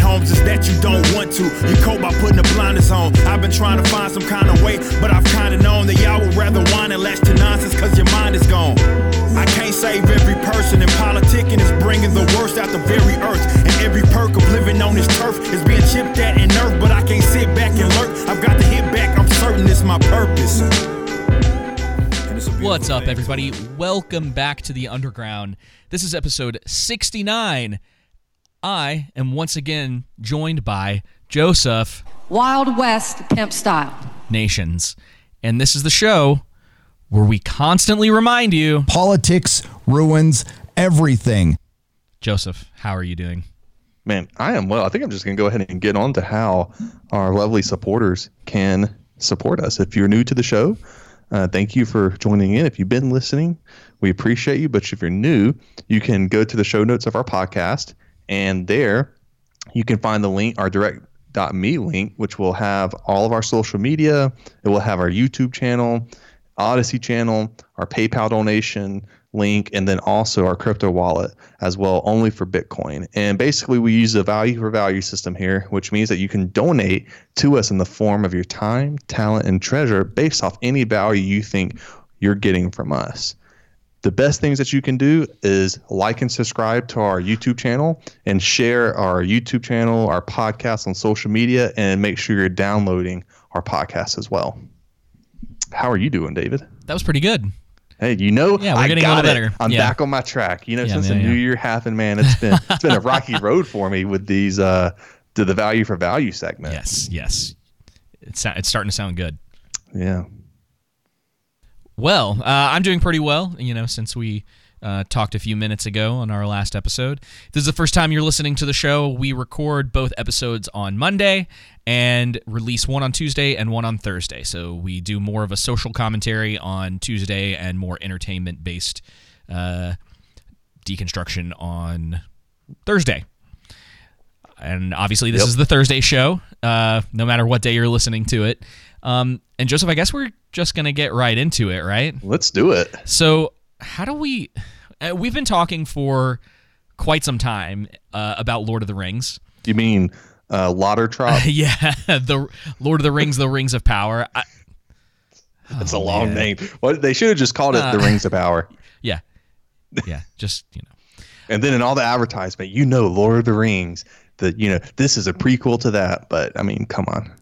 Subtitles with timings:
[0.00, 1.44] Homes, is that you don't want to.
[1.44, 3.14] You cope by putting the blinders on.
[3.26, 6.20] I've been trying to find some kind of way, but I've kinda known that y'all
[6.20, 8.78] would rather whine and latch to nonsense cause your mind is gone.
[9.36, 13.44] I can't save every person, and politicking is bringing the worst out the very earth.
[13.56, 16.90] And every perk of living on this turf is being chipped at and nerfed, but
[16.90, 18.10] I can't sit back and lurk.
[18.28, 20.60] I've got to hit back, I'm certain it's my purpose.
[20.60, 23.52] And it's a What's up, everybody?
[23.76, 25.56] Welcome back to the Underground.
[25.90, 27.80] This is episode 69.
[28.64, 33.94] I am once again joined by Joseph Wild West pimp style.
[34.30, 34.96] Nations.
[35.42, 36.40] And this is the show
[37.10, 40.46] where we constantly remind you politics ruins
[40.78, 41.58] everything.
[42.22, 43.44] Joseph, how are you doing?
[44.06, 44.86] Man, I am well.
[44.86, 46.72] I think I'm just going to go ahead and get on to how
[47.12, 49.78] our lovely supporters can support us.
[49.78, 50.74] If you're new to the show,
[51.30, 52.64] uh, thank you for joining in.
[52.64, 53.58] If you've been listening,
[54.00, 54.70] we appreciate you.
[54.70, 55.52] But if you're new,
[55.88, 57.92] you can go to the show notes of our podcast,
[58.28, 59.14] and there
[59.72, 63.80] you can find the link, our direct.me link, which will have all of our social
[63.80, 64.32] media.
[64.62, 66.06] It will have our YouTube channel,
[66.58, 72.30] Odysee channel, our PayPal donation link, and then also our crypto wallet as well, only
[72.30, 73.08] for Bitcoin.
[73.14, 76.48] And basically, we use a value for value system here, which means that you can
[76.50, 80.84] donate to us in the form of your time, talent, and treasure based off any
[80.84, 81.80] value you think
[82.20, 83.34] you're getting from us.
[84.04, 88.02] The best things that you can do is like and subscribe to our YouTube channel
[88.26, 93.24] and share our YouTube channel, our podcast on social media, and make sure you're downloading
[93.52, 94.58] our podcast as well.
[95.72, 96.60] How are you doing, David?
[96.84, 97.46] That was pretty good.
[97.98, 99.22] Hey, you know, Yeah, we're I getting a little it.
[99.34, 99.54] better.
[99.58, 99.88] I'm Yeah.
[99.88, 100.68] back on my track.
[100.68, 103.00] You know, Yeah, since man, the new year happened, man, it's been it's been a
[103.12, 104.90] rocky road for me with these uh
[105.34, 106.74] to the value for value segment.
[106.74, 107.54] Yes, yes.
[108.20, 109.38] It's, it's starting to sound good.
[109.94, 110.24] Yeah.
[111.96, 114.44] Well, uh, I'm doing pretty well, you know, since we
[114.82, 117.20] uh, talked a few minutes ago on our last episode.
[117.46, 119.08] If this is the first time you're listening to the show.
[119.08, 121.48] We record both episodes on Monday
[121.86, 124.42] and release one on Tuesday and one on Thursday.
[124.42, 129.00] So we do more of a social commentary on Tuesday and more entertainment based
[129.48, 129.94] uh,
[130.84, 132.20] deconstruction on
[132.84, 133.24] Thursday.
[134.58, 135.48] And obviously, this Yep.
[135.48, 138.62] is the Thursday show, uh, no matter what day you're listening to it.
[139.04, 142.14] Um, and Joseph, I guess we're just going to get right into it, right?
[142.22, 142.92] Let's do it.
[143.04, 144.50] So, how do we?
[145.00, 146.40] Uh, we've been talking for
[146.96, 149.38] quite some time uh, about Lord of the Rings.
[149.66, 150.10] You mean
[150.50, 150.74] uh
[151.46, 151.74] yeah,
[152.06, 152.48] the
[152.80, 154.26] Lord of the Rings, the Rings of Power.
[154.34, 154.42] I,
[155.70, 156.58] That's a long name.
[156.80, 158.68] What they should have just called it the Rings of Power.
[159.02, 159.20] yeah,
[160.06, 161.24] yeah, just you know.
[161.48, 164.04] And then in all the advertisement, you know Lord of the Rings,
[164.38, 167.32] that you know, this is a prequel to that, but I mean, come on.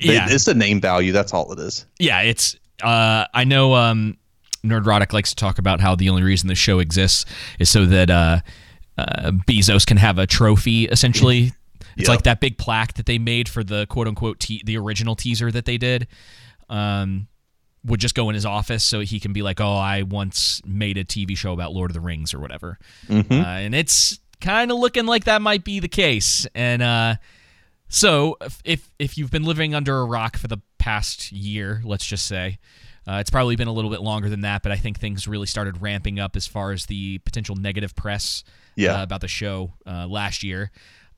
[0.00, 1.86] Yeah, It's the name value, that's all it is.
[1.98, 2.56] yeah, it's.
[2.82, 3.74] Uh, I know.
[3.74, 4.16] Um,
[4.64, 7.24] Nerdrotic likes to talk about how the only reason the show exists
[7.58, 8.40] is so that uh,
[8.98, 10.84] uh, Bezos can have a trophy.
[10.86, 11.52] Essentially,
[11.96, 12.08] it's Yep.
[12.08, 15.50] like that big plaque that they made for the quote unquote te- the original teaser
[15.50, 16.06] that they did.
[16.68, 17.26] Um,
[17.84, 20.98] would just go in his office so he can be like, "Oh, I once made
[20.98, 22.78] a TV show about Lord of the Rings or whatever,"
[23.10, 26.46] uh, and it's kind of looking like that might be the case.
[26.54, 27.14] And uh,
[27.90, 32.24] so, if- if you've been living under a rock for the past year, let's just
[32.26, 32.58] say,
[33.06, 35.46] uh, it's probably been a little bit longer than that, but I think things really
[35.46, 38.44] started ramping up as far as the potential negative press
[38.76, 39.00] Yeah.
[39.00, 40.70] uh, about the show uh, last year.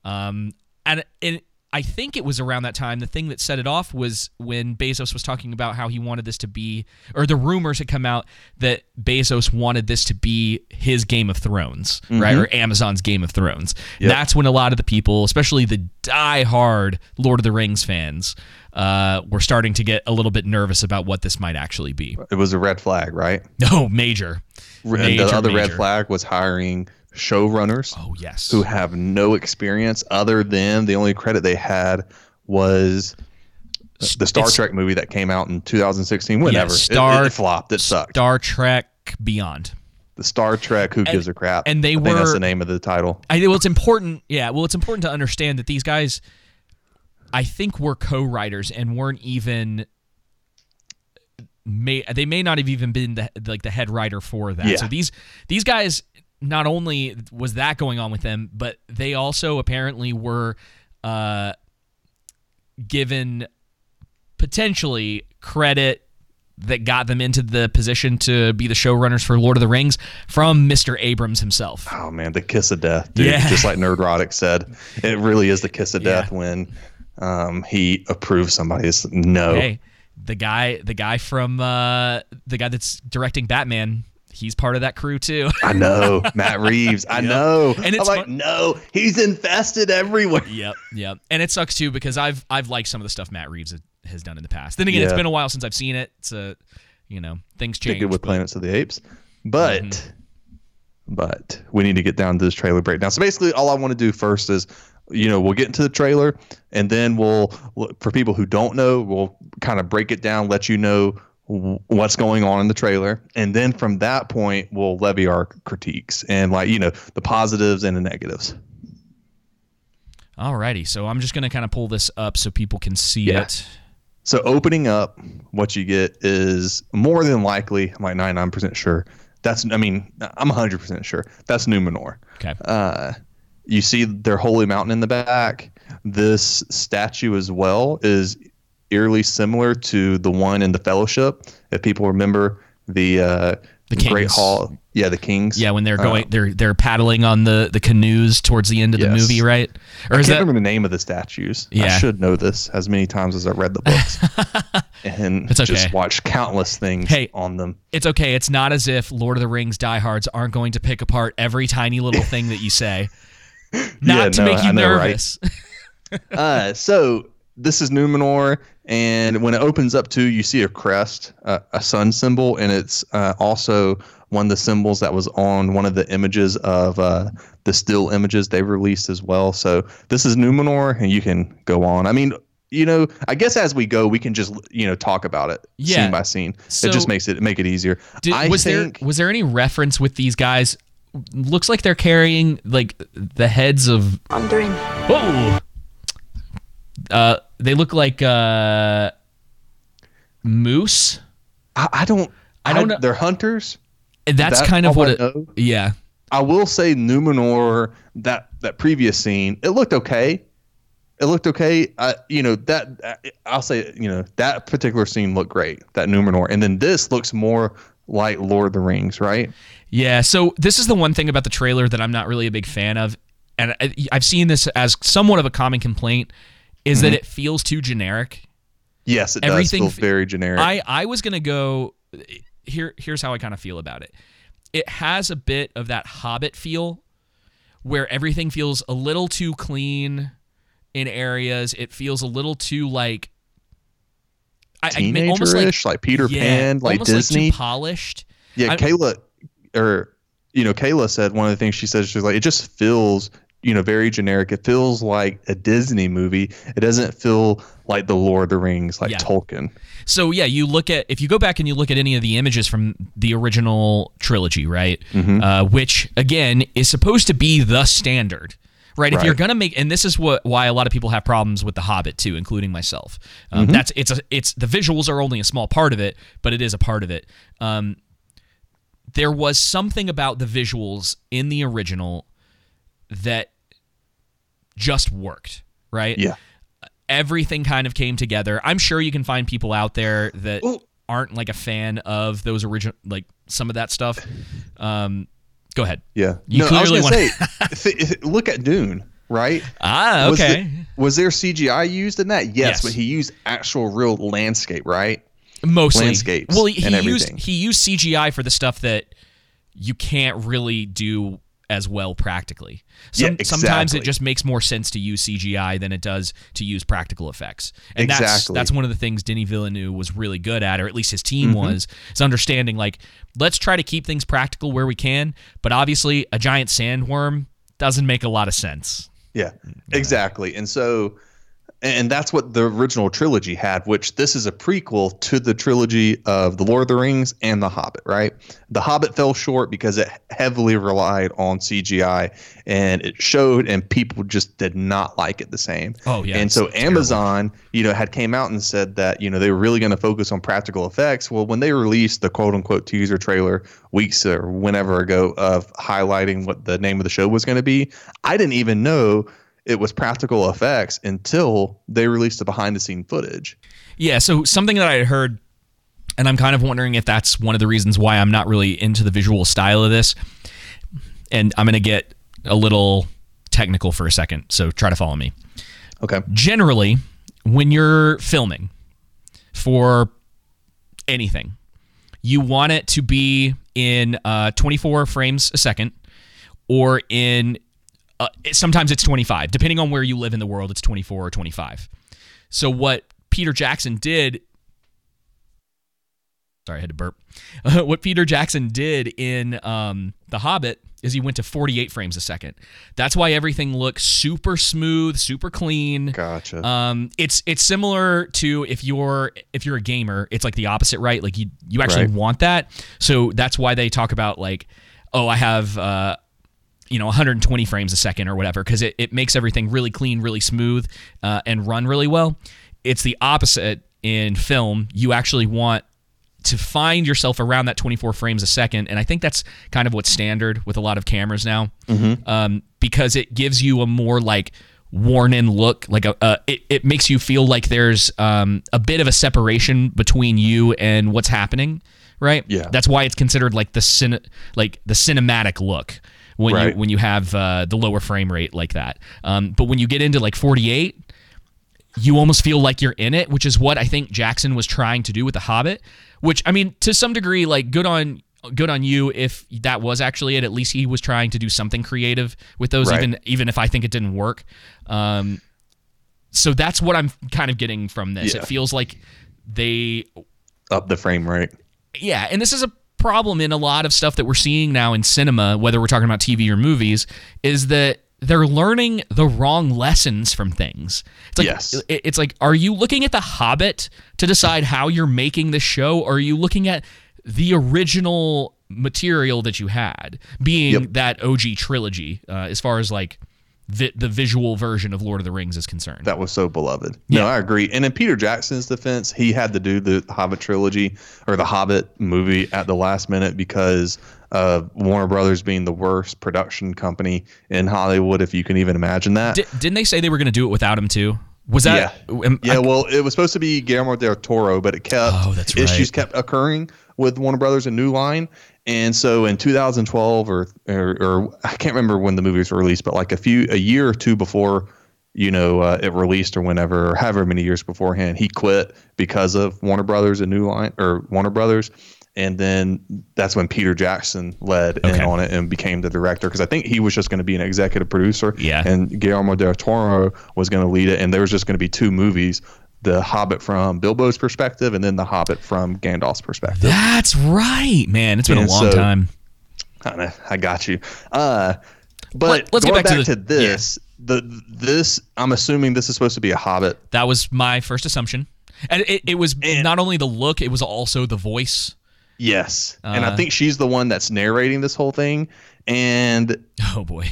[0.03, 0.51] Um,
[0.85, 2.99] and it, I think it was around that time.
[2.99, 6.23] The thing that set it off was when Bezos was talking about how he wanted
[6.23, 6.85] this to be,
[7.15, 8.27] or the rumors had come out
[8.59, 13.31] that Bezos wanted this to be his Game of Thrones, right, or Amazon's Game of
[13.31, 13.73] Thrones.
[13.99, 18.35] That's when a lot of the people, especially the die-hard Lord of the Rings fans,
[18.73, 22.17] uh, were starting to get a little bit nervous about what this might actually be.
[22.29, 23.41] It was a red flag, right?
[23.59, 24.43] No, major.
[24.83, 28.49] and Major, the other red flag was hiring showrunners Oh yes.
[28.51, 32.01] who have no experience other than the only credit they had
[32.47, 33.15] was
[34.17, 36.41] the Star It's- Trek movie that came out in 2016.
[36.41, 38.13] Whenever It- Star- it, flopped, it sucked.
[38.15, 38.89] Star Trek
[39.23, 39.71] Beyond.
[40.15, 41.63] the Star Trek, who gives a crap?
[41.67, 43.21] and they I think that's were- the name of the title.
[43.29, 44.23] I well, it's important.
[44.29, 46.21] Yeah, well, it's important to understand that these guys,
[47.31, 49.85] I think, were co-writers and weren't even.
[51.65, 54.65] May they may not have even been the like the head writer for that.
[54.65, 54.75] Yeah.
[54.75, 55.13] So these
[55.47, 56.03] these guys,
[56.43, 60.55] not only was that going on with them, but they also apparently were
[61.03, 61.53] uh,
[62.87, 63.47] given
[64.37, 66.07] potentially credit
[66.59, 69.97] that got them into the position to be the showrunners for Lord of the Rings
[70.27, 70.95] from Mr.
[70.99, 71.87] Abrams himself.
[71.91, 73.25] Oh man, the kiss of death, dude.
[73.27, 73.47] Yeah.
[73.49, 74.65] Just like Nerdrotic said,
[75.03, 76.21] it really is the kiss of Yeah.
[76.21, 76.71] death when
[77.19, 79.55] um, he approves somebody's no.
[79.55, 79.79] Hey,
[80.23, 84.95] the guy, the guy from uh, the guy that's directing Batman, he's part of that
[84.95, 85.49] crew too.
[85.63, 87.05] I know Matt Reeves.
[87.09, 87.73] I know.
[87.77, 90.45] And it's I'm like, fun- no, he's infested everywhere.
[90.47, 91.19] yep, yep.
[91.29, 93.73] And it sucks too because I've I've liked some of the stuff Matt Reeves
[94.05, 94.77] has done in the past.
[94.77, 96.11] Then again, it's been a while since I've seen it.
[96.19, 96.57] It's a,
[97.07, 97.99] you know, things change.
[97.99, 98.99] good with but- Planets of the Apes,
[99.45, 100.09] but Mm-hmm.
[101.15, 103.11] but we need to get down to this trailer breakdown.
[103.11, 104.67] So basically, all I want to do first is,
[105.09, 106.35] you know, we'll get into the trailer,
[106.71, 107.47] and then we'll
[107.99, 111.19] for people who don't know, we'll kind of break it down, let you know
[111.87, 116.23] what's going on in the trailer, and then from that point, we'll levy our critiques
[116.25, 118.55] and like you know the positives and the negatives.
[120.37, 123.41] Alrighty, so I'm just gonna kind of pull this up so people can see Yeah.
[123.43, 123.65] it.
[124.23, 125.19] So opening up,
[125.51, 129.05] what you get is more than likely, I'm like 99% sure.
[129.41, 131.25] That's, I mean, I'm 100% sure.
[131.45, 132.15] That's Numenor.
[132.35, 132.53] Okay.
[132.63, 133.11] Uh,
[133.65, 135.69] you see their holy mountain in the back.
[136.05, 138.37] This statue as well is
[138.93, 141.43] eerily similar to the one in the Fellowship.
[141.71, 143.55] If people remember the uh,
[143.89, 145.59] The Great Hall, yeah, the Kings.
[145.59, 148.93] Yeah, when they're going, Uh, they're they're paddling on the the canoes towards the end
[148.93, 149.69] of the movie, right?
[150.09, 151.67] Or I is can't that remember the name of the statues.
[151.71, 151.97] I Yeah.
[151.97, 154.17] should know this as many times as I read the books
[155.03, 155.73] and It's okay.
[155.73, 157.29] just watched countless things Hey.
[157.33, 157.77] on them.
[157.91, 158.35] it's okay.
[158.35, 161.67] It's not as if Lord of the Rings diehards aren't going to pick apart every
[161.67, 163.09] tiny little thing that you say.
[164.01, 165.07] Not Yeah, to no, make you I know, right?
[165.07, 165.39] nervous.
[166.31, 171.33] uh, so this is Numenor, and when it opens up too, you see a crest,
[171.45, 173.95] uh, a sun symbol, and it's uh, also
[174.29, 177.29] one of the symbols that was on one of the images of uh,
[177.65, 179.53] the still images they released as well.
[179.53, 182.07] So this is Numenor, and you can go on.
[182.07, 182.33] I mean.
[182.71, 185.63] You know, I guess as we go, we can just you know talk about it
[185.77, 185.97] Yeah.
[186.05, 186.55] scene by scene.
[186.69, 187.99] So- it just makes it make it easier.
[188.23, 190.75] Did, I was think, there was there any reference with these guys?
[191.35, 194.19] Looks like they're carrying like the heads of.
[194.31, 194.71] Wondering.
[194.71, 195.59] Whoa.
[197.13, 199.11] Uh, they look like uh,
[200.43, 201.19] moose.
[201.75, 202.31] I, I don't.
[202.65, 203.77] I don't know- They're hunters.
[204.25, 205.35] That's That's kind of what I it.
[205.57, 205.91] Yeah.
[206.31, 210.41] I will say Numenor that that previous scene it looked okay.
[211.19, 211.93] It looked okay.
[211.97, 215.83] Uh, you know that I'll say you know that particular scene looked great.
[215.93, 217.73] That Numenor, and then this looks more
[218.07, 219.51] like Lord of the Rings, right?
[219.89, 222.51] Yeah, so this is the one thing about the trailer that I'm not really a
[222.51, 223.15] big fan of,
[223.59, 226.33] and I, I've seen this as somewhat of a common complaint,
[226.85, 227.15] is that mm-hmm.
[227.15, 228.43] it feels too generic.
[229.05, 230.59] Yes, it Everything does feel very generic.
[230.59, 231.93] I I was gonna go
[232.63, 232.93] here.
[232.97, 234.13] Here's how I kind of feel about it.
[234.71, 237.03] It has a bit of that Hobbit feel,
[237.83, 240.31] where everything feels a little too clean
[240.93, 241.73] in areas.
[241.77, 243.29] It feels a little too like.
[244.81, 247.51] I, I almost Teenager-ish, like, Peter yeah, Pan, like Disney.
[247.51, 248.25] too polished.
[248.55, 249.15] yeah, I- Kayla,
[249.73, 250.13] or
[250.53, 253.31] you know, Kayla said one of the things she says she's like it just feels
[253.63, 254.51] you know very generic.
[254.51, 256.51] It feels like a Disney movie.
[256.75, 259.17] It doesn't feel like the Lord of the Rings, like Yeah.
[259.17, 259.71] Tolkien.
[260.05, 262.21] So yeah, you look at if you go back and you look at any of
[262.21, 265.01] the images from the original trilogy, right?
[265.13, 265.41] Mm-hmm.
[265.41, 268.55] Uh, which again is supposed to be the standard,
[268.97, 269.13] right?
[269.13, 271.63] If you're gonna make, and this is what why a lot of people have problems
[271.63, 273.17] with the Hobbit too, including myself.
[273.51, 273.71] Um, Mm-hmm.
[273.73, 276.61] That's it's a it's the visuals are only a small part of it, but it
[276.61, 277.25] is a part of it.
[277.61, 277.95] Um,
[279.13, 282.25] there was something about the visuals in the original
[283.09, 283.51] that
[284.77, 286.17] just worked, right?
[286.17, 286.35] Yeah.
[287.09, 288.61] everything kind of came together.
[288.63, 292.43] I'm sure you can find people out there that Well- aren't like a fan of
[292.43, 294.25] those original, like some of that stuff.
[294.77, 295.27] Um,
[295.75, 296.01] go ahead.
[296.15, 296.37] Yeah.
[296.47, 299.61] You no, I was clearly gonna say, look at Dune, right?
[299.81, 300.63] Ah, Was, okay.
[300.63, 302.47] the- was there CGI used in that?
[302.47, 302.81] Yes, Yes.
[302.81, 305.23] but he used actual real landscape, right?
[305.65, 309.13] Mostly landscapes Well, he, he used he used CGI for the stuff that
[309.73, 311.39] you can't really do
[311.73, 312.83] as well practically.
[313.11, 316.63] Some, Yeah, Sometimes it just makes more sense to use CGI than it does to
[316.63, 317.73] use practical effects.
[317.95, 318.53] And that's Exactly.
[318.53, 321.21] that's one of the things Denis Villeneuve was really good at, or at least his
[321.23, 321.59] team Mm-hmm.
[321.59, 322.99] was, is understanding like
[323.37, 327.47] let's try to keep things practical where we can, but obviously a giant sandworm
[327.79, 329.09] doesn't make a lot of sense.
[329.33, 329.51] Yeah,
[329.91, 330.55] exactly.
[330.55, 331.15] And so,
[331.83, 336.17] and that's what the original trilogy had, which this is a prequel to the trilogy
[336.25, 338.31] of The Lord of the Rings and The Hobbit, right?
[338.69, 342.33] The Hobbit fell short because it heavily relied on CGI
[342.65, 345.93] and it showed, and people just did not like it the same.
[346.05, 346.87] Oh, yeah, And so terrible.
[346.87, 349.91] Amazon, you know, had came out and said that, you know, they were really going
[349.91, 351.29] to focus on practical effects.
[351.29, 353.61] Well, when they released the quote unquote teaser trailer
[353.91, 357.63] weeks or whenever ago of highlighting what the name of the show was going to
[357.63, 357.91] be,
[358.23, 359.27] I didn't even know
[359.65, 363.57] it was practical effects until they released the behind the scene footage.
[363.97, 365.39] Yeah, so something that I had heard
[366.17, 368.81] and I'm kind of wondering if that's one of the reasons why I'm not really
[368.81, 370.15] into the visual style of this.
[371.31, 372.13] And I'm going to get
[372.45, 373.07] a little
[373.49, 375.31] technical for a second, so try to follow me.
[376.03, 376.21] Okay.
[376.31, 376.97] Generally,
[377.43, 378.69] when you're filming
[379.53, 380.09] for
[381.07, 381.53] anything,
[382.21, 385.91] you want it to be in uh, 24 frames a second
[386.67, 387.57] or in
[388.23, 391.29] uh, sometimes it's 25 depending on where you live in the world it's 24 or
[391.31, 391.89] 25
[392.49, 394.41] so what peter jackson did
[396.67, 397.15] sorry i had to burp
[397.85, 402.21] what peter jackson did in um, the hobbit is he went to 48 frames a
[402.21, 402.53] second
[402.95, 406.65] that's why everything looks super smooth super clean Gotcha.
[406.65, 410.99] um, it's it's similar to if you're if you're a gamer, it's like the opposite,
[411.01, 411.21] right?
[411.21, 412.13] Like you you actually Right.
[412.13, 412.71] want that.
[412.99, 414.67] So that's why they talk about like,
[415.11, 416.15] oh, I have uh,
[416.93, 420.21] you know 120 frames a second or whatever, because it, it makes everything really clean,
[420.21, 420.85] really smooth,
[421.23, 422.37] uh, and run really well.
[422.83, 424.87] It's the opposite in film.
[424.93, 425.83] You actually want
[426.43, 429.93] to find yourself around that 24 frames a second and i think that's kind of
[429.93, 431.71] what's standard with a lot of cameras now
[432.27, 434.51] um, because it gives you a more like
[434.91, 438.79] worn in look like a, a it, it makes you feel like there's um, a
[438.79, 441.81] bit of a separation between you and what's happening
[442.19, 442.67] right Yeah.
[442.73, 444.19] that's why it's considered like the cine,
[444.57, 446.01] like the cinematic look
[446.37, 446.73] when Right.
[446.73, 449.87] you when you have uh, the lower frame rate like that um, but when you
[449.87, 450.97] get into like 48
[451.97, 455.03] you almost feel like you're in it, which is what I think Jackson was trying
[455.03, 455.79] to do with The Hobbit.
[456.21, 458.23] Which I mean, to some degree, like good on
[458.55, 460.43] good on you if that was actually it.
[460.43, 462.97] At least he was trying to do something creative with those, Right.
[463.03, 464.43] even even if I think it didn't work.
[464.87, 465.39] Um,
[466.31, 468.33] so that's what I'm kind of getting from this.
[468.33, 468.41] Yeah.
[468.41, 468.97] It feels like
[469.45, 470.05] they
[470.71, 471.51] Up the frame rate.
[471.99, 472.71] yeah, and this is a
[473.03, 476.05] problem in a lot of stuff that we're seeing now in cinema, whether we're talking
[476.05, 477.05] about TV or movies,
[477.43, 481.03] is that they're learning the wrong lessons from things.
[481.29, 481.75] It's like, Yes.
[481.89, 485.99] It's like, are you looking at The Hobbit to decide how you're making the show,
[485.99, 486.85] or are you looking at
[487.25, 490.83] the original material that you had, being Yep.
[490.93, 493.19] that OG trilogy, uh, as far as like
[493.69, 496.05] vi- the visual version of Lord of the Rings is concerned?
[496.05, 496.97] That was so beloved.
[497.07, 497.21] Yeah.
[497.21, 497.69] No, I agree.
[497.71, 500.95] And in Peter Jackson's defense, he had to do the Hobbit trilogy
[501.27, 503.97] or the Hobbit movie at the last minute because
[504.31, 509.13] of Warner Brothers being the worst production company in Hollywood, if you can even imagine
[509.13, 509.35] that.
[509.35, 511.17] Di- didn't they say they were going to do it without him too?
[511.47, 511.93] Was that?
[512.09, 515.13] am- yeah, I- well, it was supposed to be Guillermo del Toro, but it kept
[515.13, 515.93] Oh, that's issues right.
[515.93, 518.27] kept occurring with Warner Brothers and New Line,
[518.65, 522.83] and so in 2012 or, or or I can't remember when the movie was released,
[522.83, 524.69] but like a few a year or two before,
[525.13, 529.35] you know, uh, it released or whenever, or however many years beforehand, he quit because
[529.35, 531.71] of Warner Brothers and New Line or Warner Brothers.
[532.15, 532.79] And then
[533.15, 536.65] that's when Peter Jackson led in on it and became the director because I think
[536.65, 538.35] he was just going to be an executive producer.
[538.37, 538.61] Yeah.
[538.63, 541.59] And Guillermo del Toro was going to lead it, and there was just going to
[541.59, 542.43] be two movies:
[542.83, 546.61] The Hobbit from Bilbo's perspective, and then The Hobbit from Gandalf's perspective.
[546.61, 548.19] That's right, man.
[548.19, 549.09] It's been And a long so- time.
[549.85, 550.79] I I got you.
[551.11, 551.55] Uh,
[552.15, 553.79] but Let- let's get going back to the- to, this.
[553.99, 556.77] The this I'm assuming this is supposed to be a Hobbit.
[556.91, 558.27] That was my first assumption.
[558.69, 561.75] And it, it was And- not only the look, it was also the voice.
[562.19, 563.11] Yes, and Uh.
[563.11, 565.27] I think she's the one that's narrating this whole thing.
[565.67, 566.43] And
[566.75, 567.09] Oh boy.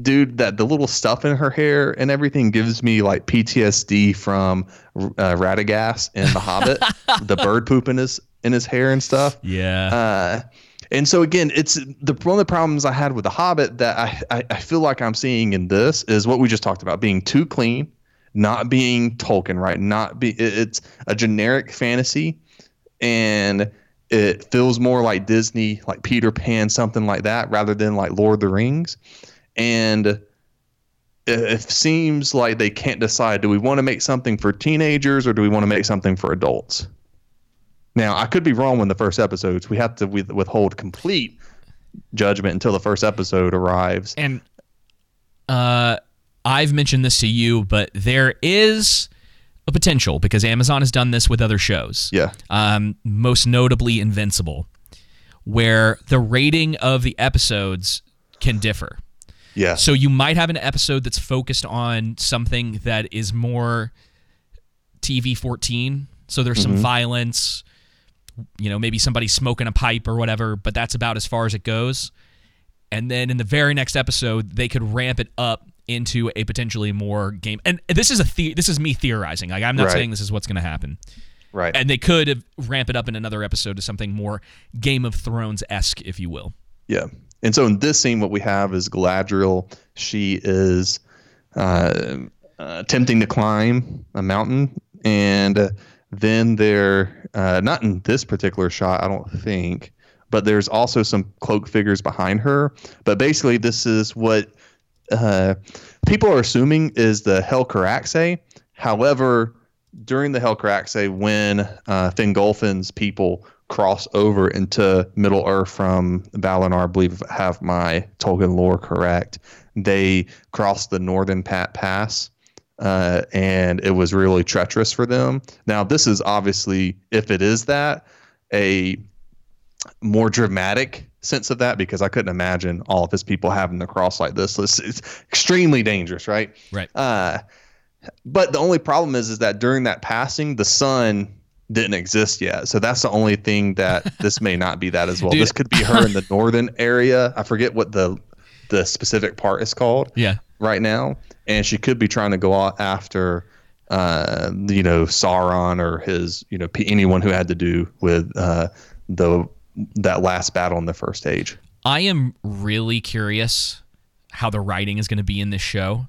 [0.00, 4.66] Dude, that the little stuff in her hair and everything gives me like PTSD from
[4.96, 6.78] uh, Radagast in The Hobbit,
[7.22, 9.36] the bird poop in his in his hair and stuff.
[9.42, 9.94] Yeah.
[9.94, 10.40] Uh,
[10.90, 13.98] and so again, it's the one of the problems I had with The Hobbit that
[13.98, 17.00] I, I I feel like I'm seeing in this is what we just talked about
[17.00, 17.90] being too clean,
[18.34, 19.80] not being Tolkien, right?
[19.80, 22.38] Not be it- it's a generic fantasy,
[23.00, 23.70] and
[24.10, 28.34] it feels more like Disney, like Peter Pan, something like that, rather than like Lord
[28.34, 28.96] of the Rings,
[29.56, 30.20] and
[31.26, 35.32] it, seems like they can't decide: do we want to make something for teenagers or
[35.32, 36.86] do we want to make something for adults?
[37.96, 39.70] Now, I could be wrong with the first episodes.
[39.70, 41.38] We have to withhold complete
[42.14, 44.14] judgment until the first episode arrives.
[44.18, 44.40] and
[45.48, 45.98] uh
[46.44, 49.08] I've mentioned this to you, but there is
[49.66, 52.10] a potential because Amazon has done this with other shows.
[52.12, 52.32] Yeah.
[52.50, 54.66] Um, most notably Invincible,
[55.44, 58.02] where the rating of the episodes
[58.40, 58.98] can differ.
[59.54, 59.74] Yeah.
[59.76, 63.92] So you might have an episode that's focused on something that is more
[65.00, 66.08] TV 14.
[66.28, 66.80] So there's some mm-hmm.
[66.82, 67.62] violence,
[68.58, 71.54] you know, maybe somebody smoking a pipe or whatever, but that's about as far as
[71.54, 72.10] it goes.
[72.90, 76.92] And then in the very next episode, they could ramp it up into a potentially
[76.92, 77.60] more game.
[77.64, 79.50] And this is a the- this is me theorizing.
[79.50, 79.92] Like I'm not Right.
[79.92, 80.98] saying this is what's going to happen.
[81.52, 81.76] right.
[81.76, 84.40] And they could have ramp it up in another episode to something more
[84.80, 86.52] Game of Thrones esque, if you will.
[86.88, 87.06] Yeah.
[87.44, 89.70] And so in this scene, what we have is Galadriel.
[89.94, 90.98] She is
[91.54, 92.16] uh,
[92.58, 95.70] uh, attempting to climb a mountain, and
[96.10, 99.92] then there, uh, not in this particular shot, I don't think,
[100.30, 102.72] but there's also some cloak figures behind her.
[103.04, 104.48] But basically, this is what
[105.12, 105.56] uh,
[106.06, 108.38] people are assuming is the Helcaraxe.
[108.72, 109.54] However,
[110.04, 116.86] during the Helcaraxe, when uh, Fingolfin's people cross over into Middle Earth from Valinor, I
[116.86, 119.40] believe I have my Tolkien lore correct,
[119.74, 122.30] they crossed the Northern Pat Pass.
[122.78, 125.42] Uh, and it was really treacherous for them.
[125.66, 128.06] Now, this is obviously, if it is that,
[128.52, 128.96] a
[130.00, 133.86] more dramatic sense of that because I couldn't imagine all of his people having to
[133.88, 134.56] cross like this.
[134.58, 136.54] It's, it's extremely dangerous, right?
[136.72, 136.90] Right.
[136.94, 137.38] Uh,
[138.24, 141.32] but the only problem is, is that during that passing, the sun
[141.74, 142.68] didn't exist yet.
[142.68, 145.30] So that's the only thing that this may not be that as well.
[145.32, 145.42] Dude.
[145.42, 147.34] This could be her in the northern area.
[147.36, 148.16] I forget what the
[148.70, 150.36] the specific part is called Yeah.
[150.58, 151.16] right now,
[151.46, 153.46] and she could be trying to go out after,
[153.90, 158.68] uh, you know, Sauron or his, you know, anyone who had to do with uh,
[159.08, 159.46] the
[159.96, 161.58] that last battle in the first age.
[161.84, 163.82] I am really curious
[164.32, 166.06] how the writing is going to be in this show.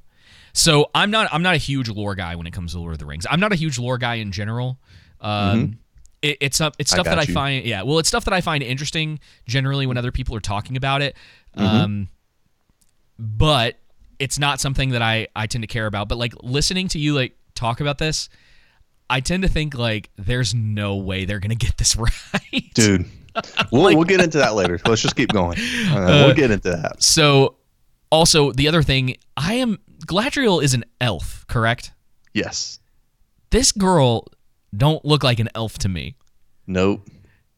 [0.53, 2.99] So I'm not I'm not a huge lore guy when it comes to Lord of
[2.99, 3.25] the Rings.
[3.29, 4.79] I'm not a huge lore guy in general.
[5.21, 5.79] Um,
[6.21, 8.33] it, it's up it's I stuff that got I find yeah well it's stuff that
[8.33, 11.15] I find interesting generally when other people are talking about it.
[11.55, 11.65] Mm-hmm.
[11.65, 12.09] Um,
[13.17, 13.77] but
[14.19, 16.09] it's not something that I I tend to care about.
[16.09, 18.29] But like listening to you like talk about this,
[19.09, 23.05] I tend to think like there's no way they're gonna get this right, Dude,
[23.71, 24.79] we'll, we'll get into that later.
[24.85, 25.57] Let's just keep going.
[25.89, 27.01] Uh, we'll get into that.
[27.01, 27.55] So,
[28.09, 31.91] also the other thing, I am Galadriel is an elf, correct?
[32.33, 32.79] Yes.
[33.51, 34.27] This girl
[34.77, 36.15] don't look like an elf to me.
[36.67, 37.07] Nope.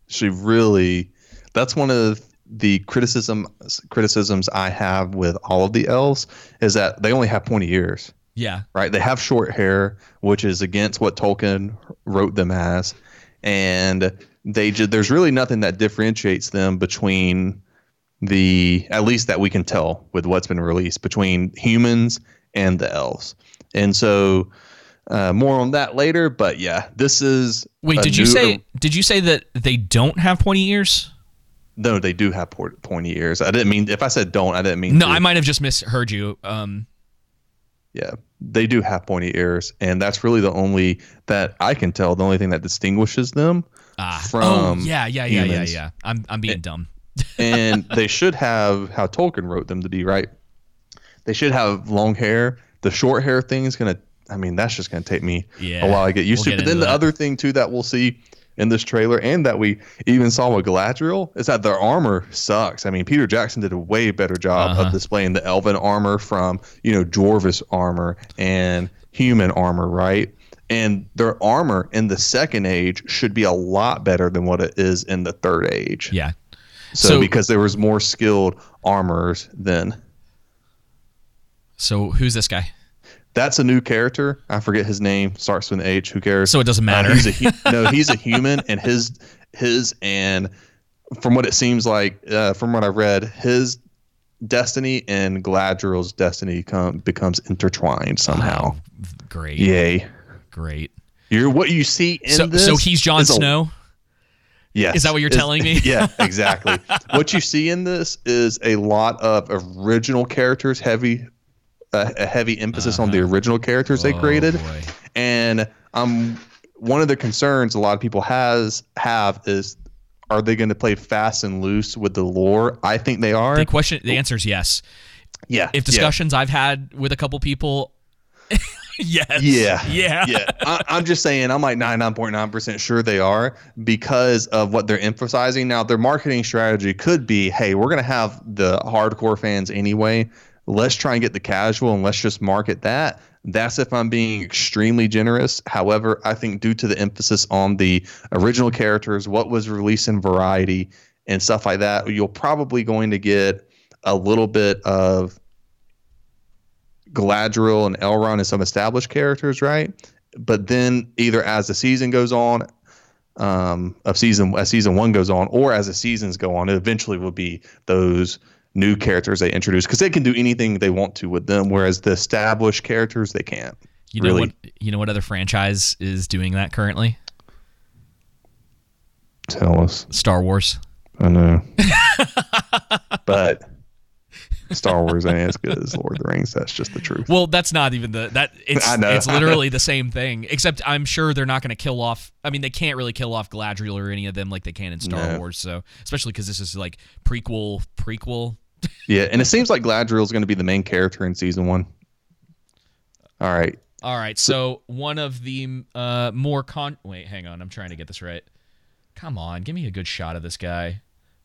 [0.08, 1.12] She really.
[1.54, 3.48] That's one of the criticism
[3.90, 6.28] criticisms I have with all of the elves
[6.62, 8.14] is that they only have pointy ears.
[8.36, 8.92] Yeah, right?
[8.92, 12.94] They have short hair, which is against what Tolkien wrote them as,
[13.42, 14.12] and
[14.46, 17.62] they ju- there's really nothing that differentiates them between
[18.22, 22.20] the at least that we can tell with what's been released between humans
[22.54, 23.36] and the elves.
[23.74, 24.52] And so
[25.10, 28.93] uh, more on that later, but yeah, this is Wait, did you new- say did
[28.96, 31.12] you say that they don't have pointy ears?
[31.80, 32.00] no?
[32.00, 33.41] They do have pointy ears.
[33.41, 35.12] I didn't mean if I said don't, I didn't mean No, to.
[35.12, 36.38] I might have just misheard you.
[36.43, 36.88] Um,
[37.93, 42.15] Yeah, they do have pointy ears, and that's really the only that I can tell.
[42.15, 43.63] The only thing that distinguishes them
[44.00, 45.74] ah, from oh yeah, yeah, yeah, yeah, humans.
[45.74, 45.89] yeah.
[46.04, 46.88] I'm I'm being dumb.
[47.39, 50.28] and they should have how Tolkien wrote them to be, right?
[51.26, 52.58] They should have long hair.
[52.82, 53.98] The short hair thing is gonna.
[54.30, 56.58] I mean, that's just gonna take me Yeah, a while to get used we'll to.
[56.58, 56.92] get But then the that.
[56.94, 58.20] other thing too that we'll see
[58.58, 62.88] in this trailer, and that we even saw with Galadriel, is that their armor sucks.
[62.88, 64.84] I mean, Peter Jackson did a way better job Uh-huh.
[64.88, 70.34] of displaying the elven armor from you know Dwarvish armor and human armor, right?
[70.70, 74.74] And their armor in the second age should be a lot better than what it
[74.76, 76.10] is in the third age.
[76.12, 76.32] Yeah.
[76.94, 79.96] So, So- because there was more skilled armorers then.
[81.78, 82.72] So who's this guy?
[83.38, 84.41] That's a new character.
[84.50, 85.36] I forget his name.
[85.36, 86.12] Starts with an H.
[86.12, 86.50] Who cares?
[86.50, 87.13] So it doesn't Uh, matter.
[87.13, 87.88] he's a no.
[87.91, 89.12] He's a human, and his
[89.54, 90.50] his and
[91.21, 93.78] from what it seems like, uh, from what I've read, his
[94.47, 98.76] destiny and Galadriel's destiny come becomes intertwined somehow.
[99.30, 99.58] Great.
[99.58, 100.08] Yay!
[100.52, 100.91] Great.
[101.30, 102.65] You're what you see in So this.
[102.65, 103.69] so he's Jon Snow.
[104.73, 104.97] Yes.
[104.97, 105.80] Is that what you're telling me?
[105.84, 106.78] yeah, exactly.
[107.12, 111.26] what you see in this is a lot of original characters, heavy,
[111.93, 114.82] uh, a heavy emphasis on the original characters they Oh, created, boy.
[115.15, 116.39] and um,
[116.76, 119.78] one of the concerns a lot of people has have is,
[120.30, 122.78] are they going to play fast and loose with the lore?
[122.84, 123.56] I think they are.
[123.56, 124.82] The question, the answer is yes.
[125.47, 125.69] yeah.
[125.73, 125.82] If yeah.
[125.82, 127.93] discussions I've had with a couple people,
[129.00, 129.41] yes.
[129.41, 129.86] Yeah.
[129.88, 130.26] Yeah.
[130.28, 130.52] yeah.
[130.62, 135.67] I, I'm just saying, I'm like 99.9% sure they are because of what they're emphasizing.
[135.67, 140.30] Now, their marketing strategy could be hey, we're going to have the hardcore fans anyway.
[140.67, 143.21] Let's try and get the casual and let's just market that.
[143.45, 145.62] That's if I'm being extremely generous.
[145.65, 150.21] However, I think due to the emphasis on the original characters, what was released in
[150.21, 150.89] variety,
[151.27, 153.69] and stuff like that, you're probably going to get
[154.03, 155.39] a little bit of
[157.12, 159.93] Galadriel and Elrond and some established characters, right?
[160.38, 162.63] But then either as the season goes on,
[163.38, 166.75] um, of season as season one goes on, or as the seasons go on, it
[166.75, 168.39] eventually will be those
[168.78, 172.02] new characters they introduce because they can do anything they want to with them, whereas
[172.02, 173.76] the established characters they can't.
[174.13, 174.42] You know really.
[174.42, 174.72] what?
[174.80, 177.18] You know what other franchise is doing that currently?
[179.50, 180.06] Tell us.
[180.12, 180.80] Star Wars.
[181.20, 181.62] I know.
[183.26, 183.63] but
[184.72, 186.54] Star Wars ain't as good as Lord of the Rings.
[186.54, 187.30] That's just the truth.
[187.30, 189.10] Well, that's not even the that it's I know.
[189.10, 190.46] it's literally the same thing.
[190.50, 192.32] Except I'm sure they're not going to kill off.
[192.44, 194.94] I mean, they can't really kill off Galadriel or any of them like they can
[194.94, 195.40] in Star No.
[195.40, 195.58] Wars.
[195.58, 198.58] So especially because this is like prequel prequel.
[199.08, 201.86] Yeah, and it seems like Galadriel's going to be the main character in season one.
[203.40, 203.78] All right.
[204.04, 206.98] All right, so one of the uh, more con.
[207.04, 207.62] Wait, hang on.
[207.62, 208.44] I'm trying to get this right.
[209.16, 211.02] Come on, give me a good shot of this guy.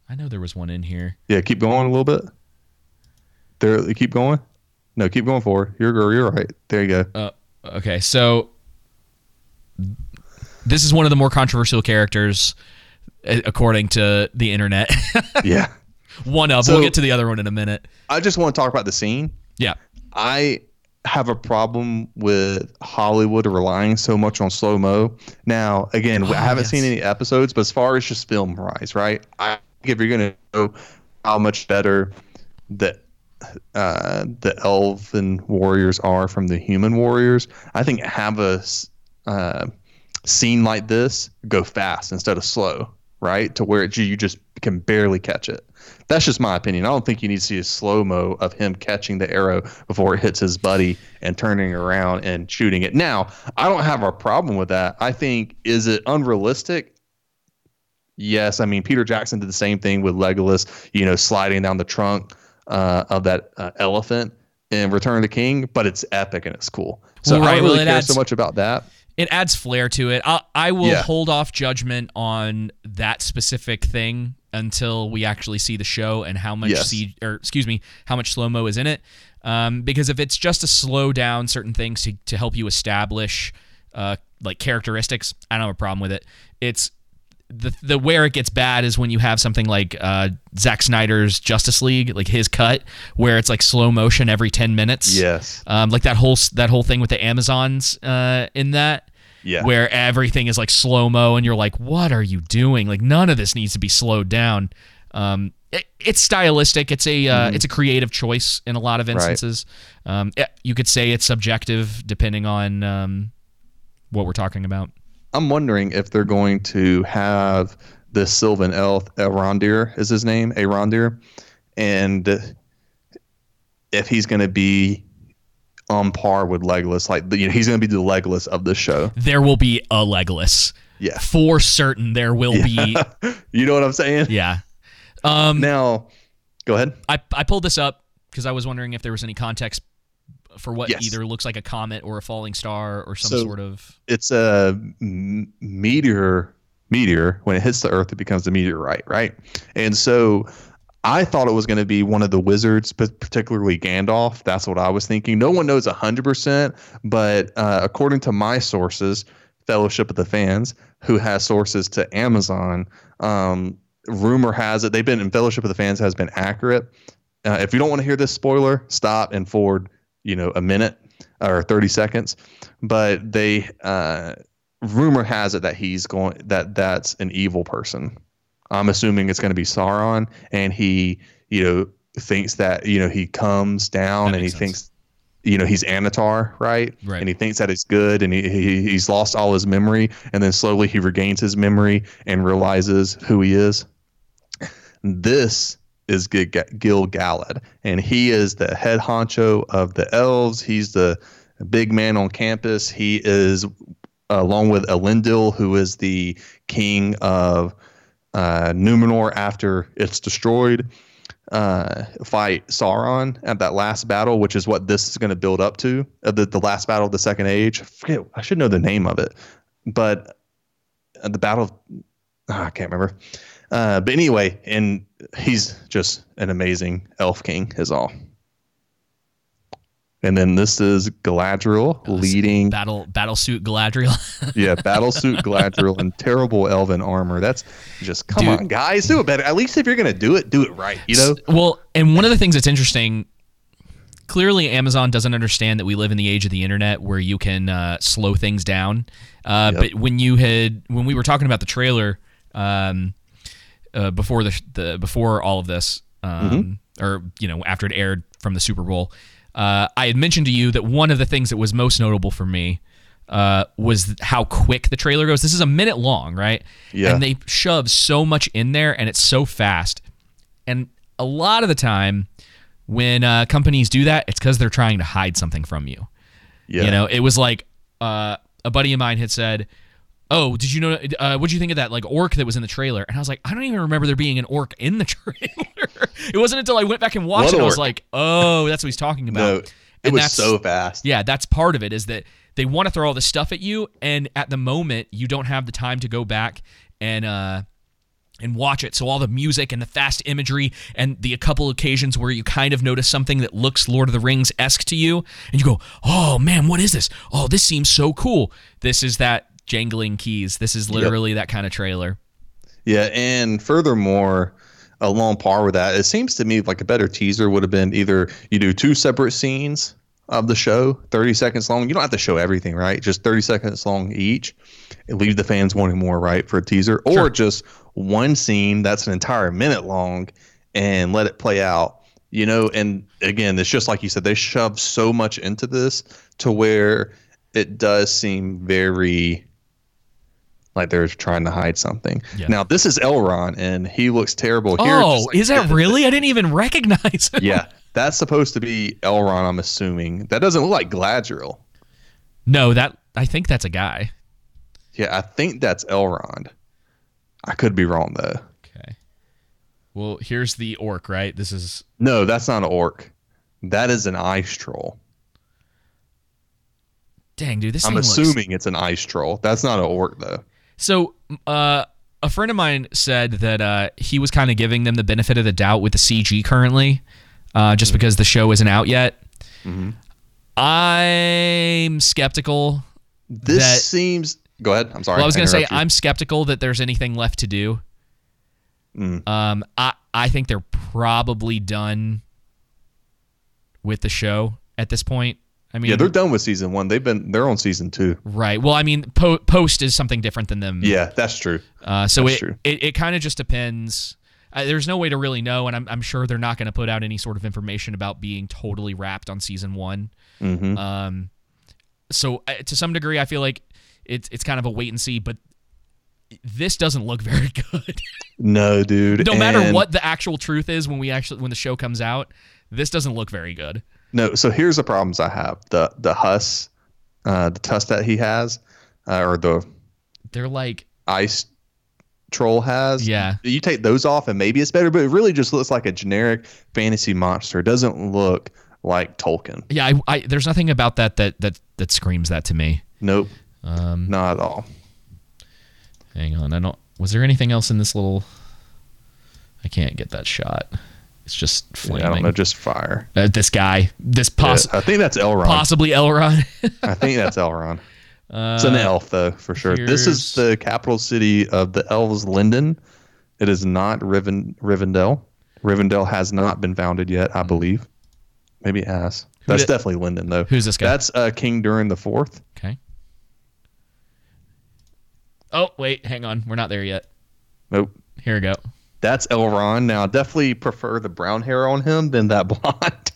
[0.08, 1.16] I know there was one in here.
[1.28, 2.22] Yeah, keep going a little bit.
[3.60, 4.38] There, keep going.
[4.96, 5.74] No, keep going forward.
[5.78, 6.50] You're you're right.
[6.68, 7.04] There you go.
[7.14, 7.30] Uh,
[7.64, 8.50] okay, so
[10.66, 12.54] this is one of the more controversial characters,
[13.24, 14.90] according to the internet.
[15.44, 15.68] yeah.
[16.24, 16.64] One of.
[16.64, 17.86] So- we'll get to the other one in a minute.
[18.08, 19.30] I just want to talk about the scene.
[19.58, 19.74] Yeah.
[20.14, 20.62] I
[21.04, 25.16] have a problem with Hollywood relying so much on slow mo.
[25.46, 26.70] Now, again, I haven't yes.
[26.70, 29.24] seen any episodes, but as far as just film wise, right?
[29.38, 30.74] I think if you're going to know
[31.24, 32.12] how much better
[32.70, 32.98] the
[33.74, 38.62] uh, the elven warriors are from the human warriors, I think have a
[39.26, 39.66] uh,
[40.24, 42.88] scene like this go fast instead of slow,
[43.20, 43.52] right?
[43.56, 45.68] To where it, you just can barely catch it.
[46.08, 46.84] That's just my opinion.
[46.84, 49.62] I don't think you need to see a slow mo of him catching the arrow
[49.86, 52.94] before it hits his buddy and turning around and shooting it.
[52.94, 54.96] Now, I don't have a problem with that.
[55.00, 56.94] I think is it unrealistic?
[58.16, 61.78] Yes, I mean Peter Jackson did the same thing with Legolas, you know, sliding down
[61.78, 62.32] the trunk
[62.66, 64.32] uh, of that uh, elephant
[64.70, 67.02] in Return of the King, but it's epic and it's cool.
[67.22, 68.84] So Well, I don't really it care adds- so much about that.
[69.16, 70.22] It adds flair to it.
[70.24, 71.02] I, I will Yeah.
[71.02, 76.54] hold off judgment on that specific thing until we actually see the show and how
[76.54, 76.88] much Yes.
[76.88, 79.00] C, or excuse me, how much slow mo is in it.
[79.42, 83.52] Um, because if it's just to slow down certain things to, to help you establish
[83.94, 86.24] uh, like characteristics, I don't have a problem with it.
[86.60, 86.90] It's
[87.54, 91.38] the the where it gets bad is when you have something like uh, Zack Snyder's
[91.38, 92.82] Justice League, like his cut,
[93.16, 95.16] where it's like slow motion every ten minutes.
[95.18, 95.62] Yes.
[95.66, 99.10] Um, like that whole that whole thing with the Amazons uh, in that.
[99.44, 99.64] Yeah.
[99.64, 102.86] Where everything is like slow mo, and you're like, "What are you doing?
[102.86, 104.70] Like none of this needs to be slowed down."
[105.12, 106.90] Um, it, it's stylistic.
[106.92, 109.66] It's a uh, it's a creative choice in a lot of instances.
[110.06, 113.32] Um, it- you could say it's subjective depending on um,
[114.10, 114.90] what we're talking about.
[115.34, 117.76] I'm wondering if they're going to have
[118.12, 121.20] this Sylvan elf, Arondir is his name, Arondir,
[121.76, 122.54] and
[123.90, 125.04] if he's going to be
[125.88, 128.74] on par with Legolas, like you know, he's going to be the Legolas of the
[128.74, 129.10] show.
[129.16, 130.72] There will be a Legolas.
[130.98, 131.18] Yeah.
[131.18, 132.96] For certain, there will be.
[133.54, 134.28] You know what I'm saying?
[134.30, 134.60] Yeah.
[135.24, 136.08] Um, Now,
[136.64, 136.94] go ahead.
[137.06, 139.82] I, I pulled this up because I was wondering if there was any context
[140.58, 141.04] for what Yes.
[141.06, 143.98] either looks like a comet or a falling star or some So- sort of.
[144.08, 146.54] It's a m- meteor.
[146.90, 147.40] Meteor.
[147.44, 149.34] When it hits the Earth, it becomes a meteorite, right?
[149.74, 150.46] And so.
[151.04, 154.44] I thought it was going to be one of the wizards, but particularly Gandalf.
[154.44, 155.36] That's what I was thinking.
[155.36, 159.24] No one knows 100%, but uh, according to my sources,
[159.66, 162.86] Fellowship of the Fans, who has sources to Amazon,
[163.18, 166.86] um, rumor has it they've been in Fellowship of the Fans has been accurate.
[167.44, 169.88] Uh, if you don't want to hear this spoiler, stop and forward,
[170.24, 170.98] you know, a minute
[171.40, 172.36] or 30 seconds.
[172.82, 174.34] But they, uh,
[174.80, 178.16] rumor has it that he's going, that that's an evil person.
[178.70, 183.08] I'm assuming it's going to be Sauron, and he, you know, thinks that you know
[183.08, 184.58] he comes down That and he sense.
[184.58, 184.90] thinks,
[185.42, 186.94] you know, he's Annatar, right?
[187.04, 187.20] Right.
[187.20, 190.42] And he thinks that it's good, and he, he he's lost all his memory, and
[190.42, 193.84] then slowly he regains his memory and realizes who he is.
[195.02, 195.76] This
[196.12, 200.60] is Gil Galad, and he is the head honcho of the elves.
[200.60, 201.18] He's the
[201.68, 202.88] big man on campus.
[202.88, 203.66] He is,
[204.30, 207.74] along with Elendil, who is the king of
[208.34, 210.88] uh, Numenor after it's destroyed,
[211.50, 215.60] uh, fight Sauron at that last battle, which is what this is going to build
[215.60, 216.06] up to.
[216.22, 217.80] Uh, the, the last battle of the Second Age.
[217.80, 219.34] I forget, I should know the name of it,
[219.86, 220.38] but
[221.22, 221.72] uh, the battle of
[222.48, 223.16] ah, I can't remember.
[223.72, 225.04] Uh, but anyway, and
[225.36, 228.12] he's just an amazing elf king, is all.
[230.24, 234.12] And then this is Galadriel leading Battle battle suit Galadriel.
[234.54, 237.40] yeah, battlesuit Galadriel and terrible elven armor.
[237.40, 237.64] That's
[238.00, 238.60] just come Dude.
[238.60, 239.42] on, guys, do it better.
[239.42, 241.00] At least if you're gonna do it, do it right.
[241.08, 241.36] You know?
[241.48, 243.26] well, and one of the things that's interesting.
[244.28, 247.36] Clearly, Amazon doesn't understand that we live in the age of the internet where you
[247.36, 249.06] can uh, slow things down.
[249.44, 249.82] Uh, Yep.
[249.82, 252.20] But when you had when we were talking about the trailer
[252.54, 253.12] um,
[253.94, 258.22] uh, before the, the before all of this, um, or you know after it aired
[258.40, 259.12] from the Super Bowl,
[259.54, 262.30] uh, I had mentioned to you that one of the things that was most notable
[262.30, 262.80] for me
[263.28, 265.42] uh, was how quick the trailer goes.
[265.42, 266.62] This is a minute long, right?
[266.92, 267.14] Yeah.
[267.14, 270.02] And they shove so much in there, and it's so fast.
[270.66, 272.28] And a lot of the time,
[272.86, 276.08] when uh, companies do that, it's because they're trying to hide something from you.
[276.66, 276.84] Yeah.
[276.84, 277.66] You know, it was like
[278.00, 279.66] uh, a buddy of mine had said,
[280.32, 280.98] "Oh, did you know?
[281.18, 283.16] Uh, what do you think of that like orc that was in the trailer?" And
[283.16, 286.38] I was like, "I don't even remember there being an orc in the trailer." it
[286.38, 288.88] wasn't until I went back and watched What it, I was like, "Oh, that's what
[288.88, 289.72] he's talking about." No, it
[290.04, 291.04] And was so fast.
[291.04, 291.92] Yeah, that's part of it.
[291.92, 295.08] Is that they want to throw all this stuff at you, and at the moment,
[295.10, 296.62] you don't have the time to go back
[297.00, 297.62] and uh,
[298.40, 298.94] and watch it.
[298.94, 302.42] So all the music and the fast imagery and the a couple occasions where you
[302.42, 305.64] kind of notice something that looks Lord of the Rings esque to you, and you
[305.64, 307.08] go, "Oh man, what is this?
[307.32, 310.58] Oh, this seems so cool." This is that jangling keys.
[310.58, 312.18] This is literally that kind of trailer.
[312.84, 314.52] Yeah, and furthermore,
[315.00, 317.94] along par with that, it seems to me like a better teaser would have been
[317.94, 319.94] either you do two separate scenes
[320.28, 321.88] of the show, 30 seconds long.
[321.88, 323.00] You don't have to show everything, right?
[323.00, 324.54] Just 30 seconds long each.
[325.08, 327.00] And leave the fans wanting more, right, for a teaser.
[327.06, 327.30] Or Sure.
[327.30, 330.28] just one scene that's an entire minute long
[330.74, 331.96] and let it play out.
[332.30, 336.02] You know, and again, it's just like you said, they shove so much into this
[336.38, 337.12] to where
[337.54, 339.46] it does seem very
[340.74, 342.22] like they're trying to hide something.
[342.36, 342.46] Yeah.
[342.48, 344.94] Now this is Elrond, and he looks terrible here.
[344.94, 346.06] Oh, like- is that really?
[346.06, 347.42] I didn't even recognize it.
[347.42, 349.44] yeah, that's supposed to be Elrond.
[349.48, 351.58] I'm assuming that doesn't look like Galadriel.
[352.46, 354.10] No, that I think that's a guy.
[354.94, 356.48] Yeah, I think that's Elrond.
[357.44, 358.36] I could be wrong though.
[358.64, 358.96] Okay.
[359.94, 361.34] Well, here's the orc, right?
[361.36, 363.12] This is No, that's not an orc.
[363.62, 364.98] That is an ice troll.
[367.36, 367.74] dang, dude.
[367.74, 369.38] This I'm thing looks- assuming it's an ice troll.
[369.42, 370.44] That's not an orc though.
[370.76, 371.14] So,
[371.46, 371.84] uh,
[372.22, 375.38] a friend of mine said that uh, he was kind of giving them the benefit
[375.38, 377.02] of the doubt with the CG currently,
[377.54, 379.22] uh, just because the show isn't out yet.
[380.56, 382.82] I'm skeptical.
[383.28, 384.38] This That- seems.
[384.60, 384.92] Go ahead.
[384.94, 385.16] I'm sorry.
[385.16, 385.66] Well, I was going to say you.
[385.70, 387.80] I'm skeptical that there's anything left to do.
[388.96, 389.26] Mm.
[389.28, 392.22] Um, I I think they're probably done
[393.82, 395.38] with the show at this point.
[395.74, 396.88] I mean, Yeah, they're done with season one.
[396.88, 397.32] They've been.
[397.32, 398.16] They're on season two.
[398.24, 398.60] right.
[398.60, 400.80] Well, I mean, po- post is something different than them.
[400.84, 401.60] Yeah, that's true.
[401.82, 402.54] Uh, so That's it, true.
[402.64, 404.16] it it kind of just depends.
[404.52, 406.72] Uh, there's no way to really know, and I'm I'm sure they're not going to
[406.72, 410.10] put out any sort of information about being totally wrapped on season one.
[410.40, 411.30] hmm Um,
[412.10, 413.62] so uh, to some degree, I feel like
[414.04, 415.38] it's it's kind of a wait and see, but
[416.44, 417.98] this doesn't look very good.
[418.38, 419.24] No, dude.
[419.26, 422.02] no matter and- what the actual truth is when we actually when the show comes
[422.02, 422.32] out,
[422.70, 423.82] this doesn't look very good.
[424.12, 425.58] No, so here's the problems I have.
[425.70, 426.68] The the Huss,
[427.24, 428.58] uh, the tusk that he has,
[429.06, 429.66] uh, or the
[430.32, 431.46] They're like, ice
[432.30, 433.06] troll has.
[433.06, 433.36] Yeah.
[433.42, 435.92] You take those off and maybe it's better, but it really just looks like a
[435.92, 437.58] generic fantasy monster.
[437.60, 438.50] It doesn't look
[438.82, 439.62] like Tolkien.
[439.70, 442.82] yeah, I, I there's nothing about that that that that screams that to me.
[443.00, 443.28] Nope.
[443.64, 444.64] Um, Not at all.
[446.14, 446.76] hang on, I don't.
[446.98, 448.24] Was there anything else in this little?
[449.64, 450.72] I can't get that shot.
[451.32, 452.04] It's just Yeah, flaming.
[452.06, 453.08] I don't know, just fire.
[453.16, 455.46] Uh, this guy, this poss- Yeah, I think that's Elrond.
[455.46, 456.44] possibly Elrond.
[456.82, 457.78] I think that's Elrond.
[458.28, 459.76] it's an elf, though, for sure.
[459.76, 462.78] This is the capital city of the elves, Lindon.
[463.38, 465.22] It is not Riven, Rivendell.
[465.64, 467.88] Rivendell has not been founded yet, I believe.
[468.62, 469.24] Maybe it has.
[469.46, 470.44] That's di- definitely Lindon, though.
[470.44, 470.86] Who's this guy?
[470.88, 472.42] That's uh, King Durin the Fourth.
[472.58, 472.78] okay.
[475.52, 476.44] Oh wait, hang on.
[476.46, 477.06] We're not there yet.
[477.70, 477.90] Nope.
[478.22, 478.54] Here we go.
[479.02, 479.84] That's Elrond.
[479.84, 483.12] Now, I definitely prefer the brown hair on him than that blonde.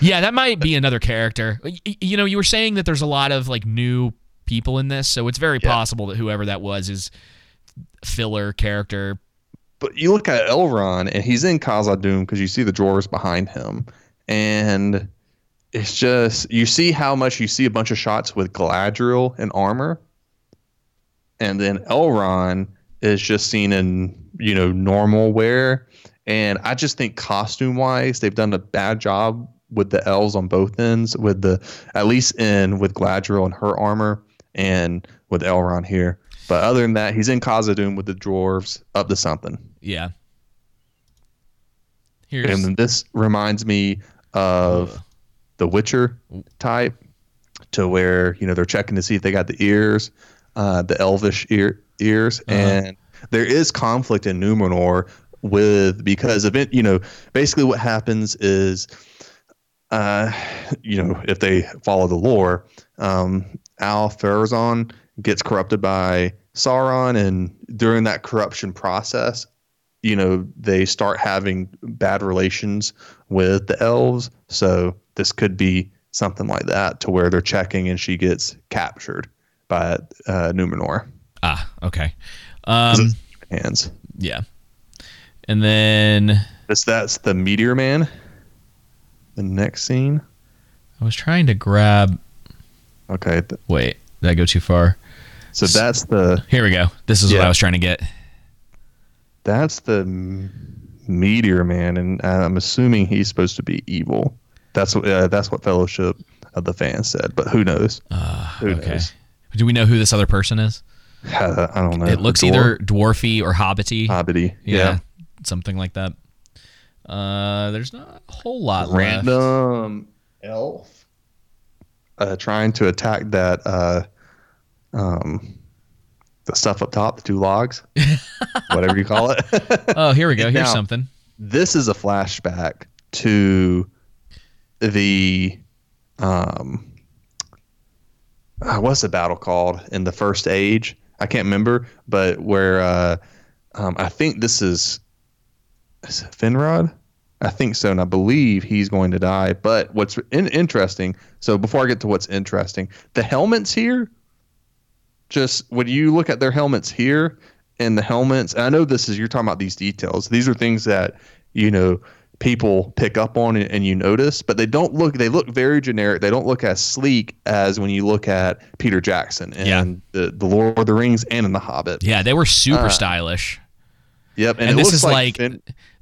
[0.00, 1.60] Yeah, that might be another character.
[1.84, 4.12] You know, you were saying that there's a lot of like new
[4.46, 5.70] people in this, so it's very Yeah.
[5.70, 7.10] possible that whoever that was is
[8.04, 9.18] filler character.
[9.80, 13.48] but you look at Elrond, and he's in Khazad-dûm because you see the drawers behind
[13.48, 13.86] him,
[14.26, 15.06] and
[15.72, 19.52] it's just you see how much you see a bunch of shots with Galadriel and
[19.54, 20.00] armor,
[21.38, 22.68] and then Elrond
[23.00, 25.88] is just seen in you know normal wear,
[26.26, 30.48] and I just think costume wise they've done a bad job with the elves on
[30.48, 31.60] both ends, with the
[31.94, 34.22] at least in with Galadriel and her armor,
[34.54, 36.18] and with Elrond here.
[36.48, 39.58] But other than that, he's in Khazad-dûm with the dwarves up to something.
[39.82, 40.08] Yeah.
[42.28, 44.00] Here's And this reminds me
[44.32, 44.98] of
[45.58, 46.18] the Witcher
[46.58, 46.94] type,
[47.72, 50.10] to where you know they're checking to see if they got the ears,
[50.56, 52.96] uh, the elvish ear ears, and
[53.30, 55.08] there is conflict in Numenor
[55.42, 56.72] with because of it.
[56.72, 57.00] You know,
[57.32, 58.86] basically what happens is,
[59.90, 60.32] uh,
[60.82, 62.66] you know, if they follow the lore,
[62.98, 63.44] um,
[63.80, 69.46] Ar-Pharazôn gets corrupted by Sauron, and during that corruption process,
[70.02, 72.92] you know they start having bad relations
[73.28, 78.00] with the elves so this could be something like that to where they're checking and
[78.00, 79.28] she gets captured
[79.68, 79.94] by
[80.26, 81.08] uh, Numenor
[81.42, 82.14] ah okay.
[82.64, 83.14] Um,
[83.50, 84.40] hands yeah,
[85.46, 88.08] and then this that's the meteor man
[89.36, 90.20] the next scene.
[91.00, 92.18] I was trying to grab.
[93.10, 94.96] Okay, Wait, did I go too far?
[95.52, 96.86] so that's the Here we go.
[97.06, 98.02] This is what I was trying to get.
[99.44, 100.04] that's the
[101.06, 104.36] meteor man, and uh, I'm assuming he's supposed to be evil.
[104.74, 106.16] That's what uh, that's what Fellowship
[106.54, 108.00] of the Fans said, but who knows?
[108.60, 108.90] who Okay.
[108.90, 109.12] knows?
[109.56, 110.82] Do we know who this other person is?
[111.24, 112.06] I don't know.
[112.06, 114.06] It looks Dwarf- either dwarfy or hobbity.
[114.08, 114.56] Hobbity.
[114.64, 114.98] yeah, Yeah.
[115.44, 116.12] something like that.
[117.08, 118.98] Uh, there's not a whole lot left.
[119.26, 120.08] Random
[120.42, 121.06] elf
[122.18, 124.02] uh, trying to attack that uh,
[124.92, 125.58] um,
[126.44, 127.82] the stuff up top, the two logs,
[128.72, 129.40] whatever you call it.
[129.96, 130.44] Oh, here we go.
[130.50, 131.06] Here's Now- something.
[131.38, 133.88] this is a flashback to
[134.80, 135.58] the
[136.20, 136.84] um
[138.62, 143.16] uh, what's the battle called in the first age i can't remember but where uh
[143.74, 145.00] um i think this is,
[146.04, 146.92] is finrod?
[147.40, 151.56] I think so and i believe he's going to die but what's in- interesting so
[151.58, 154.10] before i get to what's interesting the helmets here
[155.28, 157.38] just when you look at their helmets here
[157.78, 160.54] and the helmets and i know this is you're talking about these details these are
[160.54, 161.14] things that
[161.52, 162.00] you know
[162.40, 165.80] people pick up on and, and you notice but they don't look they look very
[165.80, 169.84] generic they don't look as sleek as when you look at peter jackson and Yeah.
[170.12, 172.88] the, the lord of the rings and in the hobbit Yeah, they were super Uh,
[172.90, 173.60] stylish.
[174.36, 175.36] yep and, And, it this looks is like,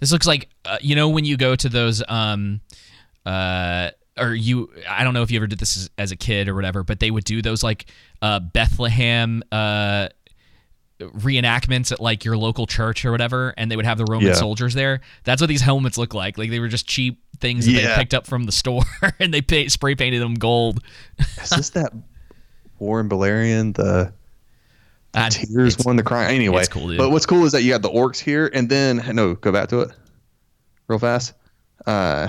[0.01, 2.61] this looks like uh, you know when you go to those um
[3.25, 6.49] uh or you I don't know if you ever did this as, as a kid
[6.49, 7.87] or whatever, but they would do those like
[8.23, 10.09] uh Bethlehem uh
[11.01, 14.33] reenactments at like your local church or whatever and they would have the roman Yeah.
[14.35, 15.01] soldiers there.
[15.25, 16.39] That's what these helmets look like.
[16.39, 18.83] Like they were just cheap things that they picked up from the store
[19.21, 20.83] and they pay, spray painted them gold.
[21.43, 21.93] Is this that
[22.79, 24.13] warren Balerion, the
[25.15, 26.99] Ah, tears one the crying anyway it's cool, dude.
[26.99, 29.69] but what's cool is that you got the orcs here and then no go back
[29.71, 29.91] to it
[30.89, 31.33] real fast.
[31.87, 32.29] Uh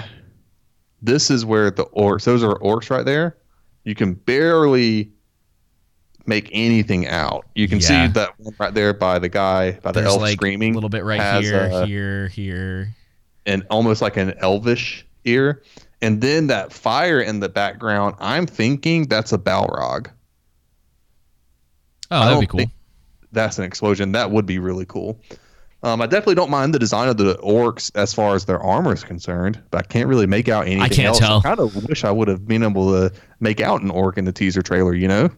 [1.01, 3.37] this is where the orcs those are orcs right there.
[3.83, 5.11] You can barely
[6.27, 8.07] make anything out you can Yeah.
[8.07, 10.75] see that one right there by the guy by the there's elf like screaming a
[10.75, 12.93] little bit right here uh, here here
[13.45, 15.63] and almost like an elvish ear
[16.01, 20.07] and then that fire in the background i'm thinking that's a balrog
[22.11, 22.65] oh that'd be cool
[23.33, 24.13] that's an explosion.
[24.13, 25.19] That would be really cool.
[25.83, 28.93] Um, I definitely don't mind the design of the orcs as far as their armor
[28.93, 31.19] is concerned, but I can't really make out anything I can't else.
[31.19, 31.39] tell.
[31.39, 34.23] I kind of wish I would have been able to make out an orc in
[34.25, 34.95] the teaser trailer.
[34.95, 35.29] You know,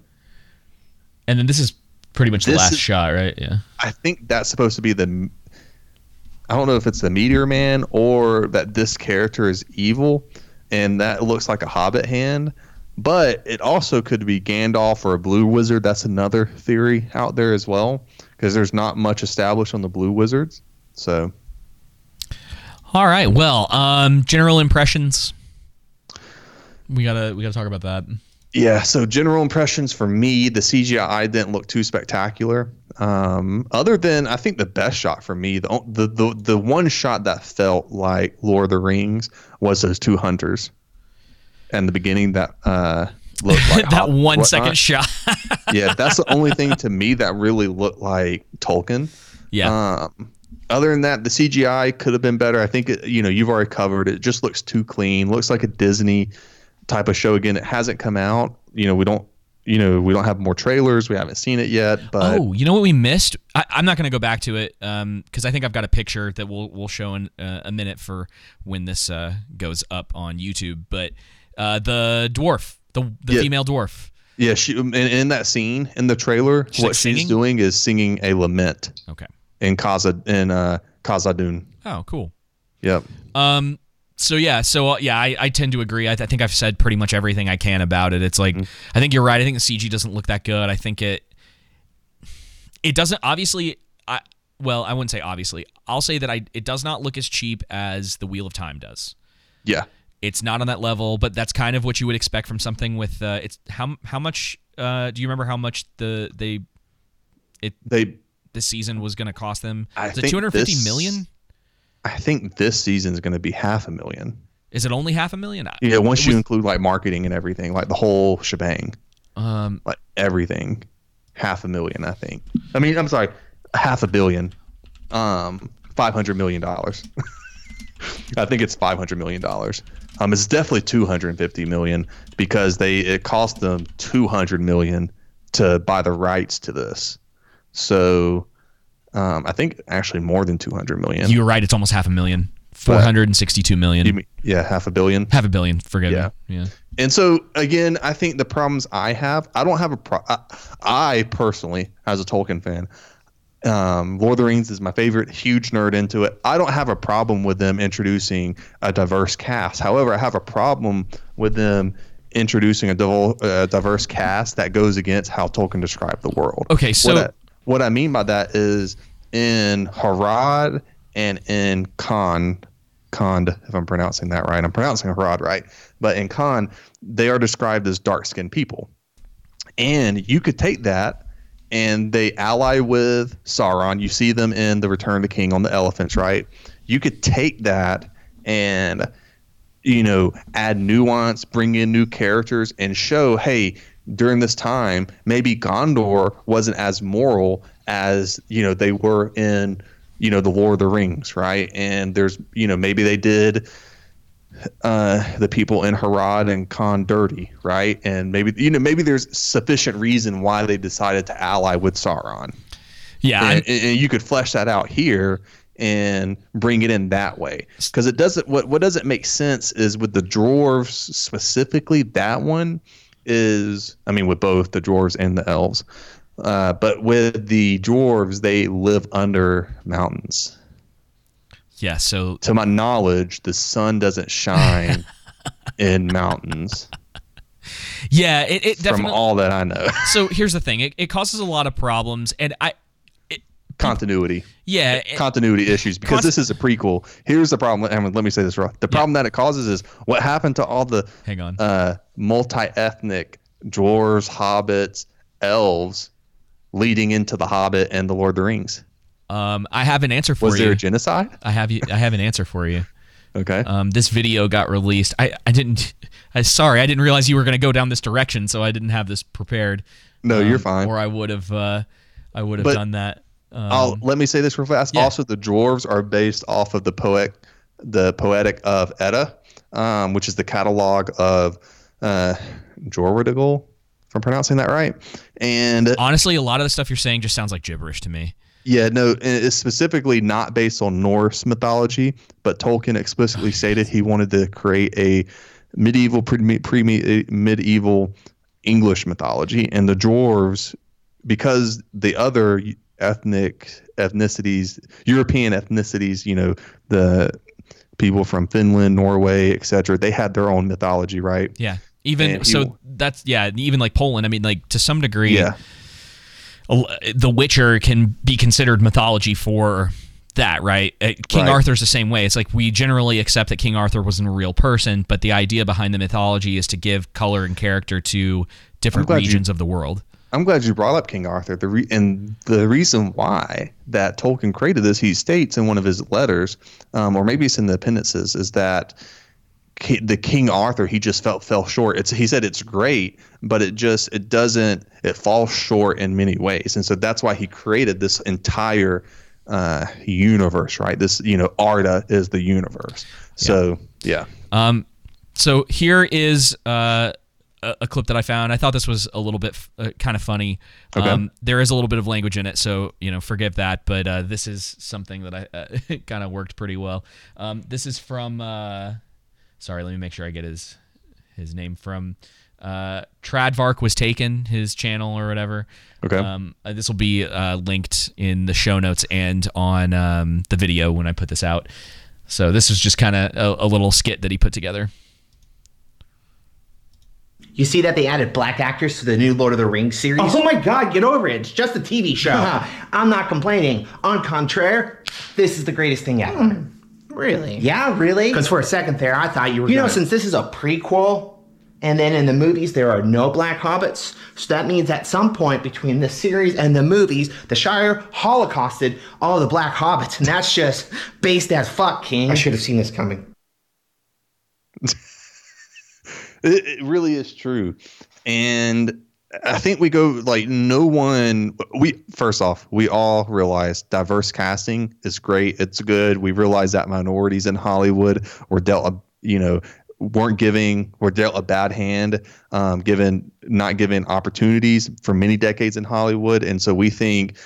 [1.29, 1.73] and then this is
[2.13, 4.91] pretty much the This last is- shot right yeah I think that's supposed to be
[4.93, 5.29] the.
[6.49, 10.25] I don't know if it's the Meteor Man or that this character is evil,
[10.71, 12.51] and that looks like a Hobbit hand.
[12.97, 15.83] But it also could be Gandalf or a Blue Wizard.
[15.83, 20.11] That's another theory out there as well, because there's not much established on the Blue
[20.11, 20.61] Wizards.
[20.93, 21.31] So
[22.93, 23.27] All right.
[23.31, 25.33] Well, um, general impressions.
[26.89, 28.03] We gotta we gotta talk about that.
[28.53, 32.73] Yeah, so general impressions for me, the CGI didn't look too spectacular.
[32.97, 36.87] Um, other than I think the best shot for me, the, the the the one
[36.89, 40.71] shot that felt like Lord of the Rings was those two hunters,
[41.71, 43.05] and the beginning that uh
[43.43, 45.07] looked like that one second shot.
[45.73, 49.09] yeah, that's the only thing to me that really looked like Tolkien.
[49.51, 50.03] yeah.
[50.17, 50.31] Um,
[50.71, 52.61] other than that, the CGI could have been better.
[52.61, 54.15] I think it, you know you've already covered it.
[54.15, 55.29] It just looks too clean.
[55.29, 56.29] Looks like a Disney
[56.89, 57.35] type of show.
[57.35, 58.59] Again, it hasn't come out.
[58.73, 59.25] You know we don't.
[59.65, 61.09] You know we don't have more trailers.
[61.09, 61.99] We haven't seen it yet.
[62.11, 63.37] But oh, you know what we missed?
[63.55, 66.31] I, I'm not gonna go back to it because I think I've got a picture
[66.33, 68.27] that we'll we'll show in uh, a minute for
[68.63, 70.85] when this uh, goes up on YouTube.
[70.89, 71.11] But
[71.57, 73.41] uh, the dwarf, the the Yeah.
[73.41, 74.09] female dwarf.
[74.37, 77.75] yeah, she in, in that scene in the trailer, She's, what like, she's doing is
[77.79, 79.27] singing a lament Okay.
[79.61, 81.65] in Kaza in uh, Khazad-dûm.
[81.85, 82.31] Oh, cool.
[82.81, 83.03] Yep.
[83.35, 83.77] Um.
[84.21, 84.61] So yeah.
[84.61, 86.07] So uh, yeah, I, I tend to agree.
[86.07, 88.21] I, th- I think I've said pretty much everything I can about it.
[88.21, 88.55] It's like
[88.93, 89.39] I think you're right.
[89.39, 90.69] I think the CG doesn't look that good.
[90.69, 91.23] I think it
[92.83, 93.77] it doesn't obviously.
[94.07, 94.19] I
[94.61, 95.65] well, I wouldn't say obviously.
[95.87, 98.77] I'll say that I it does not look as cheap as the Wheel of Time
[98.79, 99.15] does.
[99.63, 99.85] Yeah.
[100.21, 102.97] It's not on that level, but that's kind of what you would expect from something
[102.97, 106.59] with uh, it's how how much uh, do you remember how much the they
[107.61, 108.17] it They.
[108.51, 109.87] this season was going to cost them?
[109.95, 111.27] I Is it think 250 this- million?
[112.05, 114.37] I think this season is going to be half a million.
[114.71, 115.67] Is it only half a million?
[115.81, 118.93] Yeah, once you was- include like marketing and everything, like the whole shebang.
[119.35, 120.83] um like everything
[121.33, 122.41] half a million i think
[122.75, 123.29] i mean i'm sorry
[123.73, 124.51] half a billion
[125.11, 127.03] um 500 million dollars
[128.37, 129.81] i think it's 500 million dollars
[130.19, 135.09] um it's definitely 250 million because they it cost them 200 million
[135.53, 137.17] to buy the rights to this
[137.71, 138.45] so
[139.13, 141.63] um i think actually more than 200 million You're right.
[141.63, 142.49] It's almost half a million.
[142.71, 144.05] Four hundred and sixty-two million.
[144.07, 145.27] You mean- yeah, half a billion.
[145.29, 145.81] Half a billion.
[145.81, 146.29] Forget Yeah.
[146.47, 146.57] me.
[146.59, 146.65] Yeah.
[146.97, 150.19] And so again, I think the problems I have, I don't have a pro.
[150.29, 150.37] I,
[150.81, 152.87] I personally, as a Tolkien fan,
[153.65, 155.29] um, Lord of the Rings is my favorite.
[155.29, 156.39] Huge nerd into it.
[156.45, 159.81] I don't have a problem with them introducing a diverse cast.
[159.81, 161.05] However, I have a problem
[161.35, 161.95] with them
[162.31, 166.67] introducing a uh, diverse cast that goes against how Tolkien described the world.
[166.69, 167.31] Okay, so-
[167.69, 168.97] what I, mean by that is
[169.31, 170.81] in Harad
[171.13, 172.63] and in Khand,
[173.11, 174.63] Kond, if I'm pronouncing that right.
[174.63, 175.63] I'm pronouncing Harad right.
[176.01, 176.71] But in Khand,
[177.03, 178.89] they are described as dark skinned people.
[179.77, 181.27] And you could take that
[181.71, 184.01] and they ally with Sauron.
[184.01, 186.47] You see them in The Return of the King on the elephants, right?
[186.87, 188.09] You could take that
[188.45, 189.05] and
[189.83, 193.75] you know, add nuance, bring in new characters, and show, hey,
[194.15, 199.81] during this time, maybe Gondor wasn't as moral as you know they were in,
[200.19, 201.71] you know, the Lord of the Rings, right?
[201.73, 203.67] And there's, you know, maybe they did
[204.83, 207.99] uh, the people in Harad and Khand dirty, right?
[208.03, 212.53] And maybe you know, maybe there's sufficient reason why they decided to ally with Sauron
[213.21, 213.43] Yeah.
[213.43, 215.41] I'm- and, and you could flesh that out here
[215.77, 219.97] and bring it in that way because it doesn't what what doesn't make sense is
[219.97, 222.81] with the dwarves specifically that one
[223.25, 225.83] is i mean with both the dwarves and the elves
[226.39, 230.57] uh, but with the dwarves they live under mountains
[231.81, 231.95] yeah.
[231.95, 235.05] So to my knowledge the sun doesn't shine
[235.77, 236.89] in mountains
[238.09, 240.79] yeah, it, it from all that i know so here's the thing.
[240.79, 242.73] It, it causes a lot of problems, and I.
[243.79, 244.95] continuity Yeah.
[244.95, 247.07] it- continuity issues because Const- this is a prequel.
[247.25, 247.91] Here's the problem.
[247.91, 248.69] and let me say this right.
[248.81, 251.55] The problem that it causes is what happened to all the Hang on.
[251.59, 255.05] uh, multi-ethnic dwarves, hobbits,
[255.41, 256.09] elves
[256.73, 258.83] leading into the Hobbit and the Lord of the Rings.
[259.29, 260.63] um, I have an answer for Was you.
[260.63, 261.29] Was there a genocide?
[261.43, 261.81] I have you.
[261.91, 262.85] I have an answer for you.
[263.35, 263.59] Okay.
[263.59, 265.13] Um, this video got released.
[265.19, 265.93] I, I didn't.
[266.33, 268.71] I sorry, I didn't realize you were going to go down this direction, so I
[268.71, 269.83] didn't have this prepared.
[270.23, 270.87] no, Um, you're fine.
[270.87, 271.51] Or I would have.
[271.51, 271.83] Uh,
[272.33, 273.23] I would have done that.
[273.51, 274.95] Um, let me say this real fast.
[274.95, 275.01] yeah.
[275.01, 277.33] Also, the dwarves are based off of the poet,
[277.79, 279.35] the poetic of Edda,
[279.73, 281.57] um, which is the catalog of
[282.01, 282.35] uh,
[282.85, 283.63] Jorvadigal,
[284.07, 284.95] if I'm pronouncing that right.
[285.37, 288.35] And honestly, a lot of the stuff you're saying just sounds like gibberish to me.
[288.65, 294.31] Yeah, no, it's specifically not based on Norse mythology, but Tolkien explicitly stated he wanted
[294.31, 295.25] to create a
[295.75, 298.13] medieval, pre, pre medieval
[298.63, 300.75] English mythology, and the dwarves,
[301.25, 302.61] because the other
[302.99, 306.55] ethnic ethnicities, European ethnicities, you know,
[306.89, 307.31] the
[307.97, 311.51] people from Finland, Norway, etc., they had their own mythology, right?
[311.57, 311.77] Yeah.
[312.05, 313.51] Even And so, that's yeah.
[313.55, 314.25] Even like Poland.
[314.25, 315.55] I mean, like to some degree, Yeah.
[317.15, 319.89] The Witcher can be considered mythology for
[320.35, 320.93] that, right?
[321.01, 321.49] Uh, King Right.
[321.49, 322.25] Arthur's the same way.
[322.25, 325.65] It's like we generally accept that King Arthur wasn't a real person, but the idea
[325.65, 328.45] behind the mythology is to give color and character to
[328.81, 330.03] different glad you- regions of the world.
[330.31, 331.55] I'm glad you brought up King Arthur.
[331.55, 335.83] The re- and the reason why that Tolkien created this, he states in one of
[335.83, 336.57] his letters,
[336.93, 338.93] um, or maybe it's in the appendices, is that
[340.01, 341.97] the King Arthur he just felt fell short.
[341.97, 346.37] It's he said it's great, but it just it doesn't it falls short in many
[346.37, 349.03] ways, and so that's why he created this entire
[349.47, 350.79] uh, universe.
[350.79, 353.05] Right, this you know Arda is the universe.
[353.35, 354.25] So yeah.
[354.51, 354.85] Um,
[355.33, 357.13] so here is uh,
[357.63, 358.51] a, a clip that I found.
[358.51, 360.59] I thought this was a little bit uh, kind of funny.
[360.95, 361.07] Okay.
[361.07, 363.85] Um, there is a little bit of language in it, so you know, forgive that.
[363.85, 367.05] But uh, this is something that I uh, kind of worked pretty well.
[367.37, 368.41] Um, this is from.
[368.41, 368.95] Uh,
[369.59, 370.77] sorry, let me make sure I get his
[371.35, 372.15] his name from.
[372.61, 375.65] Uh, Tradvark was taken his channel or whatever.
[376.03, 376.17] Okay.
[376.17, 380.91] Um, this will be uh, linked in the show notes and on um, the video
[380.91, 381.69] when I put this out.
[382.27, 384.89] So this is just kind of a, a little skit that he put together.
[387.59, 390.33] You see that they added black actors to the new Lord of the Rings series?
[390.33, 391.41] Oh my god, get over it.
[391.41, 392.31] It's just a TV show.
[392.93, 393.85] I'm not complaining.
[394.01, 395.03] On contraire,
[395.35, 396.37] this is the greatest thing ever.
[396.41, 396.63] Hmm.
[397.13, 397.57] really?
[397.57, 398.29] Yeah, really?
[398.29, 400.33] Because for a second there, I thought you were You know, gonna- since this is
[400.33, 401.33] a prequel,
[401.81, 405.33] and then in the movies there are no black hobbits, so that means at some
[405.33, 410.25] point between the series and the movies, the Shire holocausted all the black hobbits, and
[410.25, 410.89] that's just
[411.19, 412.31] based as fuck, King.
[412.31, 413.25] I should have seen this coming.
[416.43, 417.75] It, it really is true.
[418.25, 419.01] And
[419.43, 424.93] I think we go like no one we first off, we all realize diverse casting
[425.03, 425.59] is great.
[425.59, 426.17] It's good.
[426.17, 429.61] We realize that minorities in Hollywood were dealt a you know,
[429.99, 432.21] weren't giving were dealt a bad hand,
[432.51, 436.43] um, given not given opportunities for many decades in Hollywood.
[436.43, 437.37] And so we think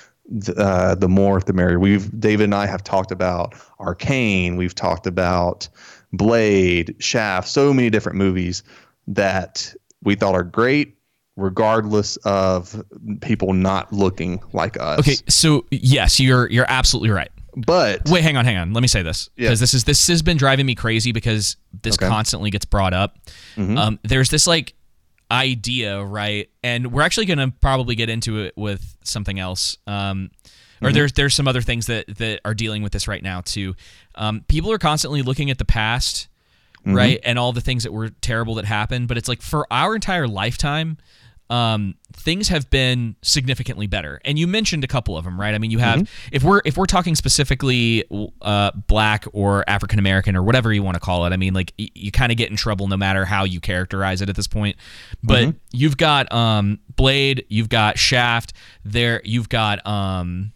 [0.44, 1.78] th- uh, the more the merrier.
[1.78, 4.56] We've David and I have talked about Arcane.
[4.56, 5.68] We've talked about
[6.12, 8.62] Blade, Shaft, so many different movies
[9.08, 10.96] that we thought are great,
[11.36, 12.82] regardless of
[13.20, 14.98] people not looking like us.
[15.00, 17.30] Okay, so yes, you're you're absolutely right.
[17.56, 18.72] But Wait, hang on, hang on.
[18.72, 19.48] Let me say this Yeah.
[19.48, 22.08] because this is this has been driving me crazy because this Okay.
[22.08, 23.16] constantly gets brought up.
[23.56, 23.78] Mhm.
[23.78, 24.74] Um, there's this like
[25.30, 26.48] idea, right?
[26.62, 29.76] And we're actually going to probably get into it with something else.
[29.86, 30.30] Um,
[30.82, 30.94] or Mhm.
[30.94, 33.74] there's there's some other things that that are dealing with this right now too.
[34.16, 36.28] Um, people are constantly looking at the past,
[36.86, 36.94] Mhm.
[36.96, 39.08] right, and all the things that were terrible that happened.
[39.08, 40.98] But it's like for our entire lifetime,
[41.50, 44.18] um, things have been significantly better.
[44.24, 45.54] And you mentioned a couple of them, right?
[45.54, 46.08] I mean, you have Mhm.
[46.32, 48.02] if we're if we're talking specifically
[48.40, 51.32] uh, black or African American or whatever you want to call it.
[51.34, 54.22] I mean, like y- you kind of get in trouble no matter how you characterize
[54.22, 54.76] it at this point.
[55.22, 55.54] But Mhm.
[55.72, 58.54] you've got um, Blade, you've got Shaft.
[58.84, 60.52] There, you've got um,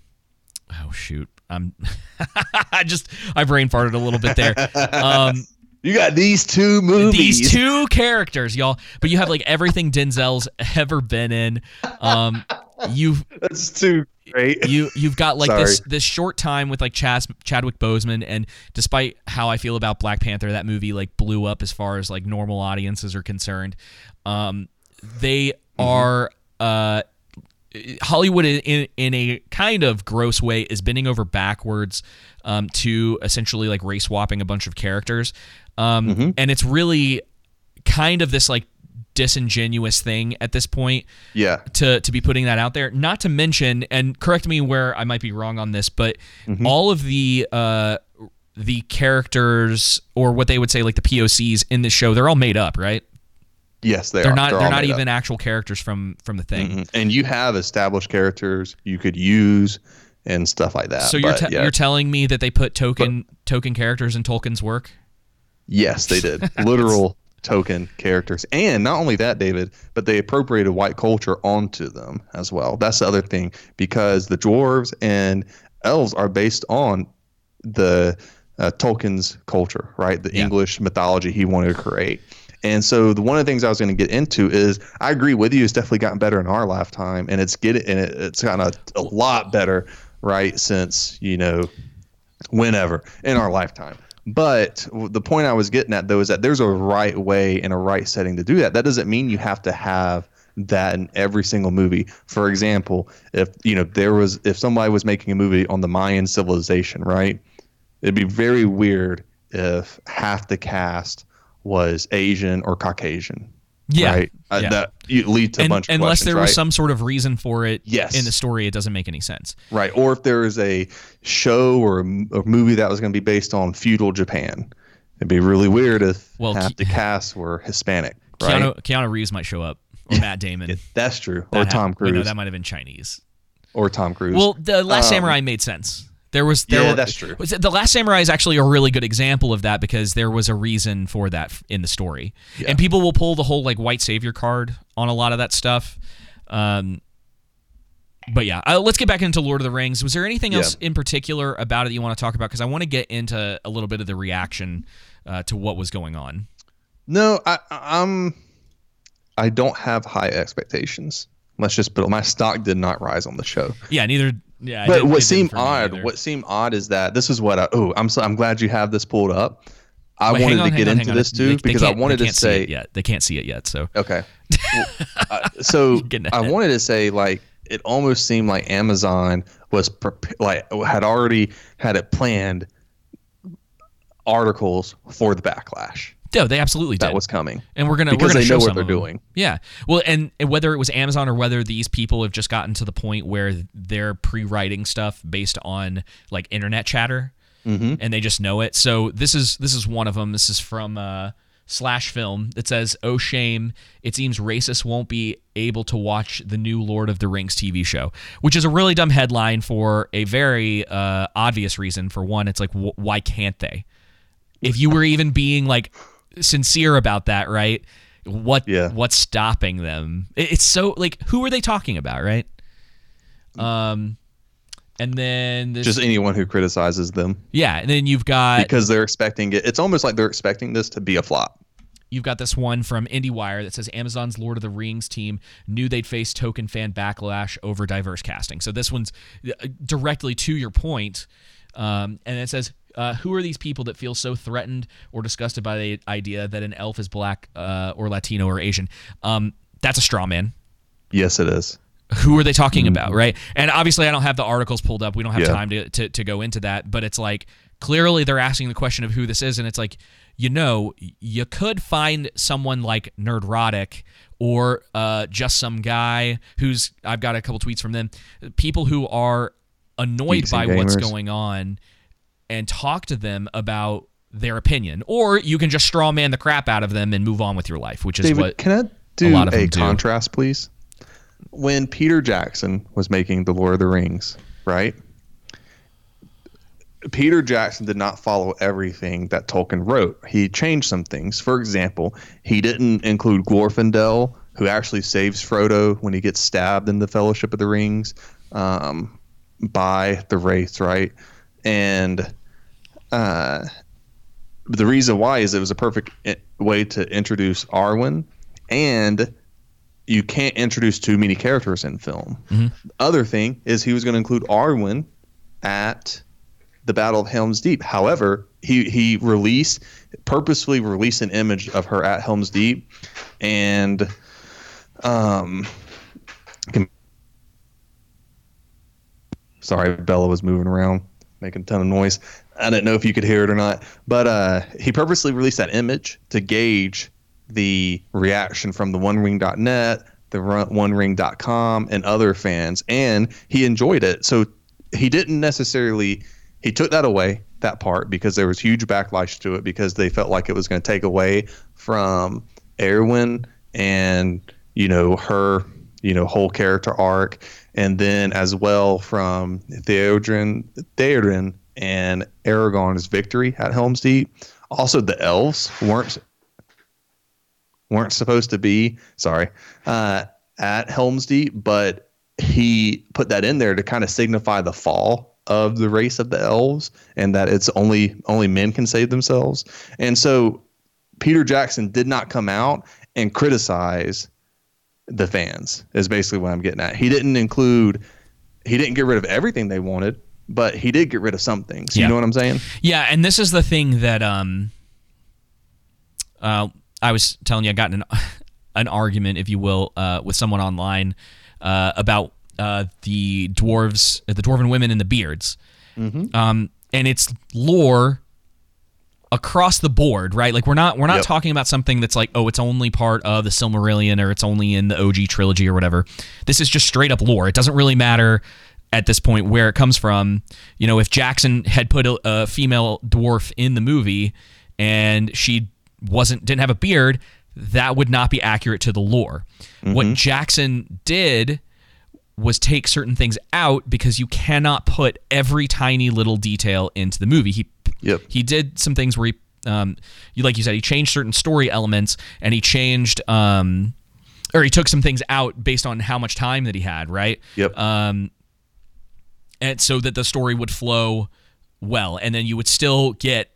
[0.72, 1.74] oh shoot, I'm
[2.72, 4.54] I just I brain farted a little bit there.
[4.92, 5.46] Um,
[5.82, 7.38] you got these two movies.
[7.38, 8.78] these two characters, y'all.
[9.00, 11.62] But you have like everything Denzel's ever been in.
[12.00, 12.44] Um,
[12.90, 14.68] you've That's too great.
[14.68, 15.88] you you've got like this Sorry.
[15.88, 20.20] this short time with like Chas, Chadwick Boseman, and despite how I feel about Black
[20.20, 23.76] Panther, that movie like blew up as far as like normal audiences are concerned.
[24.26, 24.68] Um,
[25.20, 25.86] they Mm-hmm.
[25.88, 27.02] are uh.
[28.02, 32.02] Hollywood in, in in a kind of gross way is bending over backwards
[32.44, 35.32] um, to essentially like race swapping a bunch of characters,
[35.78, 36.30] um, Mm-hmm.
[36.36, 37.22] and it's really
[37.86, 38.64] kind of this like
[39.14, 41.04] disingenuous thing at this point
[41.34, 41.56] Yeah.
[41.74, 42.90] to to be putting that out there.
[42.90, 46.16] Not to mention, and correct me where I might be wrong on this, but
[46.46, 46.66] Mm-hmm.
[46.66, 47.98] all of the uh,
[48.56, 52.34] the characters or what they would say like the POCs in this show, they're all
[52.36, 53.02] made up, right?
[53.82, 54.34] Yes, they They're are.
[54.36, 54.50] not.
[54.50, 55.12] They're, all not even up.
[55.14, 56.68] actual characters from from the thing.
[56.78, 56.88] Mhm.
[56.94, 59.78] And you have established characters you could use
[60.26, 61.02] and stuff like that.
[61.02, 61.62] So you're But, te- yeah.
[61.62, 64.90] you're telling me that they put token token characters in Tolkien's work?
[65.68, 66.50] Yes, they did.
[66.64, 68.44] Literal token characters.
[68.52, 72.76] And not only that, David, but they appropriated white culture onto them as well.
[72.76, 75.44] That's the other thing because the dwarves and
[75.84, 77.06] elves are based on
[77.62, 78.16] the
[78.58, 80.22] uh, Tolkien's culture, right?
[80.22, 80.44] The Yeah.
[80.44, 82.20] English mythology he wanted to create.
[82.64, 85.12] And so the one of the things I was going to get into is I
[85.12, 85.62] agree with you.
[85.62, 88.72] It's definitely gotten better in our lifetime, and it's get and it, it's gotten a,
[88.98, 89.86] a lot better,
[90.22, 90.58] right?
[90.58, 91.70] Since you know
[92.50, 93.96] whenever in our lifetime.
[94.34, 97.72] But the point I was getting at though is that there's a right way and
[97.72, 98.74] a right setting to do that.
[98.74, 102.04] That doesn't mean you have to have that in every single movie.
[102.26, 105.88] For example, if you know there was if somebody was making a movie on the
[105.88, 107.40] Mayan civilization, right?
[108.02, 111.24] It'd be very weird if half the cast
[111.64, 113.50] was Asian or Caucasian.
[113.90, 114.32] Yeah, Right?
[114.50, 116.42] Uh, that you lead to a bunch of unless questions, there right?
[116.42, 118.18] was some sort of reason for it Yes.
[118.18, 119.56] in the story, it doesn't make any sense.
[119.70, 119.90] Right.
[119.94, 120.86] Or if there is a
[121.22, 124.70] show or a movie that was going to be based on feudal Japan,
[125.16, 128.16] it'd be really weird if Well, half Ke- the cast were Hispanic.
[128.42, 128.62] Right.
[128.62, 129.78] Keanu, Keanu Reeves might show up,
[130.10, 130.78] or Matt Damon.
[130.94, 131.44] That's true.
[131.52, 132.12] That or hap- Tom wait, Cruise.
[132.12, 133.20] no, that might have been Chinese.
[133.74, 134.34] or Tom Cruise.
[134.34, 136.07] Well, the Last Um, Samurai made sense.
[136.30, 137.34] There was there Yeah, were- that's true.
[137.36, 140.54] The Last Samurai is actually a really good example of that because there was a
[140.54, 142.68] reason for that in the story, Yeah.
[142.68, 145.52] and people will pull the whole like white savior card on a lot of that
[145.52, 145.98] stuff.
[146.48, 147.00] Um,
[148.34, 150.02] but yeah, uh, let's get back into Lord of the Rings.
[150.02, 150.58] Was there anything Yeah.
[150.58, 152.50] else in particular about it you want to talk about?
[152.50, 154.84] Because I want to get into a little bit of the reaction
[155.26, 156.46] uh, to what was going on.
[157.06, 158.34] no, I, I- I'm.
[159.38, 161.28] I don't have high expectations.
[161.58, 162.08] Let's just put.
[162.08, 163.72] My stock did not rise on the show.
[163.88, 164.32] Yeah, neither.
[164.60, 167.68] Yeah, but what seemed odd, what seemed odd is that this is what I.
[167.72, 169.64] Oh, I'm so I'm glad you have this pulled up.
[170.18, 172.18] I Wait, wanted on, to get on, into this too they because I they wanted
[172.18, 172.88] to can't see say it yet.
[172.92, 174.22] They can't see it yet, so Okay.
[174.74, 174.86] Well,
[175.30, 176.00] uh, so
[176.32, 177.40] I wanted to say like
[177.70, 182.66] it almost seemed like Amazon was prep- like had already had it planned
[184.26, 187.06] articles for the backlash no, they absolutely did.
[187.06, 187.62] that was coming.
[187.76, 189.20] and we're gonna because we're gonna they show know what they're doing.
[189.34, 192.74] Yeah, well, and, and whether it was Amazon or whether these people have just gotten
[192.74, 197.32] to the point where they're pre-writing stuff based on like internet chatter,
[197.66, 197.94] Mm-hmm.
[198.00, 198.74] and they just know it.
[198.74, 200.32] So this is this is one of them.
[200.32, 201.32] This is from uh,
[201.66, 202.48] Slash Film.
[202.56, 203.72] It says, "Oh shame!
[204.02, 207.84] It seems racists won't be able to watch the new Lord of the Rings TV
[207.84, 208.10] show,"
[208.40, 212.08] which is a really dumb headline for a very uh, obvious reason.
[212.08, 213.84] For one, it's like, wh- why can't they?
[214.62, 215.92] If you were even being like
[216.40, 217.84] sincere about that, right?
[218.24, 218.88] What Yeah.
[218.90, 220.26] what's stopping them?
[220.36, 222.46] It's so like who are they talking about, right?
[223.58, 224.16] Um
[225.00, 229.02] and then this Just anyone who criticizes them yeah, and then you've got because they're
[229.02, 229.64] expecting it.
[229.64, 231.64] It's almost like they're expecting this to be a flop.
[232.10, 235.88] you've got this one from IndieWire that says Amazon's Lord of the Rings team knew
[235.88, 238.60] they'd face token fan backlash over diverse casting.
[238.60, 239.12] So this one's
[239.46, 241.26] uh, directly to your point,
[241.74, 242.72] um, and it says.
[242.98, 246.62] Uh, who are these people that feel so threatened or disgusted by the idea that
[246.62, 248.88] an elf is black uh, or Latino or Asian?
[249.22, 250.52] Um, that's a straw man.
[251.12, 251.78] Yes, it is.
[252.24, 253.36] Who are they talking about, right?
[253.54, 255.14] And obviously, I don't have the articles pulled up.
[255.14, 255.48] We don't have Yeah.
[255.48, 256.90] time to, to to go into that.
[256.90, 257.46] But it's like
[257.80, 259.98] clearly they're asking the question of who this is, and it's like
[260.36, 264.02] you know you could find someone like Nerdrotic
[264.38, 268.10] or uh, just some guy who's I've got a couple tweets from them,
[268.56, 269.52] people who are
[269.98, 271.78] annoyed Geeks by what's going on,
[272.50, 276.68] and talk to them about their opinion, or you can just straw man the crap
[276.68, 278.90] out of them and move on with your life, which is David, what can I
[279.16, 279.80] do lot of a them do.
[279.80, 280.70] contrast, please?
[281.50, 284.94] When Peter Jackson was making The Lord of the Rings, right?
[287.12, 290.20] Peter Jackson did not follow everything that Tolkien wrote.
[290.26, 291.40] He changed some things.
[291.40, 296.98] For example, he didn't include Glorfindel, who actually saves Frodo when he gets stabbed in
[296.98, 298.14] the Fellowship of the Rings
[298.50, 299.18] um,
[299.60, 301.12] by the Wraiths, right?
[301.64, 302.34] And
[303.12, 303.64] uh,
[304.66, 306.10] the reason why is it was a perfect
[306.58, 308.24] way to introduce Arwen,
[308.68, 309.32] and
[310.06, 312.38] you can't introduce too many characters in film.
[312.98, 315.04] Other thing is he was going to include Arwen
[315.62, 316.20] at
[316.84, 317.82] the Battle of Helm's Deep.
[317.82, 319.82] However, he he released
[320.24, 322.90] purposefully released an image of her at Helm's Deep,
[323.40, 324.08] and
[325.02, 325.66] um.
[329.60, 331.02] Sorry, Bella was moving around,
[331.40, 332.20] making a ton of noise.
[332.58, 335.58] I didn't know if you could hear it or not, but uh, he purposely released
[335.58, 337.10] that image to gauge
[337.48, 344.24] the reaction from the OneRing.net, the OneRing.com, and other fans, and he enjoyed it.
[344.24, 344.46] So
[344.94, 346.22] he didn't necessarily
[346.62, 350.08] he took that away that part because there was huge backlash to it because they
[350.08, 351.42] felt like it was going to take away
[351.74, 352.44] from
[352.78, 353.44] Arwen
[353.74, 354.40] and
[354.74, 355.64] you know her
[356.02, 357.44] you know whole character arc
[357.74, 360.64] and then as well from Theoden
[360.96, 364.30] Theoden and Aragorn's victory at Helm's Deep
[364.70, 366.18] also the elves weren't
[367.90, 369.48] weren't supposed to be sorry
[369.86, 370.24] uh,
[370.58, 375.36] at Helm's Deep, but he put that in there to kind of signify the fall
[375.46, 379.64] of the race of the elves and that it's only only men can save themselves.
[379.98, 380.62] And so
[381.20, 384.28] Peter Jackson did not come out and criticize
[385.06, 385.84] the fans.
[385.94, 386.94] Is basically what I'm getting at.
[386.94, 388.02] He didn't include
[388.66, 391.64] he didn't get rid of everything they wanted, but he did get rid of some
[391.64, 391.96] things.
[391.96, 392.02] Yeah.
[392.04, 392.60] You know what I'm saying?
[392.82, 394.70] Yeah, and this is the thing that um,
[396.40, 396.68] uh,
[397.02, 397.70] I was telling you.
[397.70, 398.18] I got in an
[398.74, 401.14] an argument, if you will, uh, with someone online
[401.60, 405.56] uh, about uh, the dwarves, the dwarven women and the beards,
[405.96, 408.20] um, and it's lore
[409.30, 410.54] across the board, right?
[410.54, 411.24] Like we're not we're not Yep.
[411.26, 414.74] talking about something that's like, oh, it's only part of the Silmarillion or it's only
[414.74, 416.04] in the OG trilogy or whatever.
[416.46, 417.48] This is just straight up lore.
[417.48, 418.40] It doesn't really matter
[418.92, 420.42] at this point where it comes from.
[420.78, 424.32] You know, if Jackson had put a, a female dwarf in the movie
[424.78, 425.68] and she
[426.08, 427.18] wasn't didn't have a beard,
[427.56, 429.44] that would not be accurate to the lore.
[429.82, 431.60] What Jackson did
[432.36, 437.26] was take certain things out because you cannot put every tiny little detail into the
[437.26, 437.50] movie.
[437.50, 437.66] He
[438.00, 438.20] Yep.
[438.28, 439.34] he did some things where he
[439.66, 439.96] um
[440.34, 443.92] you like you said he changed certain story elements and he changed um
[444.54, 447.40] or he took some things out based on how much time that he had, right?
[447.56, 447.76] Yep.
[447.76, 448.30] Um
[449.60, 451.28] and so that the story would flow
[451.80, 453.50] well and then you would still get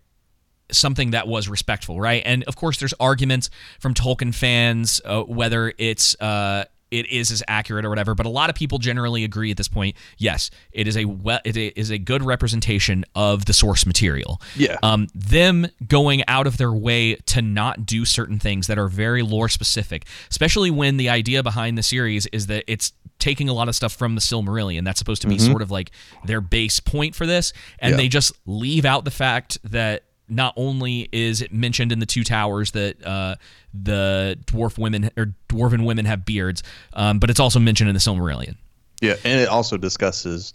[0.71, 2.23] something that was respectful, right?
[2.25, 7.43] And of course, there's arguments from Tolkien fans uh, whether it's uh, it is as
[7.49, 8.15] accurate or whatever.
[8.15, 9.97] But a lot of people generally agree at this point.
[10.19, 14.41] Yes, it is a we- it is a good representation of the source material.
[14.57, 14.77] Yeah.
[14.83, 19.23] Um, them going out of their way to not do certain things that are very
[19.23, 22.93] lore specific, especially when the idea behind the series is that it's
[23.23, 24.85] taking a lot of stuff from the Silmarillion.
[24.85, 25.93] That's supposed to be sort of like
[26.27, 27.97] their base point for this, and Yeah.
[27.97, 32.25] they just leave out the fact that not only is it mentioned in the two
[32.25, 33.37] towers that uh,
[33.75, 36.63] the dwarf women or dwarven women have beards,
[36.95, 38.57] um, but it's also mentioned in the Silmarillion.
[39.01, 40.55] Yeah, and it also discusses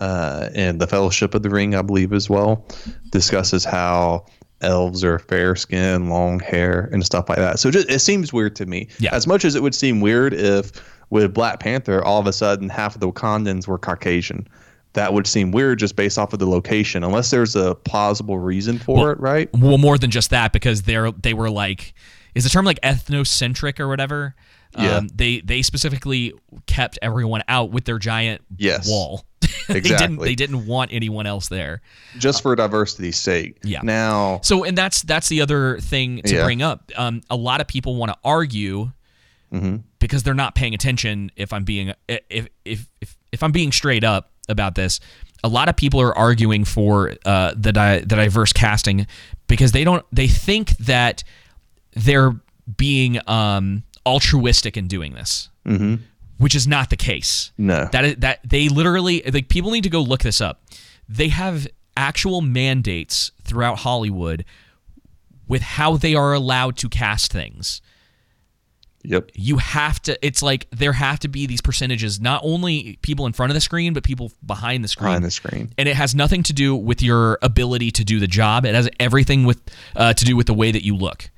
[0.00, 2.66] uh, in the Fellowship of the Ring, I believe, as well,
[3.10, 4.26] discusses how
[4.60, 7.58] elves are fair skin, long hair, and stuff like that.
[7.58, 8.88] So just, it seems weird to me.
[8.98, 9.14] Yeah.
[9.14, 10.72] As much as it would seem weird if
[11.14, 14.46] with Black Panther, all of a sudden half of the Wakandans were Caucasian.
[14.94, 18.78] That would seem weird just based off of the location, unless there's a plausible reason
[18.78, 19.48] for it, right?
[19.54, 21.94] Well, more than just that, because they're they were like
[22.34, 24.34] is the term like ethnocentric or whatever.
[24.76, 24.96] Yeah.
[24.96, 26.32] Um, they they specifically
[26.66, 28.88] kept everyone out with their giant Yes.
[28.88, 29.24] wall.
[29.68, 31.80] they didn't they didn't want anyone else there.
[32.18, 33.58] just for diversity's sake.
[33.62, 33.80] Yeah.
[33.82, 36.44] Now, So and that's that's the other thing to Yeah.
[36.44, 36.90] bring up.
[36.96, 38.90] Um, a lot of people want to argue
[39.52, 39.76] Mm-hmm.
[40.04, 41.30] Because they're not paying attention.
[41.34, 45.00] If I'm being if if if if I'm being straight up about this,
[45.42, 49.06] a lot of people are arguing for uh, the di- the diverse casting
[49.46, 51.24] because they don't they think that
[51.94, 52.38] they're
[52.76, 55.94] being um, altruistic in doing this, mm-hmm.
[56.36, 57.52] which is not the case.
[57.56, 57.88] No.
[57.92, 60.60] that is, that they literally like people need to go look this up.
[61.08, 64.44] They have actual mandates throughout Hollywood
[65.48, 67.80] with how they are allowed to cast things
[69.04, 69.30] yep.
[69.34, 73.32] you have to it's like there have to be these percentages not only people in
[73.32, 75.70] front of the screen but people behind the screen Behind the screen.
[75.78, 78.88] and it has nothing to do with your ability to do the job it has
[78.98, 79.60] everything with
[79.94, 81.30] uh, to do with the way that you look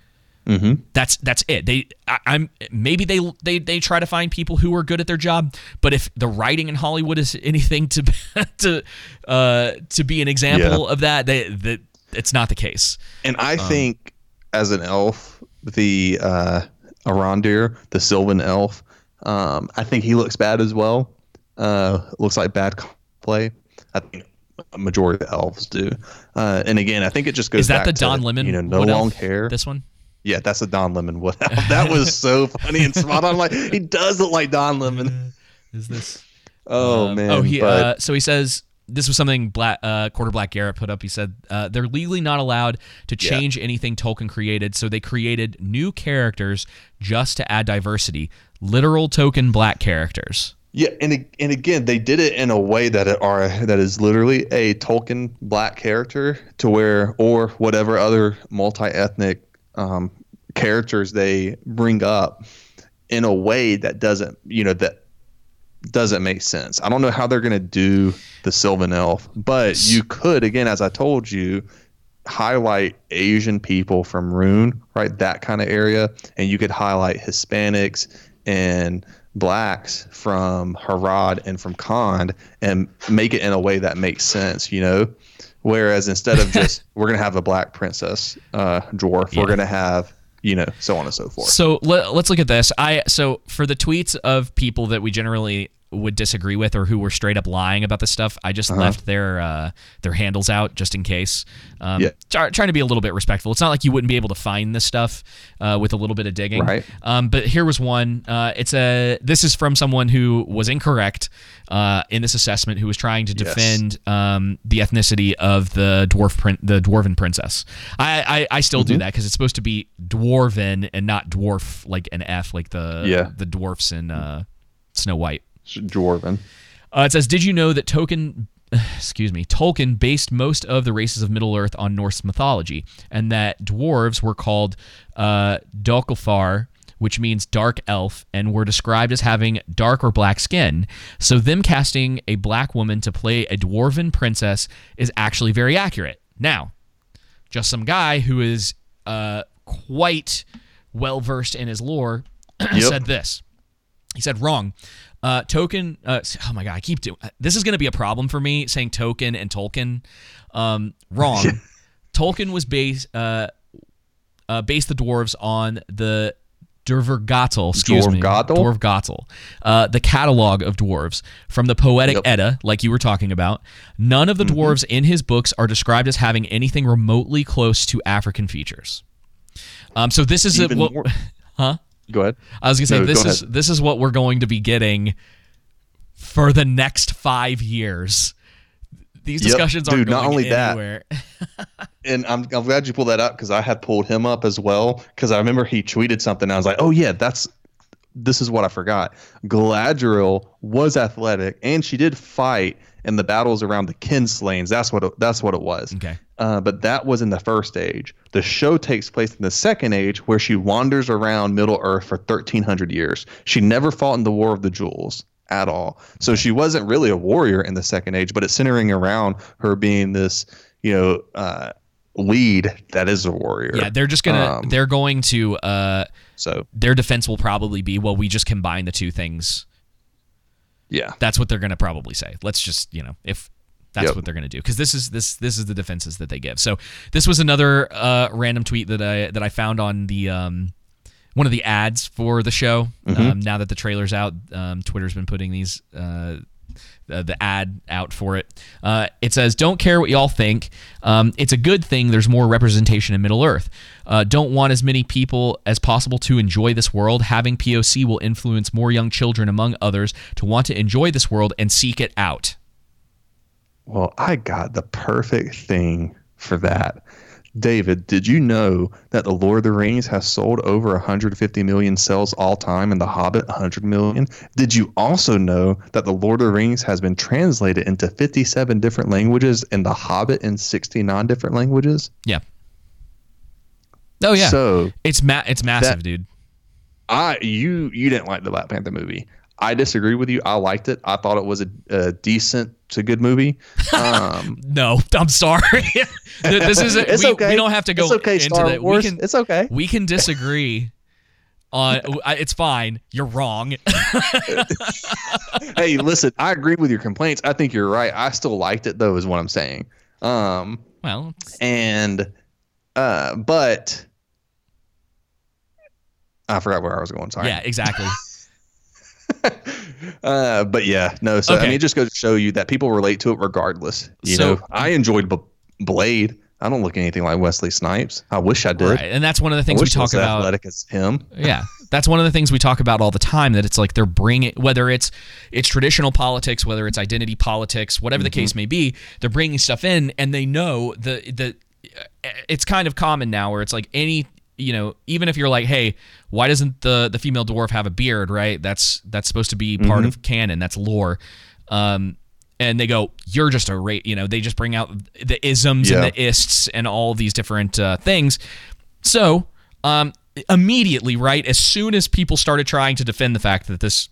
[0.47, 0.75] mm-hmm.
[0.93, 4.75] that's that's it they I, i'm maybe they they they try to find people who
[4.75, 8.03] are good at their job but if the writing in hollywood is anything to
[8.59, 8.83] to
[9.29, 10.93] uh to be an example Yeah.
[10.93, 11.81] of that they that
[12.13, 14.13] it's not the case And I Um, think
[14.53, 16.61] as an elf, the uh,
[17.07, 18.83] Arondir, the Sylvan elf,
[19.25, 21.11] um, I think he looks bad as well.
[21.57, 22.75] Uh, looks like bad
[23.23, 23.51] play.
[23.95, 24.25] I think
[24.73, 25.91] a majority of elves do.
[26.35, 27.61] Uh, and again, I think it just goes.
[27.61, 29.49] is that the to, don lemon You know, no wood elf, long hair.
[29.49, 29.83] this one
[30.25, 31.53] yeah, that's a Don Lemon wood elf.
[31.69, 33.37] That was so funny and spot on.
[33.37, 35.33] Like he does look like Don Lemon.
[35.73, 36.25] is this
[36.67, 37.31] Oh Um, man.
[37.31, 37.61] Oh, he.
[37.61, 41.03] but, Uh, so he says this was something Black uh, Quarter Black Garrett put up.
[41.03, 42.79] He said uh, they're legally not allowed
[43.09, 43.31] to Yeah.
[43.31, 46.67] change anything Tolkien created, so they created new characters
[47.01, 48.31] just to add diversity.
[48.61, 50.55] Literal token black characters.
[50.73, 53.99] Yeah, and and again, they did it in a way that it are that is
[54.01, 59.43] literally a Tolkien black character to where or whatever other multi-ethnic
[59.77, 60.11] um,
[60.55, 62.45] characters they bring up
[63.09, 65.06] in a way that doesn't you know that
[65.91, 66.81] doesn't make sense.
[66.83, 68.13] I don't know how they're gonna do
[68.43, 71.63] the Sylvan Elf, but you could again, as I told you,
[72.27, 75.17] highlight Asian people from Rhûn, right?
[75.19, 78.09] That kind of area, and you could highlight Hispanics
[78.47, 79.07] and
[79.37, 84.73] blacks from Harad and from Khand and make it in a way that makes sense,
[84.73, 85.07] you know?
[85.63, 89.41] Whereas instead of just we're gonna have a black princess uh, dwarf, Yeah.
[89.43, 90.13] we're gonna have
[90.47, 91.49] you know so on and so forth.
[91.49, 92.71] So let, let's look at this.
[92.79, 96.99] I so for the tweets of people that we generally would disagree with or who
[96.99, 99.71] were straight up lying about this stuff, I just left their uh,
[100.03, 101.45] their handles out just in case.
[101.81, 102.11] Um, Yeah.
[102.29, 103.53] try- trying to be a little bit respectful.
[103.53, 105.23] It's not like you wouldn't be able to find this stuff
[105.61, 106.65] uh, with a little bit of digging.
[106.65, 106.85] Right.
[107.03, 108.25] Um, but here was one.
[108.27, 109.19] Uh, it's a.
[109.23, 111.29] This is from someone who was incorrect
[111.69, 113.55] uh, in this assessment, who was trying to Yes.
[113.55, 117.65] defend um, the ethnicity of the dwarf prin- the dwarven princess.
[117.99, 118.93] I I, I still Mm-hmm.
[118.95, 122.71] do that because it's supposed to be dwarven and not dwarf like an F like
[122.71, 123.31] the Yeah.
[123.37, 124.45] the dwarfs in uh,
[124.93, 125.43] Snow White.
[125.67, 126.39] Dwarven.
[126.93, 128.47] Uh, it says, "Did you know that Tolkien,
[128.97, 133.31] excuse me, Tolkien based most of the races of Middle Earth on Norse mythology, and
[133.33, 134.77] that dwarves were called
[135.17, 135.59] uh,
[136.99, 140.87] which means dark elf, and were described as having dark or black skin.
[141.19, 146.21] So them casting a black woman to play a dwarven princess is actually very accurate.
[146.39, 146.73] Now,
[147.51, 150.45] just some guy who is uh, quite
[150.93, 152.25] well versed in his lore
[152.81, 153.43] said this.
[154.15, 154.73] He said wrong.
[155.27, 155.99] Uh, token.
[156.05, 157.17] Uh, oh my god, I keep doing.
[157.41, 160.05] This is going to be a problem for me saying token and Tolkien.
[160.55, 161.45] Um, wrong.
[162.13, 163.49] Tolkien was based uh,
[164.49, 166.37] uh, based the dwarves on the
[166.85, 169.25] Dwarfgatl, excuse me, Dwarfgatl?
[169.63, 172.23] Uh, the catalog of dwarves from the Poetic Yep.
[172.23, 172.33] Mm-hmm.
[172.33, 173.63] Edda, like you were talking about.
[173.99, 178.01] None of the dwarves in his books are described as having anything remotely close to
[178.07, 179.03] African features.
[179.97, 181.05] Um, so this is a, Even what, more-
[181.55, 181.79] huh?
[182.11, 182.37] Go ahead.
[182.63, 183.53] I was gonna say No, this go is ahead.
[183.53, 185.15] this is what we're going to be getting
[186.15, 188.35] for the next five years.
[189.25, 189.51] These Yep.
[189.51, 191.05] discussions Dude, not only that,
[192.05, 194.61] and I'm, I'm glad you pulled that up because I had pulled him up as
[194.61, 196.49] well because I remember he tweeted something.
[196.51, 197.49] I was like, oh yeah, that's
[198.17, 199.15] this is what I forgot.
[199.45, 204.69] Galadriel was athletic and she did fight in the battles around the Kinslayings.
[204.69, 205.95] That's what it, that's what it was.
[205.95, 206.19] Okay.
[206.39, 208.15] Uh, but that was in the first age.
[208.33, 212.17] The show takes place in the second age, where she wanders around Middle Earth for
[212.17, 213.25] 1,300 years.
[213.45, 216.01] She never fought in the War of the Jewels at all.
[216.21, 219.77] So she wasn't really a warrior in the second age, but it's centering around her
[219.77, 220.45] being this,
[220.83, 221.73] you know, uh,
[222.17, 223.77] lead that is a warrior.
[223.77, 226.05] Yeah, they're just gonna Um, they're going to uh
[226.37, 229.67] So their defense will probably be well we just combine the two things.
[230.89, 232.37] yeah, That's what they're gonna probably say.
[232.43, 233.51] Let's just you know if
[233.93, 234.17] that's Yep.
[234.17, 236.59] what they're gonna do because this is this this is the defenses that they give.
[236.59, 236.79] So
[237.13, 240.73] this was another uh random tweet that I that I found on the um
[241.35, 242.89] one of the ads for the show.
[243.07, 243.21] Mm-hmm.
[243.21, 246.37] Um, now that the trailer's out, um, Twitter's been putting these uh,
[247.07, 248.63] the, the ad out for it.
[248.83, 250.71] Uh, it says, "Don't care what y'all think.
[251.03, 252.11] Um, it's a good thing.
[252.11, 253.71] There's more representation in Middle Earth.
[254.07, 257.23] Uh, don't want as many people as possible to enjoy this world.
[257.23, 261.53] Having POC will influence more young children, among others, to want to enjoy this world
[261.59, 262.57] and seek it out."
[263.87, 267.05] Well, I got the perfect thing for that.
[267.59, 271.97] David, did you know that The Lord of the Rings has sold over 150 million
[271.97, 274.27] sales all time and The Hobbit 100 million?
[274.57, 278.81] Did you also know that The Lord of the Rings has been translated into 57
[278.81, 282.11] different languages and The Hobbit in 69 different languages?
[282.27, 282.41] Yeah.
[284.25, 284.49] Oh yeah.
[284.49, 286.27] So it's ma- it's massive, that- dude.
[287.09, 289.29] I you you didn't like the Black Panther movie.
[289.59, 290.41] I disagree with you.
[290.45, 291.01] I liked it.
[291.05, 293.59] I thought it was a, a decent to good movie.
[293.97, 295.63] Um, No, I'm sorry.
[296.43, 297.49] this is It's we, okay.
[297.51, 298.83] we don't have to go It's okay, into Star that.
[298.83, 299.05] Wars.
[299.05, 299.67] We can, It's okay.
[299.71, 300.91] We can disagree.
[301.73, 303.01] On it's fine.
[303.13, 303.75] You're wrong.
[305.77, 307.41] hey, listen, I agree with your complaints.
[307.45, 308.13] I think you're right.
[308.15, 309.87] I still liked it though, is what I'm saying.
[310.23, 312.33] Um, well, and
[312.95, 314.07] uh, but
[316.49, 317.31] I forgot where I was going.
[317.33, 317.49] Sorry.
[317.49, 318.07] yeah, exactly.
[320.23, 321.41] Uh, but yeah, no.
[321.41, 324.11] So I mean, it just goes to show you that people relate to it regardless.
[324.23, 325.39] You So- know, I enjoyed B-
[325.81, 326.37] Blade.
[326.61, 328.23] I don't look anything like Wesley Snipes.
[328.31, 328.89] I wish I did.
[328.89, 330.39] Right, and that's one of the things we talk about.
[330.39, 331.23] athletic as him.
[331.37, 333.53] Yeah, that's one of the things we talk about all the time.
[333.55, 335.11] That it's like they're bringing whether it's
[335.53, 339.85] it's traditional politics, whether it's identity politics, whatever the case may be, they're bringing stuff
[339.85, 341.57] in, and they know the the
[342.49, 344.27] it's kind of common now where it's like any
[344.59, 345.95] you know even if you're like hey
[346.31, 348.61] why doesn't the the female dwarf have a beard right?
[348.63, 350.59] That's that's supposed to be part of canon.
[350.59, 351.19] That's lore.
[351.69, 352.17] Um
[352.59, 354.91] and they go you're just a rate you know they just bring out
[355.25, 356.03] the isms Yeah.
[356.05, 358.39] and the ists and all these different uh, things.
[359.03, 359.47] So
[359.85, 360.13] um
[360.49, 364.09] immediately right as soon as people started trying to defend the fact that this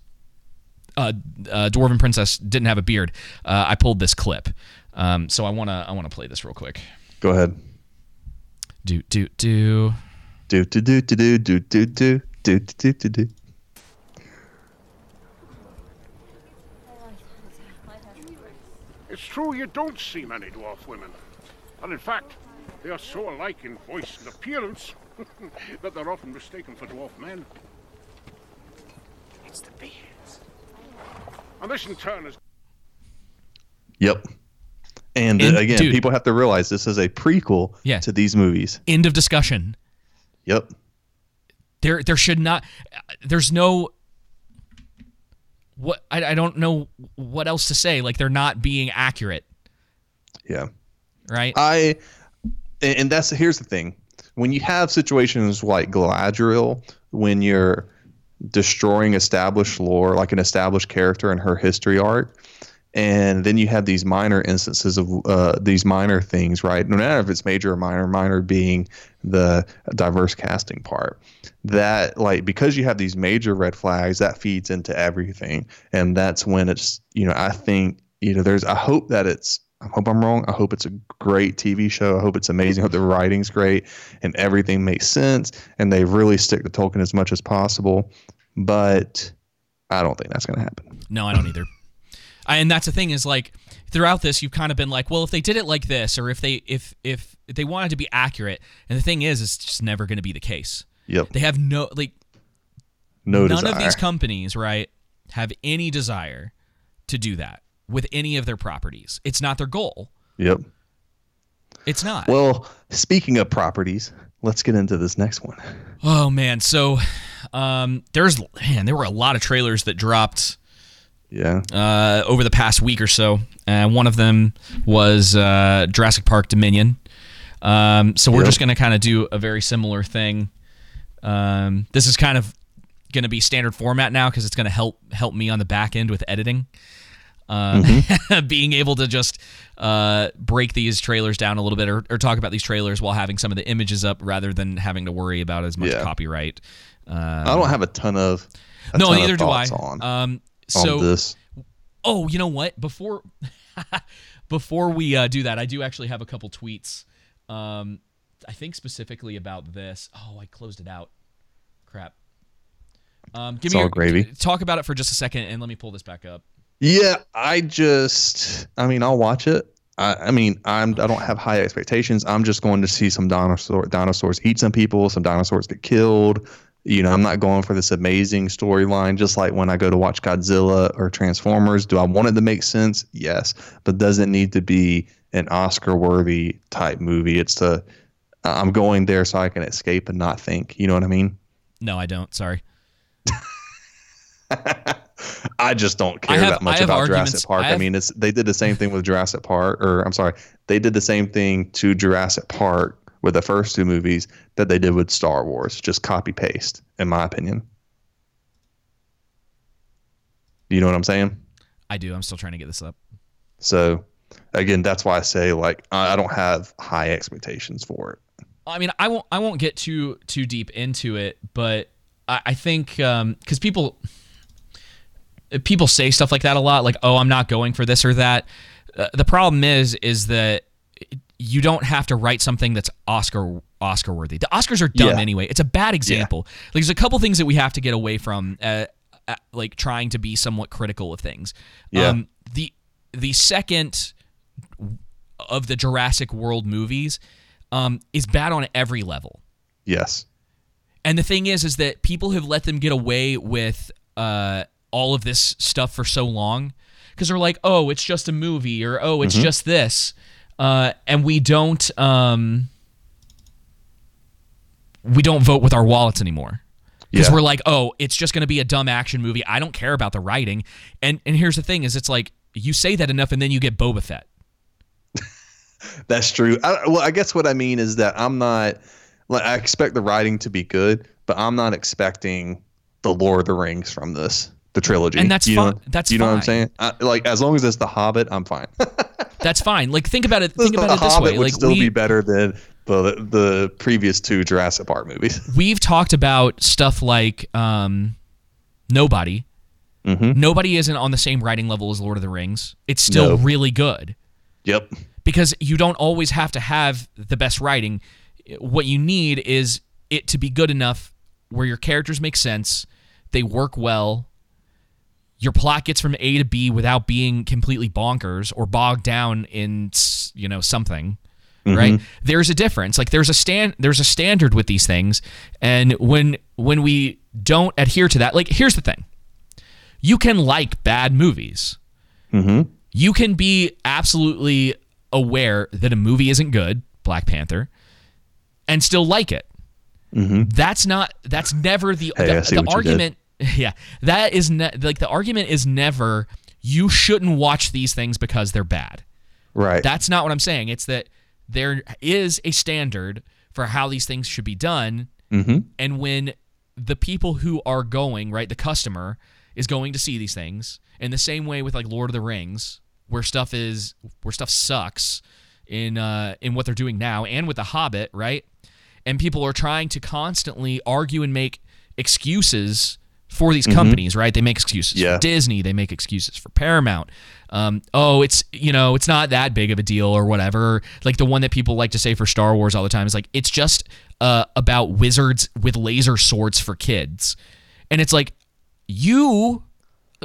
[0.96, 1.12] uh,
[1.50, 3.12] uh, dwarven princess didn't have a beard
[3.44, 4.48] uh, i pulled this clip.
[4.94, 6.80] Um, so i want to i want to play this real quick.
[7.20, 7.56] Go ahead.
[8.84, 9.92] do do do
[10.54, 13.28] Do do do do do do do do do do do do.
[19.10, 21.10] It's true you don't see many dwarf women.
[21.82, 22.34] And in fact,
[22.82, 24.94] they are so alike in voice and appearance
[25.82, 27.44] that they're often mistaken for dwarf men.
[29.46, 30.40] It's the beards.
[31.62, 32.36] And this in turn is
[33.98, 34.26] Yep.
[35.16, 38.00] And uh, And, again, dude- people have to realize this is a prequel Yeah.
[38.00, 38.80] to these movies.
[38.88, 39.76] end of discussion
[40.46, 40.70] Yep.
[41.80, 42.64] there there should not
[43.24, 43.90] there's no
[45.76, 49.44] what I, I don't know what else to say like they're not being accurate
[50.48, 50.68] Yeah.
[51.28, 51.96] right I
[52.82, 53.96] and that's here's the thing.
[54.34, 56.82] When you have situations like Galadriel,
[57.12, 57.86] when you're
[58.48, 62.36] destroying established lore, like an established character and her history arc,
[62.94, 66.88] and then you have these minor instances of uh, these minor things, right?
[66.88, 68.88] No matter if it's major or minor, minor being
[69.24, 71.18] the diverse casting part.
[71.64, 76.46] That like because you have these major red flags, that feeds into everything, and that's
[76.46, 80.06] when it's you know I think you know there's I hope that it's I hope
[80.06, 80.44] I'm wrong.
[80.46, 82.16] I hope it's a great TV show.
[82.16, 82.82] I hope it's amazing.
[82.82, 83.86] I hope the writing's great
[84.22, 88.10] and everything makes sense and they really stick to Tolkien as much as possible.
[88.56, 89.30] But
[89.90, 91.00] I don't think that's going to happen.
[91.10, 91.64] no i don't either
[92.48, 93.52] and that's the thing is like
[93.90, 96.28] throughout this you've kind of been like well if they did it like this or
[96.30, 99.82] if they if if they wanted to be accurate and the thing is it's just
[99.82, 101.30] never going to be the case Yep.
[101.30, 102.12] they have no like
[103.24, 103.72] No none desire.
[103.72, 104.88] of these companies right
[105.32, 106.52] have any desire
[107.08, 110.60] to do that with any of their properties it's not their goal yep.
[111.86, 115.56] it's not Well, speaking of properties, let's get into this next one.
[116.02, 116.98] Oh man, so
[117.52, 120.56] um, there's man, there were a lot of trailers that dropped
[121.34, 121.62] Yeah.
[121.72, 123.40] uh, over the past week or so.
[123.66, 124.54] Uh, one of them
[124.86, 126.96] was uh, Jurassic Park Dominion.
[127.62, 128.46] Um, so we're Yep.
[128.46, 130.50] just going to kind of do a very similar thing.
[131.22, 132.54] Um, this is kind of
[133.12, 135.64] going to be standard format now because it's going to help help me on the
[135.64, 136.66] back end with editing.
[137.48, 138.46] Uh, Mm-hmm.
[138.48, 139.38] being able to just
[139.76, 143.12] uh, break these trailers down a little bit or, or talk about these trailers while
[143.12, 146.02] having some of the images up rather than having to worry about as much Yeah.
[146.02, 146.60] copyright.
[147.06, 148.48] Um, I don't have a ton of
[148.94, 149.66] a no, ton of neither do I.
[150.00, 151.36] Um, so on this.
[152.04, 152.78] Oh, you know what?
[152.80, 153.22] Before
[154.48, 157.04] before we uh, do that, I do actually have a couple tweets.
[157.48, 158.00] Um,
[158.48, 160.10] I think specifically about this.
[160.14, 161.10] Oh, I closed it out.
[161.86, 162.14] Crap.
[163.32, 164.24] Um, give It's me all your, gravy.
[164.24, 166.42] Talk about it for just a second, and let me pull this back up.
[166.80, 169.66] Yeah, I just, I mean, I'll watch it.
[169.96, 172.24] I, I mean, I'm, I don't have high expectations.
[172.26, 176.48] I'm just going to see some dinosaur dinosaurs eat some people, some dinosaurs get killed,
[176.84, 179.16] You know, I'm not going for this amazing storyline.
[179.16, 182.42] Just like when I go to watch Godzilla or Transformers, do I want it to
[182.42, 183.06] make sense?
[183.12, 183.54] Yes,
[183.84, 187.38] but does it need to be an Oscar-worthy type movie?
[187.38, 187.82] It's to
[188.44, 190.78] I'm going there so I can escape and not think.
[190.78, 191.38] You know what I mean?
[191.80, 192.32] No, I don't.
[192.34, 192.62] Sorry.
[195.58, 197.64] I just don't care have- that much about arguments- Jurassic Park.
[197.64, 200.34] I I, mean, it's they did the same thing with Jurassic Park, or I'm sorry,
[200.66, 204.78] they did the same thing to Jurassic Park with the first two movies that they
[204.78, 207.62] did with Star Wars, just copy paste, in my opinion.
[210.68, 211.34] You know what I'm saying?
[211.88, 212.14] I do.
[212.14, 212.96] I'm still trying to get this up.
[213.60, 214.04] So,
[214.52, 218.44] again, that's why I say like I don't have high expectations for it.
[218.66, 219.24] I mean, I won't.
[219.32, 221.88] I won't get too too deep into it, but
[222.28, 223.98] I, I think because people
[225.64, 228.12] people say stuff like that a lot, like, "Oh, I'm not going for this or
[228.14, 228.46] that."
[228.94, 230.64] Uh, the problem is, is that
[231.38, 234.38] you don't have to write something that's Oscar Oscar worthy.
[234.38, 235.18] The Oscars are dumb Yeah.
[235.20, 235.46] anyway.
[235.46, 236.46] It's a bad example.
[236.68, 238.86] Like, there's a couple things that we have to get away from, uh,
[239.28, 241.52] uh, like trying to be somewhat critical of things.
[241.90, 242.08] Yeah.
[242.08, 242.72] Um, the
[243.12, 244.12] the second
[245.38, 247.18] of the Jurassic World movies
[247.72, 249.40] um, is bad on every level.
[249.84, 250.26] Yes.
[251.04, 255.14] And the thing is, is that people have let them get away with uh, all
[255.14, 256.72] of this stuff for so long
[257.10, 259.42] because they're like, oh, it's just a movie, or oh, it's Mhm.
[259.42, 260.14] just this,
[260.58, 262.68] uh, and we don't um,
[265.02, 266.60] we don't vote with our wallets anymore
[267.10, 267.34] because Yeah.
[267.34, 269.44] we're like, oh, it's just going to be a dumb action movie.
[269.46, 270.64] I don't care about the writing.
[271.02, 273.60] And and here's the thing: is it's like you say that enough, and then you
[273.60, 274.26] get Boba Fett.
[276.08, 276.58] That's true.
[276.62, 278.76] I, well, I guess what I mean is that I'm not
[279.28, 282.62] like I expect the writing to be good, but I'm not expecting
[283.02, 285.18] the Lord of the Rings from this, the trilogy.
[285.18, 286.70] And that's you fi- know, that's you know what I'm saying.
[286.78, 288.66] I, like as long as it's the Hobbit, I'm fine.
[289.40, 289.90] That's fine.
[289.90, 290.52] Like think about it.
[290.52, 291.38] Think the about it this Hobbit way.
[291.38, 292.56] would Like still we, be better than
[292.86, 295.38] the the previous two Jurassic Park movies.
[295.56, 298.16] we've talked about stuff like um,
[298.90, 299.44] Nobody.
[300.06, 300.38] Mm-hmm.
[300.40, 302.74] Nobody isn't on the same writing level as Lord of the Rings.
[302.88, 303.34] It's still No.
[303.36, 304.16] really good
[304.64, 304.92] Yep.
[305.24, 308.00] because you don't always have to have the best writing.
[308.60, 311.12] What you need is it to be good enough
[311.50, 312.86] where your characters make sense,
[313.32, 314.26] they work well,
[315.38, 319.90] your plot gets from A to B without being completely bonkers or bogged down in
[320.34, 321.18] you know something.
[321.66, 321.98] Right?
[322.22, 322.98] There's a difference.
[322.98, 325.22] Like there's a stand there's a standard with these things
[325.62, 329.04] and when when we don't adhere to that, like here's the thing.
[330.00, 331.78] You can like bad movies
[332.32, 332.68] Mm-hmm.
[332.92, 334.74] you can be absolutely
[335.12, 337.70] aware that a movie isn't good, Black Panther,
[338.68, 339.46] and still like it.
[340.12, 341.14] That's not.
[341.22, 342.30] That's never the Mm-hmm.
[342.30, 343.16] Hey, the, the argument.
[343.56, 346.28] Yeah, that is ne- like the argument is never
[346.60, 349.02] you shouldn't watch these things because they're bad.
[349.54, 349.82] Right.
[349.82, 350.68] That's not what I'm saying.
[350.68, 351.08] It's that
[351.48, 353.22] there is a standard
[353.52, 355.58] for how these things should be done, mm-hmm.
[355.78, 356.32] and when
[356.76, 359.18] the people who are going, right, the customer
[359.54, 362.20] is going to see these things in the same way with like Lord of the
[362.20, 365.22] Rings, where stuff is where stuff sucks
[365.66, 368.44] in uh in what they're doing now and with the Hobbit, right?
[369.06, 371.60] And people are trying to constantly argue and make
[371.96, 372.98] excuses
[373.34, 374.32] for these companies, right?
[374.32, 375.16] They make excuses Yeah.
[375.16, 377.10] for Disney, they make excuses for Paramount.
[377.50, 380.82] Um, oh, it's you know, it's not that big of a deal or whatever.
[381.04, 383.14] Like the one that people like to say for Star Wars all the time is
[383.14, 383.88] like it's just
[384.20, 387.36] uh, about wizards with laser swords for kids,
[387.90, 388.32] and it's like
[388.88, 389.62] you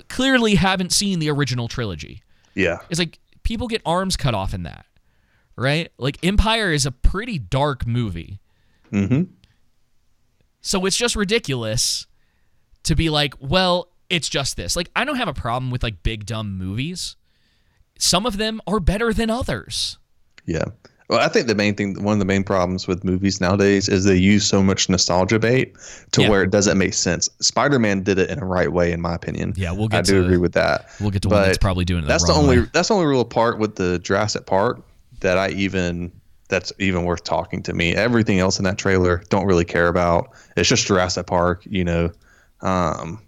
[0.08, 2.22] clearly haven't seen the original trilogy.
[2.56, 2.80] Yeah.
[2.90, 4.86] It's like people get arms cut off in that,
[5.56, 5.92] right?
[5.98, 8.40] Like Empire is a pretty dark movie.
[8.92, 9.24] Mm-hmm.
[10.62, 12.06] So it's just ridiculous
[12.90, 14.76] to be like, well, it's just this.
[14.76, 17.16] Like, I don't have a problem with like big dumb movies.
[17.98, 19.98] Some of them are better than others.
[20.46, 20.66] Yeah.
[21.10, 24.04] Well, I think the main thing, one of the main problems with movies nowadays is
[24.06, 25.74] they use so much nostalgia bait
[26.12, 26.30] to Yeah.
[26.30, 27.30] where it doesn't make sense.
[27.42, 29.54] Spider Man did it in a right way, in my opinion.
[29.58, 29.98] Yeah, we'll get.
[29.98, 30.88] I get do to- agree with that.
[31.00, 32.60] We'll get to one that's probably doing it That's the wrong only.
[32.62, 32.68] way.
[32.74, 34.82] That's the only real part with the Jurassic Park
[35.22, 36.12] that I even
[36.48, 37.94] that's even worth talking to me.
[37.96, 40.30] Everything else in that trailer don't really care about.
[40.58, 42.12] It's just Jurassic Park, you know.
[42.62, 43.22] Um,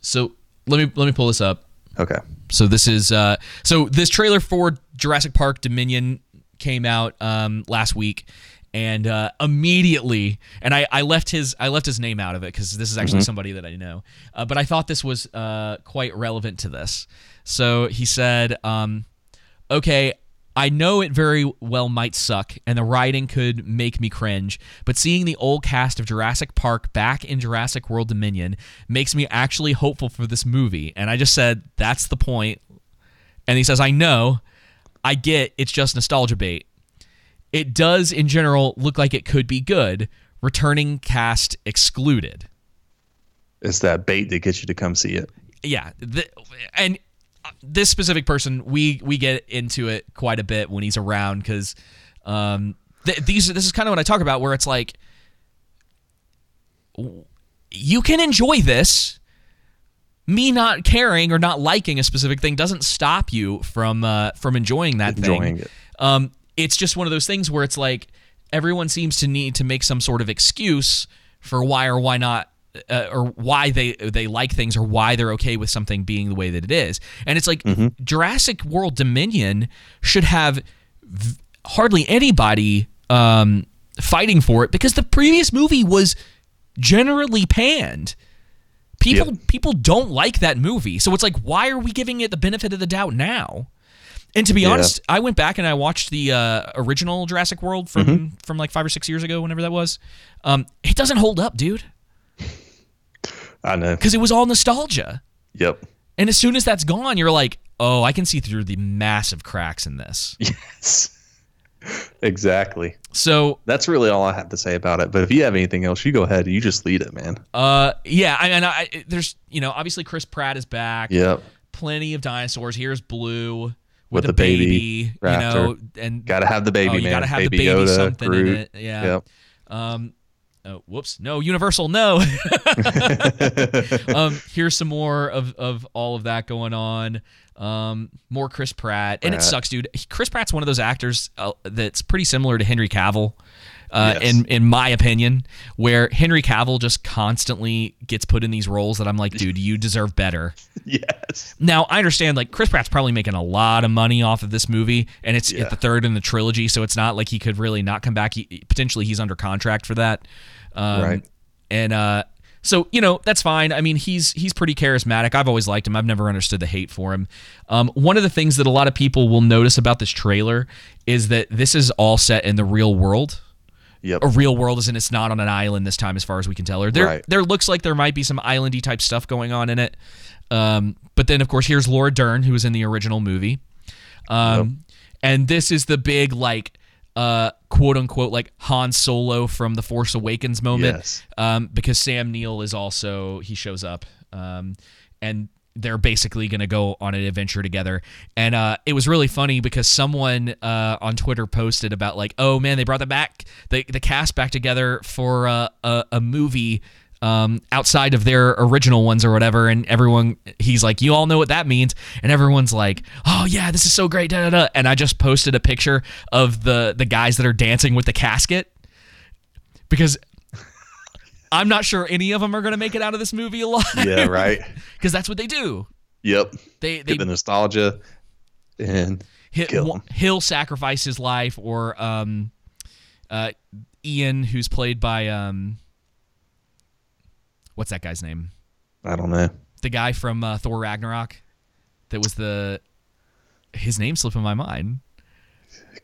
[0.00, 0.32] So
[0.66, 1.64] let me let me pull this up.
[1.98, 2.18] okay.
[2.50, 6.20] So this is uh so this trailer for Jurassic Park Dominion
[6.58, 8.26] came out um last week
[8.72, 12.52] and uh immediately and I I left his I left his name out of it
[12.52, 14.02] cuz this is actually somebody that I know.
[14.34, 17.06] Uh, but I thought this was uh quite relevant to this.
[17.44, 19.04] So he said um
[19.70, 20.12] okay,
[20.56, 24.96] I know it very well might suck and the writing could make me cringe, but
[24.96, 28.56] seeing the old cast of Jurassic Park back in Jurassic World Dominion
[28.88, 30.92] makes me actually hopeful for this movie.
[30.94, 32.60] And I just said, that's the point.
[33.48, 34.38] And he says, I know,
[35.02, 36.66] I get it's just nostalgia bait.
[37.52, 40.08] It does, in general, look like it could be good,
[40.40, 42.48] returning cast excluded.
[43.60, 45.30] It's that bait that gets you to come see it.
[45.62, 46.30] yeah, th-
[46.74, 46.98] and
[47.62, 51.74] this specific person, we we get into it quite a bit when he's around because
[52.24, 52.74] um,
[53.04, 54.94] th- these this is kind of what I talk about, where it's like
[57.70, 59.18] you can enjoy this.
[60.26, 64.56] Me not caring or not liking a specific thing doesn't stop you from uh, from
[64.56, 65.58] enjoying that Enjoying thing.
[65.58, 65.70] it.
[65.98, 68.06] Um, it's just one of those things where it's like
[68.52, 71.06] everyone seems to need to make some sort of excuse
[71.40, 72.48] for why or why not
[72.90, 76.34] uh, or why they they like things or why they're okay with something being the
[76.34, 77.00] way that it is.
[77.26, 77.62] And it's like
[78.04, 79.68] Jurassic World Dominion
[80.02, 80.62] should have
[81.02, 83.66] v- hardly anybody um,
[84.00, 86.16] fighting for it because the previous movie was
[86.78, 88.14] generally panned.
[89.00, 89.46] People Yep.
[89.48, 90.98] people don't like that movie.
[90.98, 93.68] So it's like why are we giving it the benefit of the doubt now?
[94.36, 94.70] And to be Yeah.
[94.70, 98.26] honest, I went back and I watched the uh, original Jurassic World from Mm-hmm.
[98.44, 99.98] from like five or six years ago, whenever that was.
[100.42, 101.84] Um, it doesn't hold up, dude,
[103.64, 103.96] I know.
[103.96, 105.22] because it was all nostalgia.
[105.54, 105.84] Yep.
[106.18, 109.42] And as soon as that's gone, you're like, oh, I can see through the massive
[109.42, 110.36] cracks in this.
[110.46, 111.10] Yes.
[112.22, 112.96] exactly.
[113.12, 115.10] So, That's really all I have to say about it.
[115.10, 116.46] But if you have anything else, you go ahead.
[116.46, 117.36] You just lead it, man.
[117.52, 121.10] uh, yeah, I mean, I, there's, you know, obviously Chris Pratt is back.
[121.10, 121.42] Yep.
[121.72, 122.74] Plenty of dinosaurs.
[122.76, 123.74] Here's Blue with,
[124.10, 127.12] With the baby you know, and Got to have the baby, oh, you man.
[127.12, 128.48] gotta have baby the baby Yoda, something Groot.
[128.48, 128.70] in it.
[128.74, 129.02] Yeah.
[129.04, 129.28] Yep.
[129.66, 130.12] Um,
[130.64, 131.18] oh, whoops.
[131.20, 131.88] No, Universal.
[131.88, 132.16] No.
[134.14, 137.20] um, here's some more of, of all of that going on.
[137.56, 139.88] Um, more Chris Pratt, and it sucks, dude.
[140.08, 143.34] Chris Pratt's one of those actors uh, that's pretty similar to Henry Cavill.
[143.90, 144.34] Uh, Yes.
[144.34, 145.46] in in my opinion,
[145.76, 149.78] where Henry Cavill just constantly gets put in these roles that I'm like, dude, you
[149.78, 150.54] deserve better.
[150.86, 151.54] Yes.
[151.58, 154.68] Now I understand like Chris Pratt's probably making a lot of money off of this
[154.68, 155.68] movie, and it's Yeah.
[155.68, 158.34] the third in the trilogy, so it's not like he could really not come back.
[158.34, 160.26] He, potentially, he's under contract for that.
[160.74, 161.24] Um, Right.
[161.70, 162.24] And uh,
[162.62, 163.72] so you know that's fine.
[163.72, 165.34] I mean, he's he's pretty charismatic.
[165.34, 165.96] I've always liked him.
[165.96, 167.26] I've never understood the hate for him.
[167.68, 170.66] Um, one of the things that a lot of people will notice about this trailer
[171.06, 173.40] is that this is all set in the real world
[174.02, 174.22] Yep.
[174.22, 176.46] a real world is in it's not on an island this time as far as
[176.46, 177.24] we can tell or there Right.
[177.26, 179.96] there looks like there might be some islandy type stuff going on in it
[180.50, 183.60] um, but then of course here's Laura Dern who was in the original movie
[184.28, 184.84] um,
[185.22, 186.72] and this is the big like
[187.16, 191.22] uh, quote unquote like Han Solo from the Force Awakens moment Yes.
[191.38, 194.74] um, because Sam Neill is also he shows up um,
[195.22, 198.00] and they're basically going to go on an adventure together
[198.36, 202.60] and uh, it was really funny because someone uh, on twitter posted about like oh
[202.60, 206.80] man they brought the back the, the cast back together for uh, a, a movie
[207.24, 211.38] um, outside of their original ones or whatever and everyone he's like you all know
[211.38, 214.68] what that means and everyone's like oh yeah this is so great da, da, da.
[214.74, 216.02] and i just posted a picture
[216.32, 218.70] of the the guys that are dancing with the casket
[219.88, 220.18] because
[221.52, 223.60] I'm not sure any of them are going to make it out of this movie
[223.68, 223.84] alive.
[224.04, 224.26] Yeah.
[224.26, 224.60] Right.
[224.94, 225.86] Because that's what they do.
[226.22, 226.54] Yep.
[226.80, 228.00] They they Get the nostalgia
[228.78, 229.22] and
[229.52, 230.02] hit, kill 'em.
[230.12, 232.50] he'll sacrifice his life, or um,
[233.30, 233.52] uh,
[234.04, 235.76] Ian, who's played by um,
[237.74, 238.50] what's that guy's name?
[239.04, 239.48] I don't know.
[239.82, 241.36] The guy from uh, Thor Ragnarok.
[242.10, 242.80] That was the
[243.72, 245.00] his name slipping my mind.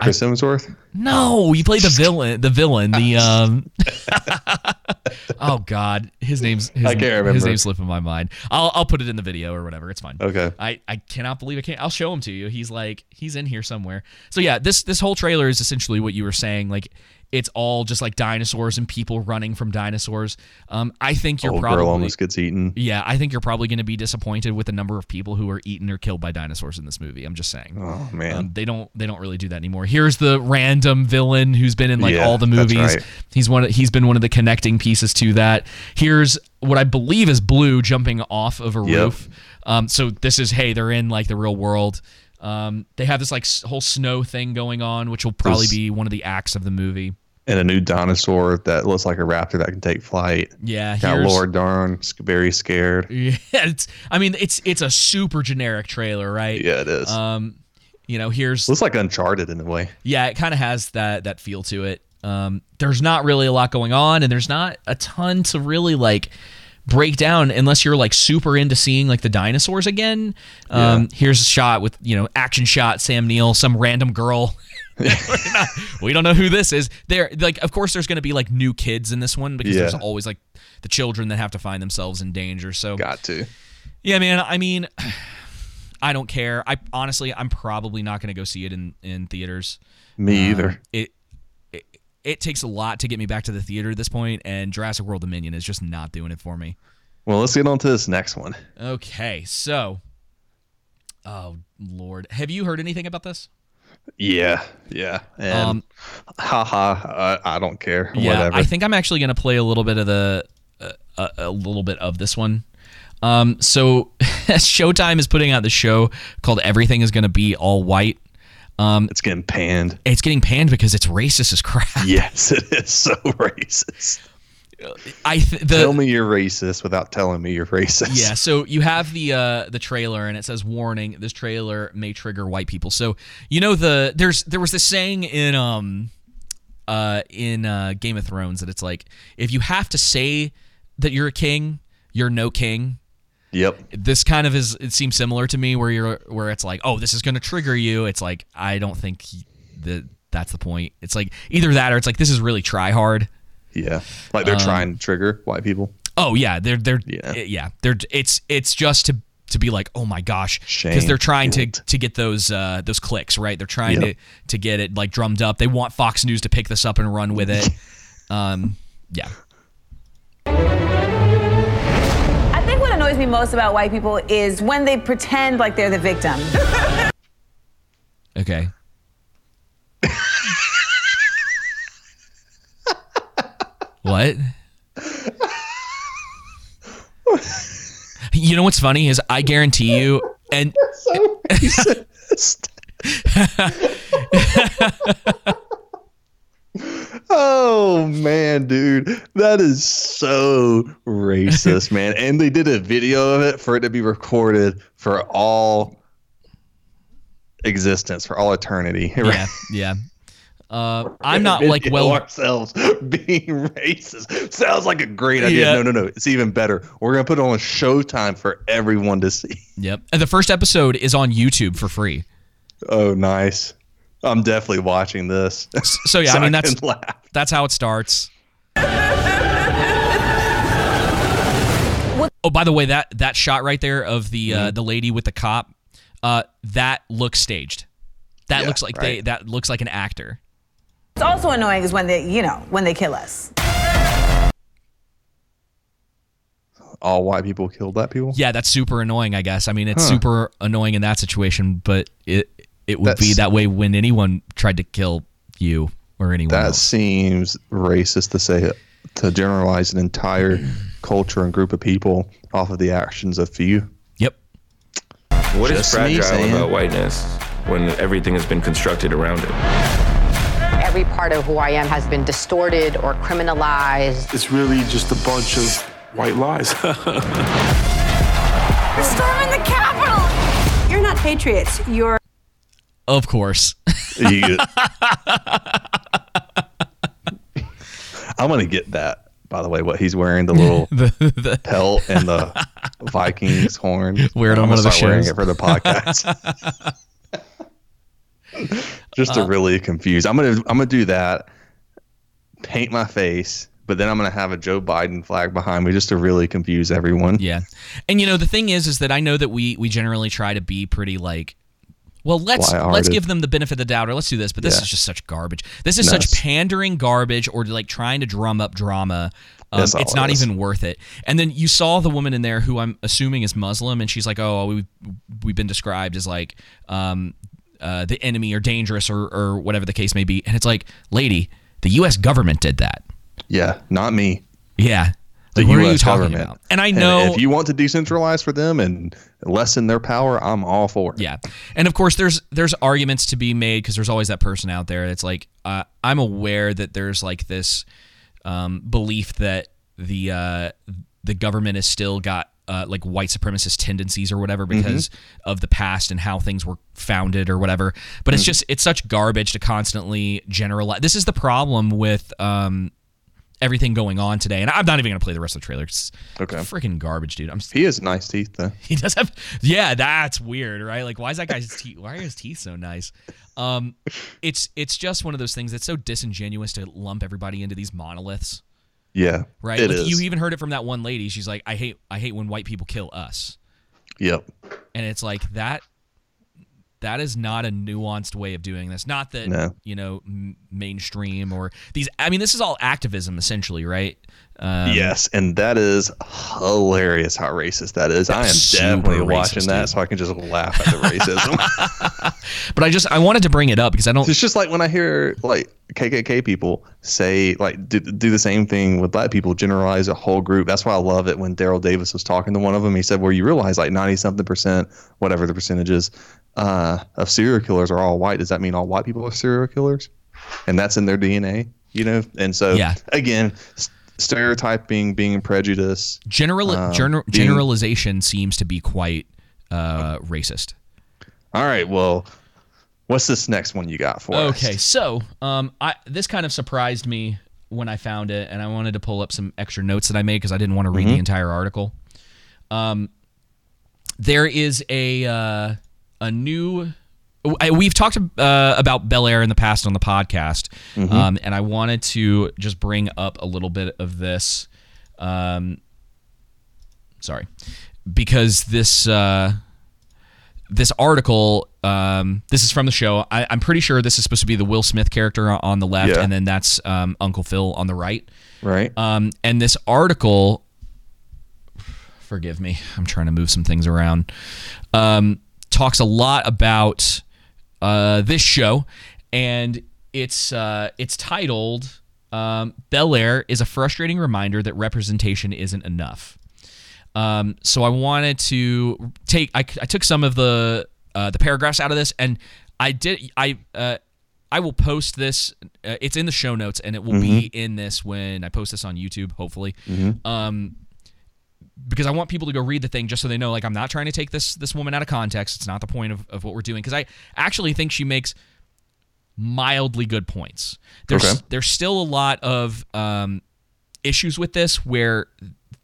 [0.01, 0.75] Chris Hemsworth.
[0.95, 2.41] No, he played the villain.
[2.41, 2.91] The villain.
[2.91, 3.71] The um.
[5.41, 6.71] oh God, his name's.
[6.71, 7.33] His, I can't remember.
[7.33, 8.31] His name's slipping my mind.
[8.51, 9.91] I'll I'll put it in the video or whatever.
[9.91, 10.17] It's fine.
[10.21, 10.53] Okay.
[10.59, 11.81] I, I cannot believe I can't.
[11.81, 12.49] I'll show him to you.
[12.49, 14.03] He's like he's in here somewhere.
[14.31, 16.69] So yeah, this this whole trailer is essentially what you were saying.
[16.69, 16.93] Like
[17.33, 20.37] it's all just like dinosaurs and people running from dinosaurs.
[20.69, 22.73] Um, I think you're Old probably girl almost gets eaten.
[22.75, 23.05] yeah.
[23.07, 25.61] I think you're probably going to be disappointed with the number of people who are
[25.65, 27.25] eaten or killed by dinosaurs in this movie.
[27.25, 27.77] I'm just saying.
[27.79, 28.37] Oh man.
[28.37, 29.87] Um, they don't they don't really do that anymore.
[29.87, 32.77] Here's the random villain who's been in like Yeah, all the movies.
[32.79, 33.07] right.
[33.33, 35.67] He's one of, he's been one of the connecting pieces to that.
[35.95, 38.87] Here's what I believe is Blue jumping off of a Yep.
[39.05, 39.29] roof.
[39.67, 42.01] Um, so this is hey, they're in like the real world.
[42.41, 45.91] Um, they have this like s- whole snow thing going on, which will probably be
[45.91, 47.13] one of the acts of the movie.
[47.51, 50.53] And a new dinosaur that looks like a raptor that can take flight.
[50.63, 53.07] Yeah, Got here's- Laura Dern s- very scared.
[53.11, 53.87] Yeah, it's.
[54.11, 56.61] I mean, it's it's a super generic trailer, right?
[56.63, 57.11] Yeah, it is.
[57.11, 57.57] Um,
[58.07, 59.91] you know, here's looks like Uncharted in a way.
[60.03, 62.03] yeah, it kind of has that that feel to it.
[62.23, 65.95] Um, there's not really a lot going on, and there's not a ton to really
[65.95, 66.31] like
[66.87, 70.35] break down unless you're like super into seeing like the dinosaurs again.
[70.71, 74.57] Um, Here's a shot with you know action shot Sam Neill, some random girl.
[75.01, 75.69] Not-
[76.03, 76.91] we don't know who this is.
[77.09, 79.75] There, like, of course, there's going to be like new kids in this one because
[79.77, 80.39] there's always like
[80.83, 82.73] the children that have to find themselves in danger.
[82.73, 83.47] So Got to.
[84.03, 84.41] yeah, man.
[84.41, 84.87] I mean,
[86.03, 86.65] I don't care.
[86.67, 89.79] I honestly, I'm probably not going to go see it in in theaters.
[90.17, 90.81] Me Um, either.
[90.93, 91.11] It,
[91.73, 91.85] it
[92.25, 94.73] it takes a lot to get me back to the theater at this point, and
[94.73, 96.77] Jurassic World Dominion is just not doing it for me.
[97.27, 98.57] Well, let's get on to this next one.
[98.81, 100.01] Okay, so,
[101.25, 103.49] oh lord, have you heard anything about this?
[104.17, 105.21] Yeah, yeah.
[105.39, 105.83] And Um,
[106.39, 108.13] haha, I, I don't care.
[108.15, 108.57] Yeah, Whatever.
[108.57, 110.45] I think I'm actually going to play a little bit of the
[110.81, 112.65] uh, a, a little bit of this one.
[113.23, 116.11] Um, so Showtime is putting out the show
[116.43, 118.19] called Everything is going to be all white.
[118.79, 119.99] Um, it's getting panned.
[120.07, 121.89] It's getting panned because it's racist as crap.
[122.07, 124.21] Yes, it is so racist.
[125.25, 128.11] I th- the, Tell me you're racist without telling me you're racist.
[128.13, 132.13] Yeah, so you have the uh, the trailer and it says warning: this trailer may
[132.13, 132.91] trigger white people.
[132.91, 133.17] So
[133.49, 136.11] you know the there's there was this saying in um
[136.89, 140.53] uh in uh, Game of Thrones that it's like if you have to say
[140.99, 141.81] that you're a king,
[142.13, 142.99] you're no king.
[143.53, 143.81] Yep.
[143.93, 146.99] This kind of is it seems similar to me where you're where it's like oh
[146.99, 148.07] this is going to trigger you.
[148.07, 149.25] It's like I don't think
[149.83, 150.93] that that's the point.
[151.01, 153.29] It's like either that or it's like this is really try hard.
[153.73, 154.01] Yeah.
[154.33, 155.93] Like they're Um, trying to trigger white people.
[156.17, 157.33] Oh yeah, they're they're Yeah.
[157.35, 159.17] yeah, they're it's it's just to
[159.51, 163.01] to be like, oh my gosh, because they're trying to to get those uh those
[163.01, 163.59] clicks, right?
[163.59, 164.17] They're trying Yep.
[164.17, 165.59] to to get it like drummed up.
[165.59, 167.69] They want Fox News to pick this up and run with it.
[168.31, 168.77] um,
[169.13, 169.29] yeah,
[172.53, 175.91] I think what annoys me most about white people is when they pretend like they're
[175.91, 176.39] the victim.
[178.37, 178.69] okay.
[184.03, 184.37] what?
[188.33, 190.23] You know what's funny is I guarantee you,
[190.53, 190.75] and
[197.33, 202.15] Oh man, dude, that is so racist, man.
[202.17, 205.97] And they did a video of it for it to be recorded for all
[207.65, 209.13] existence, for all eternity.
[209.17, 209.95] yeah, yeah.
[210.71, 212.13] Uh, I'm not like well.
[212.21, 212.73] ourselves
[213.09, 214.53] being racist.
[214.53, 215.67] Sounds like a great idea.
[215.67, 215.73] Yeah.
[215.75, 216.05] No, no, no.
[216.07, 216.89] It's even better.
[217.01, 219.61] We're gonna put it on Showtime for everyone to see.
[219.81, 220.03] Yep.
[220.13, 222.25] And the first episode is on YouTube for free.
[222.91, 223.73] Oh, nice.
[224.23, 225.69] I'm definitely watching this.
[226.05, 227.17] So yeah, I mean that's laugh.
[227.33, 228.29] that's how it starts.
[232.43, 234.61] Oh, by the way, that that shot right there of the Mm-hmm.
[234.67, 235.71] uh, the lady with the cop,
[236.23, 237.85] uh, that looks staged.
[238.49, 240.41] That Yeah, looks like they that looks like an actor.
[241.21, 243.53] What's also annoying is when they, you know, when they kill us.
[247.03, 248.33] All white people kill black people.
[248.37, 249.35] Yeah, that's super annoying.
[249.35, 249.69] I guess.
[249.69, 250.09] I mean, it's Huh.
[250.15, 252.49] super annoying in that situation, but it
[252.87, 255.27] it would be That's- that way when anyone tried to kill
[255.59, 256.81] you or anyone That else.
[256.81, 258.79] seems racist to say it,
[259.17, 260.59] to generalize an entire
[261.03, 263.87] culture and group of people off of the actions of few.
[264.17, 264.37] Yep.
[265.57, 266.55] What is Just me fragile saying.
[266.55, 267.23] about whiteness
[267.67, 270.10] when everything has been constructed around it?
[270.83, 274.33] Every part of who I am has been distorted or criminalized.
[274.35, 275.77] It's really just a bunch of
[276.15, 276.75] white lies.
[276.83, 276.93] We're
[279.05, 280.91] storming the Capitol!
[280.91, 281.81] You're not patriots.
[281.89, 282.19] You're.
[283.07, 283.75] Of course.
[284.19, 284.59] You-
[288.39, 289.27] I'm gonna get that.
[289.49, 292.67] By the way, what he's wearing the little the, the, pelt and the
[293.11, 294.17] Vikings horn.
[294.35, 296.27] Wear it on I'm one of the gonna start wearing it for the podcast.
[299.17, 300.25] Just to Uh, really confuse.
[300.27, 301.49] I'm gonna I'm gonna do that.
[302.63, 306.11] Paint my face, but then I'm gonna have a Joe Biden flag behind me just
[306.11, 307.39] to really confuse everyone.
[307.41, 307.61] Yeah.
[308.09, 310.53] And you know the thing is is that I know that we we generally try
[310.53, 311.57] to be pretty like
[312.23, 314.63] well let's let's give them the benefit of the doubt or let's do this but
[314.63, 314.83] this Yeah.
[314.83, 315.65] is just such garbage.
[315.85, 319.31] This is such pandering garbage or like trying to drum up drama.
[319.73, 320.99] Um, it's it not even worth it.
[321.25, 324.27] And then you saw the woman in there who I'm assuming is Muslim and she's
[324.27, 324.87] like oh we've
[325.45, 326.57] we've been described as like
[326.91, 327.33] um
[327.81, 330.85] uh, the enemy or dangerous or or whatever the case may be and it's like
[331.11, 331.49] lady
[331.83, 333.03] the US government did that.
[333.49, 334.45] Yeah, not me.
[334.77, 335.13] Yeah.
[335.55, 336.43] The Like, what are you US talking government.
[336.45, 336.61] about?
[336.71, 340.63] And I know if you want to decentralize for them and lessen their power, I'm
[340.65, 341.21] all for it.
[341.21, 341.39] Yeah,
[341.75, 344.87] and of course there's there's arguments to be made because there's always that person out
[344.87, 347.85] there that's like uh, I'm aware that there's like this
[348.45, 350.71] um, belief that the uh,
[351.25, 355.11] the government has still got uh, like white supremacist tendencies or whatever because
[355.45, 357.93] of the past and how things were founded or whatever.
[358.25, 358.47] But it's Mhm.
[358.47, 361.01] just it's such garbage to constantly generalize.
[361.01, 362.93] This is the problem with um,
[363.63, 365.83] everything going on today, and I'm not even gonna play the rest of the trailer.
[365.83, 366.57] It's Okay.
[366.59, 367.51] freaking garbage, dude.
[367.51, 368.73] I'm He has nice teeth though.
[368.81, 369.33] he does have
[369.63, 372.77] yeah that's weird right like why is that guy's teeth why are his teeth so
[372.77, 373.13] nice
[373.57, 373.95] um
[374.43, 377.93] it's it's just one of those things that's so disingenuous to lump everybody into these
[377.93, 378.63] monoliths
[379.13, 379.43] Yeah.
[379.63, 382.19] right like you even heard it from that one lady she's like i hate i
[382.19, 383.59] hate when white people kill us
[384.19, 384.45] Yep.
[384.95, 385.83] and it's like that
[387.01, 389.07] that is not a nuanced way of doing this.
[389.07, 389.75] Not that No.
[389.85, 392.09] you know m- mainstream or these.
[392.19, 394.19] I mean, this is all activism essentially, right?
[394.59, 396.11] Um, yes, and that is
[396.59, 398.29] hilarious how racist that is.
[398.29, 398.55] I am
[399.03, 399.89] definitely racist, watching that dude.
[399.89, 402.37] so I can just laugh at the racism.
[402.75, 404.29] But I just I wanted to bring it up because I don't.
[404.29, 408.67] it's just like when I hear like KKK people say like do, do the same
[408.67, 410.67] thing with black people, generalize a whole group.
[410.67, 412.95] That's why I love it when Daryl Davis was talking to one of them.
[412.95, 416.11] He said, "Well, you realize like ninety something percent, whatever the percentage is,
[416.61, 418.39] uh, of serial killers are all white.
[418.39, 420.09] Does that mean all white people are serial killers?
[420.67, 422.23] And that's in their DNA, you know?
[422.39, 422.95] And so Yeah.
[423.13, 423.53] again,
[424.19, 429.27] stereotyping, being prejudice, General um, gener- being- generalization seems to be quite
[429.71, 430.75] uh, racist.
[431.55, 432.27] All right, well,
[433.07, 434.51] what's this next one you got for us?
[434.57, 437.39] Okay, so um, I this kind of surprised me
[437.69, 440.23] when I found it, and I wanted to pull up some extra notes that I
[440.23, 441.19] made because I didn't want to read the Mhm.
[441.21, 441.93] entire article.
[442.71, 443.11] Um,
[444.19, 445.75] there is a uh,
[446.21, 446.93] a new.
[447.61, 451.11] I- We've talked uh, about Bel Air in the past on the podcast, Mhm.
[451.11, 454.69] um, and I wanted to just bring up a little bit of this.
[455.19, 455.79] Um,
[457.21, 457.47] sorry,
[458.13, 459.53] because this uh,
[460.69, 463.25] this article, um, this is from the show.
[463.31, 465.87] I, I'm pretty sure this is supposed to be the Will Smith character on the
[465.87, 466.21] left, Yeah.
[466.23, 468.29] and then that's um, Uncle Phil on the right.
[468.63, 468.93] Right.
[468.99, 470.65] Um, and this article,
[472.21, 474.31] forgive me, I'm trying to move some things around.
[474.93, 475.41] Um,
[475.81, 477.23] talks a lot about
[477.81, 478.85] uh, this show,
[479.33, 479.83] and
[480.13, 482.01] it's uh, it's titled
[482.33, 486.37] um, "Bel Air is a frustrating reminder that representation isn't enough."
[487.15, 491.81] Um, so I wanted to take I, I took some of the uh, the paragraphs
[491.81, 492.39] out of this, and
[492.79, 493.97] I did I uh,
[494.53, 495.55] I will post this.
[495.83, 498.73] Uh, it's in the show notes, and it will be in this when I post
[498.73, 499.33] this on YouTube.
[499.33, 500.25] Hopefully, Mhm.
[500.27, 500.77] um,
[501.89, 503.51] because I want people to go read the thing just so they know.
[503.51, 505.57] Like I'm not trying to take this this woman out of context.
[505.57, 506.79] It's not the point of, of what we're doing.
[506.83, 508.35] Because I actually think she makes
[509.37, 510.79] mildly good points.
[511.09, 511.41] There's Okay.
[511.49, 513.43] there's still a lot of um,
[514.05, 515.27] issues with this where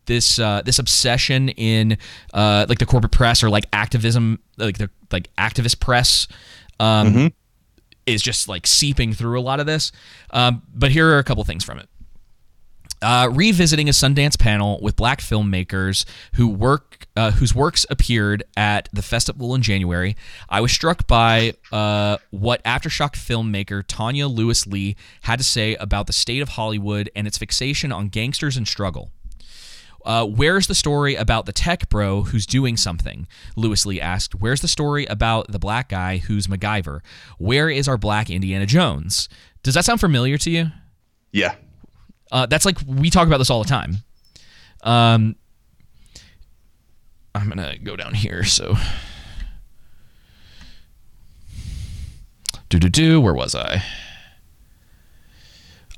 [0.06, 1.98] this uh, this obsession in
[2.34, 6.28] uh, like the corporate press or like activism like the like activist press
[6.78, 7.32] um, Mhm.
[8.06, 9.90] is just like seeping through a lot of this.
[10.30, 11.88] Um, but here are a couple things from it.
[13.02, 18.88] Uh, revisiting a Sundance panel with black filmmakers who work uh, whose works appeared at
[18.92, 20.16] the festival in January,
[20.48, 26.06] I was struck by uh, what aftershock filmmaker Tanya Lewis Lee had to say about
[26.06, 29.10] the state of Hollywood and its fixation on gangsters and struggle.
[30.04, 33.26] Uh, where's the story about the tech bro who's doing something?
[33.56, 34.36] Lewis Lee asked.
[34.36, 37.00] Where's the story about the black guy who's MacGyver?
[37.38, 39.28] Where is our black Indiana Jones?
[39.64, 40.66] Does that sound familiar to you?
[41.32, 41.56] Yeah.
[42.30, 43.98] Uh, that's like we talk about this all the time.
[44.82, 45.36] Um,
[47.34, 48.44] I'm gonna go down here.
[48.44, 48.76] So,
[52.68, 53.20] do do do.
[53.20, 53.82] Where was I?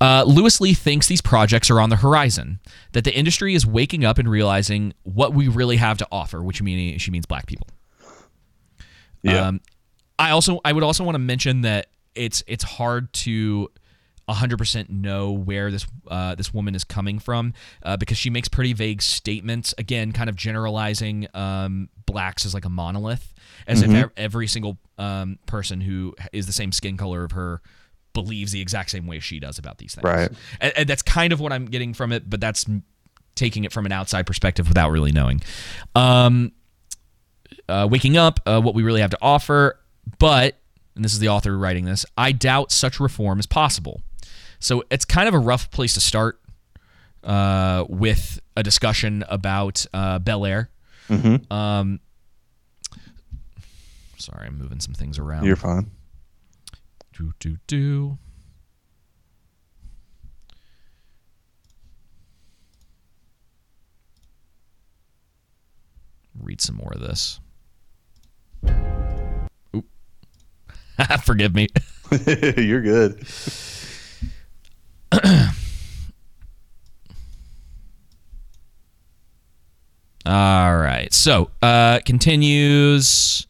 [0.01, 2.61] Uh, Lewis Lee thinks these projects are on the horizon,
[2.93, 6.63] that the industry is waking up and realizing what we really have to offer, which
[6.63, 7.67] mean she means black people.
[9.23, 9.49] Yeah.
[9.49, 9.61] Um,
[10.19, 13.71] I also I would also want to mention that it's it's hard to
[14.29, 18.73] 100% know where this uh, this woman is coming from uh, because she makes pretty
[18.73, 19.75] vague statements.
[19.79, 23.33] Again, kind of generalizing um, blacks as like a monolith,
[23.67, 24.03] as if Mhm.
[24.03, 27.63] ev- every single um, person who is the same skin color of her
[28.15, 30.05] believes the exact same way she does about these things.
[30.05, 30.31] Right.
[30.61, 32.65] And, and that's kind of what I'm getting from it, but that's
[33.35, 35.41] taking it from an outside perspective without really knowing.
[35.95, 36.53] Um,
[37.69, 39.79] uh, waking up, uh, what we really have to offer,
[40.19, 40.57] but,
[40.97, 44.03] and this is the author writing this, I doubt such reform is possible.
[44.61, 46.41] So it's kind of a rough place to start
[47.25, 50.71] uh, with a discussion about uh, Bel Air.
[51.09, 51.51] Mhm.
[51.51, 52.01] Um,
[54.19, 55.45] sorry, I'm moving some things around.
[55.45, 55.91] You're fine.
[57.17, 58.19] Do do do.
[66.41, 67.41] Read some more of this.
[69.75, 69.87] Oop.
[71.25, 71.69] Forgive me.
[72.57, 73.27] You're good.
[80.27, 81.13] All right.
[81.13, 83.47] So, uh, continues.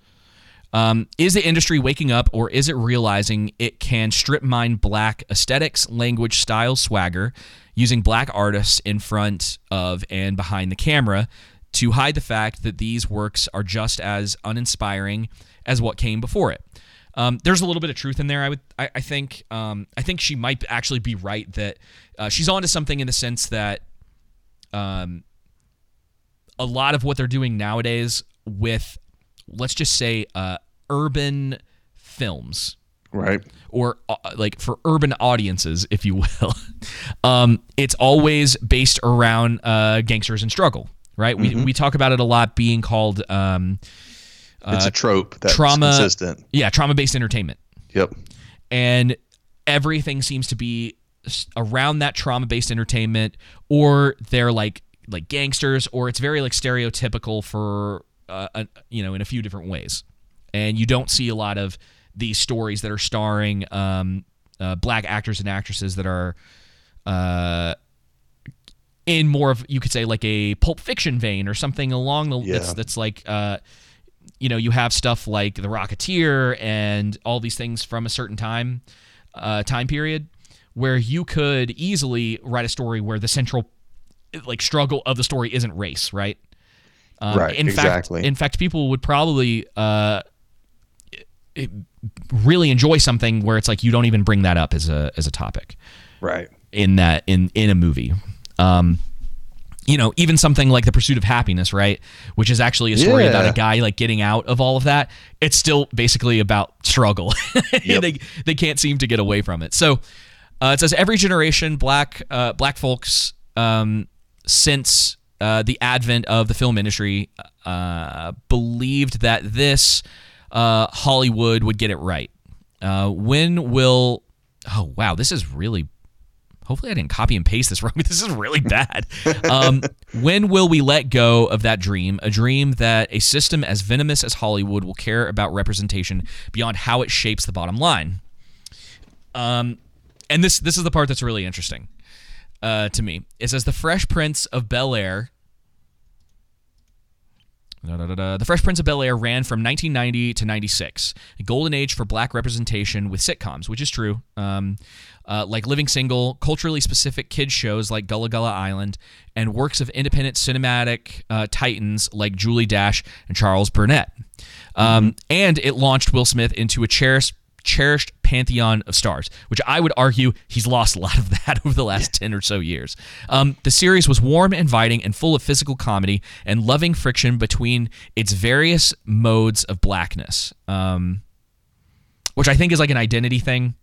[0.73, 5.25] Um, is the industry waking up or is it realizing it can strip mine black
[5.31, 7.33] aesthetics, language, style, swagger
[7.75, 11.27] using black artists in front of and behind the camera
[11.73, 15.29] to hide the fact that these works are just as uninspiring
[15.65, 16.63] as what came before it?
[17.19, 18.43] Um, there's a little bit of truth in there.
[18.45, 21.79] I would, I, I think, um, I think she might actually be right that
[22.19, 23.81] uh, she's onto something in the sense that
[24.73, 25.25] um,
[26.59, 28.99] a lot of what they're doing nowadays with
[29.49, 30.59] let's just say uh,
[30.91, 31.59] urban
[31.95, 32.77] films
[33.11, 33.41] Right.
[33.71, 36.55] or uh, like for urban audiences, if you will,
[37.25, 41.37] um, it's always based around uh, gangsters and struggle, right?
[41.37, 41.65] We, Mhm.
[41.65, 43.79] we talk about it a lot being called um,
[44.67, 46.45] It's uh, a trope that's trauma, consistent.
[46.53, 47.59] Yeah, trauma based entertainment.
[47.95, 48.15] Yep.
[48.71, 49.17] And
[49.67, 50.97] everything seems to be
[51.57, 53.37] around that trauma based entertainment,
[53.69, 59.15] or they're like like gangsters, or it's very like stereotypical for uh, a, you know
[59.15, 60.05] in a few different ways,
[60.53, 61.79] and you don't see a lot of
[62.15, 64.25] these stories that are starring um,
[64.61, 66.35] uh, black actors and actresses that are
[67.07, 67.75] uh,
[69.07, 72.41] in more of you could say like a pulp fiction vein or something along the
[72.41, 72.75] that's Yeah.
[72.75, 73.59] that's like uh,
[74.41, 78.37] you know you have stuff like the Rocketeer and all these things from a certain
[78.37, 78.83] time
[79.35, 80.29] uh, time period
[80.75, 83.69] where you could easily write a story where the central
[84.47, 86.39] like struggle of the story isn't race, right?
[87.21, 88.21] Um, Right, In exactly.
[88.21, 90.23] fact, in fact, people would probably uh,
[92.33, 95.27] really enjoy something where it's like you don't even bring that up as a as
[95.27, 95.77] a topic
[96.21, 96.49] Right.
[96.73, 98.13] in that in in a movie.
[98.59, 98.99] Um,
[99.89, 101.99] you know, even something like The Pursuit of Happiness, right?
[102.35, 105.11] Which is actually a story about a guy like getting out of all of that.
[105.41, 107.33] It's still basically about struggle.
[107.73, 109.73] they they can't seem to get away from it.
[109.73, 110.01] So
[110.61, 114.09] uh, it says every generation, black uh, black folks um,
[114.47, 117.31] since uh, the advent of the film industry
[117.65, 120.03] uh, believed that this
[120.53, 122.31] uh, Hollywood would get it right.
[122.83, 124.23] Uh, when will?
[124.71, 125.89] Oh wow, this is really
[126.69, 127.93] Hopefully, I didn't copy and paste this wrong.
[127.97, 129.07] This is really bad.
[129.51, 129.83] Um,
[130.21, 132.21] when will we let go of that dream?
[132.23, 137.03] A dream that a system as venomous as Hollywood will care about representation beyond how
[137.03, 138.21] it shapes the bottom line.
[139.35, 139.79] Um,
[140.31, 141.89] and this this is the part that's really interesting
[142.63, 143.25] uh, to me.
[143.39, 145.31] It says the Fresh Prince of Bel Air.
[148.39, 152.05] The Fresh Prince of Bel Air ran from 1990 to 96, a golden age for
[152.05, 154.21] black representation with sitcoms, which is true.
[154.37, 154.77] Um,
[155.29, 158.99] uh, like Living Single, culturally specific kids shows like Gullah Gullah Island,
[159.37, 164.11] and works of independent cinematic uh, titans like Julie Dash and Charles Burnett.
[164.75, 167.35] Um, And it launched Will Smith into a cherished
[167.65, 171.75] cherished pantheon of stars, which I would argue he's lost a lot of that over
[171.75, 172.97] the last 10 or so years.
[173.29, 177.91] Um, the series was warm, inviting, and full of physical comedy and loving friction between
[178.17, 181.23] its various modes of blackness, um,
[182.35, 183.75] which I think is like an identity thing.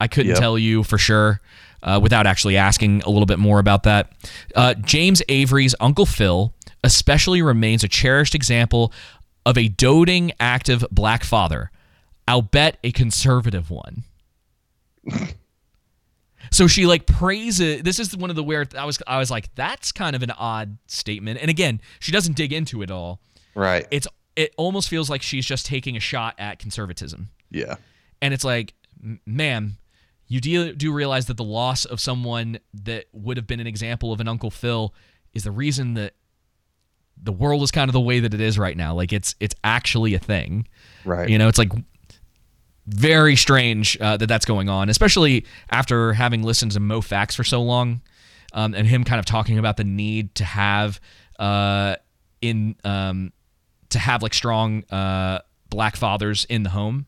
[0.00, 0.38] I couldn't Yep.
[0.38, 1.40] tell you for sure
[1.82, 4.12] uh, without actually asking a little bit more about that.
[4.54, 6.52] Uh, James Avery's Uncle Phil
[6.82, 8.92] especially remains a cherished example
[9.46, 11.70] of a doting, active black father.
[12.28, 14.04] I'll bet a conservative one.
[16.50, 17.82] so she like praises.
[17.82, 18.98] This is one of the where I was.
[19.06, 21.38] I was like, that's kind of an odd statement.
[21.40, 23.20] And again, she doesn't dig into it all.
[23.54, 23.86] Right.
[23.90, 24.06] It's
[24.36, 27.28] it almost feels like she's just taking a shot at conservatism.
[27.50, 27.76] Yeah.
[28.20, 28.74] And it's like,
[29.26, 29.76] ma'am,
[30.34, 34.12] you do, do realize that the loss of someone that would have been an example
[34.12, 34.92] of an Uncle Phil
[35.32, 36.14] is the reason that
[37.22, 38.94] the world is kind of the way that it is right now.
[38.94, 40.66] Like it's it's actually a thing.
[41.04, 41.28] Right.
[41.28, 41.70] You know, it's like
[42.86, 47.44] very strange uh, that that's going on, especially after having listened to Mo Factz for
[47.44, 48.02] so long,
[48.52, 51.00] um, and him kind of talking about the need to have
[51.38, 51.96] uh,
[52.42, 53.32] in um,
[53.90, 55.38] to have like strong uh,
[55.70, 57.06] black fathers in the home.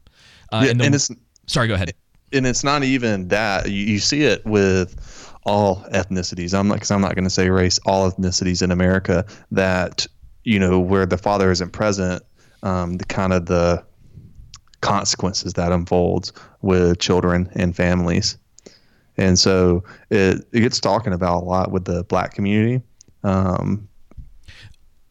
[0.53, 1.11] Uh, Yeah, the- and it's
[1.47, 1.93] sorry, go ahead.
[2.32, 3.70] And it's not even that.
[3.70, 6.59] You, you see it with all ethnicities.
[6.59, 10.05] I'm not because i'm not going to say race all ethnicities in america that
[10.43, 12.23] you know where the father isn't present
[12.65, 13.85] um, the kind of the
[14.81, 16.32] consequences that unfolds
[16.62, 18.39] with children and families.
[19.16, 22.82] And so it, it gets talking about a lot with the black community
[23.24, 23.89] um,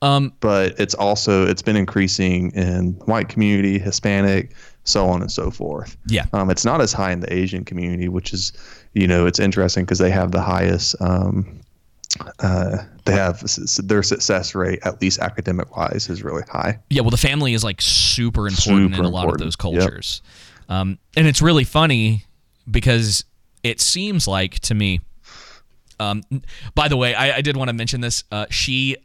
[0.01, 4.55] um, but it's also it's been increasing in white community hispanic
[4.85, 6.25] so on and so forth Yeah.
[6.33, 8.53] um, it's not as high in the Asian community, which is,
[8.93, 11.59] you know, it's interesting because they have the highest, um,
[12.39, 13.43] uh, they have
[13.83, 16.79] their success rate, at least academic wise, is really high.
[16.89, 19.39] Yeah, well, the family is like super important in a lot of important.
[19.59, 19.81] those Yep.
[19.83, 20.21] cultures.
[20.69, 22.23] Um, and it's really funny
[22.69, 23.25] because
[23.63, 25.01] it seems like to me.
[25.99, 26.23] Um,
[26.73, 28.23] by the way, I, I did want to mention this.
[28.31, 28.97] Uh, she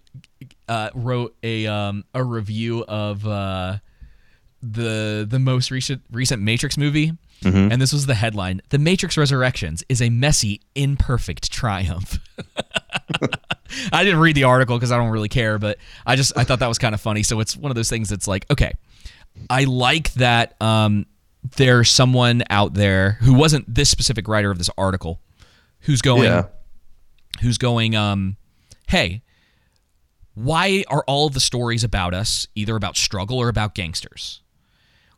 [0.69, 3.79] uh, wrote a um, a review of uh,
[4.63, 7.13] the the most recent recent Matrix movie,
[7.43, 7.73] Mhm.
[7.73, 12.19] and this was the headline: "The Matrix Resurrections is a messy, imperfect triumph."
[13.93, 16.59] I didn't read the article because I don't really care, but I just I thought
[16.59, 17.23] that was kind of funny.
[17.23, 18.73] So it's one of those things that's like, okay,
[19.49, 21.07] I like that um,
[21.57, 25.21] there's someone out there who wasn't this specific writer of this article
[25.81, 26.47] who's going, Yeah.
[27.41, 28.37] who's going, um,
[28.89, 29.23] hey,
[30.35, 34.41] why are all the stories about us either about struggle or about gangsters?